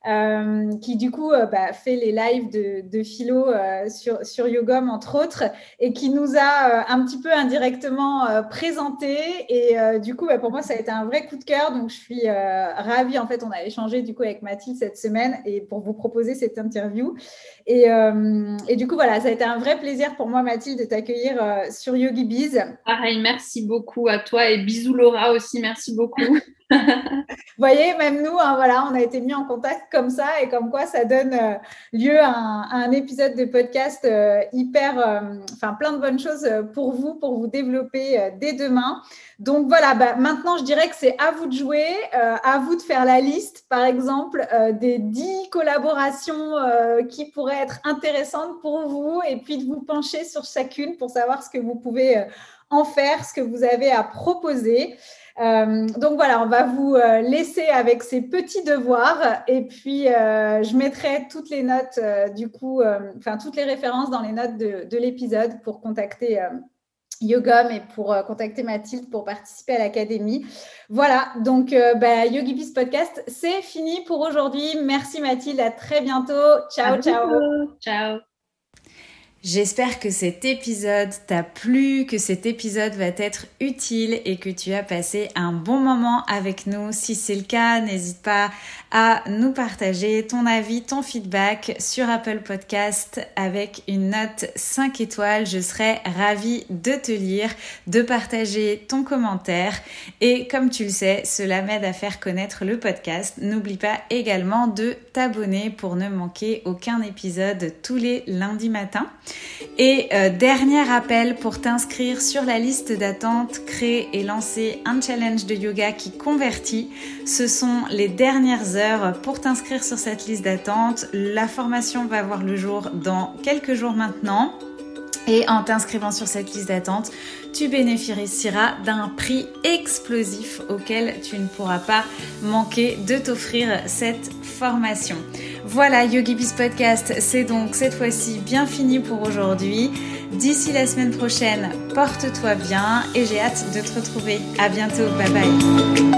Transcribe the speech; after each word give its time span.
Euh, 0.07 0.76
qui 0.80 0.96
du 0.96 1.11
coup 1.11 1.30
bah, 1.30 1.72
fait 1.72 1.96
les 1.96 2.12
lives 2.12 2.49
de, 2.51 3.03
philo 3.03 3.46
sur, 3.88 4.24
sur 4.24 4.46
Yogom, 4.46 4.88
entre 4.88 5.20
autres, 5.20 5.44
et 5.80 5.92
qui 5.92 6.09
nous 6.09 6.36
a 6.38 6.88
un 6.88 7.05
petit 7.05 7.20
peu 7.20 7.32
indirectement 7.32 8.26
présenté. 8.49 9.18
Et 9.49 9.99
du 9.99 10.14
coup, 10.14 10.26
bah, 10.26 10.38
pour 10.38 10.53
moi, 10.53 10.62
ça 10.62 10.74
a 10.74 10.76
été 10.76 10.90
un 10.90 11.05
vrai 11.05 11.26
coup 11.26 11.36
de 11.36 11.44
cœur. 11.44 11.72
Donc, 11.72 11.90
je 11.90 11.96
suis 11.96 12.30
ravie. 12.30 13.18
En 13.18 13.26
fait, 13.26 13.42
on 13.42 13.51
a 13.51 13.64
échangé 13.64 14.03
du 14.03 14.14
coup 14.14 14.22
avec 14.22 14.40
Mathilde 14.40 14.78
cette 14.78 14.96
semaine 14.96 15.38
et 15.44 15.61
pour 15.61 15.80
vous 15.80 15.94
proposer 15.94 16.36
cette 16.36 16.59
interview. 16.59 17.16
Et, 17.71 17.85
et 18.66 18.77
du 18.77 18.89
coup, 18.89 18.95
voilà, 18.95 19.21
ça 19.21 19.29
a 19.29 19.31
été 19.31 19.45
un 19.45 19.59
vrai 19.59 19.79
plaisir 19.79 20.16
pour 20.16 20.27
moi, 20.27 20.43
Mathilde, 20.43 20.79
de 20.79 20.85
t'accueillir 20.85 21.37
sur 21.71 21.95
Yogi 21.97 22.25
Biz. 22.25 22.64
Pareil, 22.87 23.21
merci 23.21 23.66
beaucoup 23.66 24.09
à 24.09 24.19
toi 24.19 24.49
et 24.49 24.64
bisous 24.64 24.95
Laura 24.95 25.33
aussi, 25.33 25.61
merci 25.61 25.95
beaucoup. 25.95 26.39
Vous 26.71 27.64
voyez, 27.64 27.97
même 27.97 28.23
nous, 28.23 28.39
hein, 28.39 28.55
voilà, 28.57 28.87
on 28.91 28.95
a 28.95 29.01
été 29.01 29.21
mis 29.21 29.33
en 29.33 29.45
contact 29.45 29.91
comme 29.91 30.11
ça 30.11 30.43
et 30.43 30.49
comme 30.51 30.71
quoi 30.71 30.85
ça 30.85 31.05
donne 31.05 31.33
euh, 31.33 31.55
lieu 31.93 32.19
à 32.21 32.29
un, 32.29 32.93
épisode 32.93 33.35
de 33.37 33.47
podcast 33.47 34.05
euh, 34.05 34.43
hyper, 34.53 34.99
euh, 34.99 35.21
enfin 35.55 35.75
plein 35.75 35.93
de 35.93 35.99
bonnes 35.99 36.19
choses 36.19 36.47
pour 36.75 36.93
vous, 36.93 37.14
pour 37.14 37.39
vous 37.39 37.47
développer 37.47 38.33
dès 38.39 38.53
demain. 38.53 39.03
Donc 39.39 39.69
voilà, 39.69 39.95
bah, 39.95 40.14
maintenant 40.16 40.59
je 40.59 40.64
dirais 40.64 40.89
que 40.89 40.95
c'est 40.95 41.16
à 41.19 41.31
vous 41.31 41.47
de 41.47 41.53
jouer, 41.53 41.87
à 42.12 42.59
vous 42.59 42.77
de 42.77 42.83
faire 42.83 43.05
la 43.05 43.21
liste, 43.21 43.64
par 43.69 43.85
exemple, 43.85 44.47
des 44.73 44.99
10 44.99 45.49
collaborations 45.51 46.55
qui 47.09 47.31
pourraient 47.31 47.58
être 47.63 47.81
intéressantes 47.85 48.61
pour 48.61 48.89
vous 48.89 49.21
et 49.29 49.37
puis 49.37 49.59
de 49.59 49.65
vous 49.65 49.83
pencher 49.83 50.25
sur 50.25 50.45
chacune 50.45 50.97
pour 50.97 51.11
savoir 51.11 51.43
ce 51.43 51.51
que 51.51 51.59
vous 51.59 51.75
pouvez 51.75 52.27
en 52.71 52.85
faire, 52.85 53.25
ce 53.25 53.33
que 53.33 53.41
vous 53.41 53.65
avez 53.65 53.91
à 53.91 54.03
proposer. 54.03 54.97
Euh, 55.41 55.87
donc 55.99 56.17
voilà, 56.17 56.43
on 56.43 56.49
va 56.49 56.65
vous 56.65 56.97
euh, 56.97 57.21
laisser 57.21 57.67
avec 57.67 58.03
ces 58.03 58.23
petits 58.23 58.65
devoirs 58.65 59.43
et 59.47 59.63
puis 59.63 60.09
euh, 60.09 60.63
je 60.65 60.77
mettrai 60.77 61.29
toutes 61.31 61.49
les 61.51 61.63
notes 61.63 62.01
du 62.35 62.51
coup, 62.51 62.83
enfin 63.17 63.39
toutes 63.39 63.57
les 63.57 63.65
références 63.65 64.11
dans 64.11 64.23
les 64.23 64.33
notes 64.33 64.57
de, 64.57 64.99
l'épisode 64.99 65.63
pour 65.63 65.81
contacter 65.81 66.41
Yogom 67.21 67.71
et 67.71 67.81
pour 67.95 68.14
contacter 68.27 68.62
Mathilde 68.62 69.11
pour 69.11 69.25
participer 69.25 69.77
à 69.77 69.79
l'académie. 69.79 70.47
Voilà, 70.89 71.33
donc 71.45 71.75
bah, 72.01 72.27
Yogi 72.27 72.55
Peace 72.55 72.73
Podcast, 72.75 73.23
c'est 73.27 73.62
fini 73.62 74.05
pour 74.07 74.21
aujourd'hui. 74.21 74.77
Merci 74.83 75.21
Mathilde, 75.21 75.61
à 75.61 75.71
très 75.71 76.01
bientôt. 76.01 76.33
Ciao, 76.71 77.01
ciao. 77.01 77.29
Ciao. 77.81 78.28
J'espère 79.45 80.01
que 80.01 80.11
cet 80.11 80.45
épisode 80.45 81.11
t'a 81.28 81.45
plu, 81.45 82.07
que 82.07 82.18
cet 82.18 82.45
épisode 82.45 82.95
va 82.95 83.12
t'être 83.12 83.47
utile 83.61 84.20
et 84.24 84.36
que 84.36 84.51
tu 84.51 84.74
as 84.74 84.82
passé 84.82 85.28
un 85.36 85.53
bon 85.53 85.78
moment 85.78 86.24
avec 86.24 86.66
nous. 86.66 86.91
Si 86.91 87.14
c'est 87.14 87.36
le 87.36 87.43
cas, 87.43 87.80
n'hésite 87.80 88.20
pas 88.20 88.51
à 88.91 89.22
nous 89.28 89.53
partager 89.53 90.26
ton 90.26 90.45
avis, 90.45 90.82
ton 90.82 91.03
feedback 91.03 91.76
sur 91.78 92.11
Apple 92.11 92.41
Podcast 92.41 93.20
avec 93.36 93.84
une 93.86 94.11
note 94.11 94.47
5 94.57 95.01
étoiles. 95.01 95.47
Je 95.47 95.61
serai 95.61 96.01
ravie 96.05 96.64
de 96.68 96.97
te 96.97 97.12
lire, 97.12 97.51
de 97.86 98.03
partager 98.03 98.86
ton 98.89 99.05
commentaire 99.05 99.78
et 100.20 100.49
comme 100.49 100.68
tu 100.68 100.82
le 100.82 100.91
sais, 100.91 101.22
cela 101.24 101.62
m'aide 101.62 101.84
à 101.84 101.93
faire 101.93 102.18
connaître 102.18 102.64
le 102.64 102.80
podcast. 102.80 103.36
N'oublie 103.41 103.76
pas 103.76 104.01
également 104.11 104.66
de 104.66 104.97
t'abonner 105.12 105.70
pour 105.70 105.95
ne 105.95 106.09
manquer 106.09 106.62
aucun 106.64 107.01
épisode 107.03 107.72
tous 107.82 107.97
les 107.97 108.24
lundis 108.26 108.68
matins. 108.68 109.07
Et 109.79 110.09
euh, 110.12 110.31
dernier 110.31 110.91
appel 110.91 111.37
pour 111.37 111.61
t'inscrire 111.61 112.20
sur 112.20 112.43
la 112.43 112.59
liste 112.59 112.93
d'attente, 112.93 113.64
créer 113.64 114.09
et 114.12 114.22
lancer 114.22 114.83
un 114.85 115.01
challenge 115.01 115.47
de 115.47 115.55
yoga 115.55 115.93
qui 115.93 116.11
convertit. 116.11 116.91
Ce 117.26 117.47
sont 117.47 117.83
les 117.91 118.09
dernières 118.09 118.76
heures 118.76 119.20
pour 119.22 119.41
t'inscrire 119.41 119.85
sur 119.85 119.99
cette 119.99 120.26
liste 120.26 120.45
d'attente. 120.45 121.07
La 121.12 121.49
formation 121.49 122.07
va 122.07 122.22
voir 122.22 122.43
le 122.43 122.57
jour 122.57 122.91
dans 122.93 123.35
quelques 123.43 123.74
jours 123.74 123.93
maintenant. 123.93 124.53
Et 125.27 125.47
en 125.49 125.63
t'inscrivant 125.63 126.11
sur 126.11 126.27
cette 126.27 126.55
liste 126.55 126.69
d'attente, 126.69 127.11
tu 127.53 127.69
bénéficieras 127.69 128.77
d'un 128.85 129.11
prix 129.15 129.47
explosif 129.63 130.61
auquel 130.71 131.21
tu 131.21 131.39
ne 131.39 131.47
pourras 131.47 131.79
pas 131.79 132.05
manquer 132.43 132.97
de 133.07 133.19
t'offrir 133.19 133.81
cette 133.87 134.31
formation. 134.43 135.17
Voilà, 135.67 136.05
Yogi 136.05 136.35
Biz 136.35 136.55
Podcast, 136.55 137.15
c'est 137.21 137.45
donc 137.45 137.75
cette 137.75 137.95
fois-ci 137.95 138.39
bien 138.39 138.67
fini 138.67 139.01
pour 139.01 139.23
aujourd'hui. 139.23 139.91
D'ici 140.33 140.73
la 140.73 140.87
semaine 140.87 141.11
prochaine, 141.11 141.71
porte-toi 141.95 142.55
bien 142.55 143.03
et 143.15 143.25
j'ai 143.25 143.41
hâte 143.41 143.65
de 143.75 143.81
te 143.81 143.95
retrouver. 143.99 144.41
À 144.59 144.69
bientôt, 144.69 145.09
bye 145.19 145.31
bye. 145.31 146.18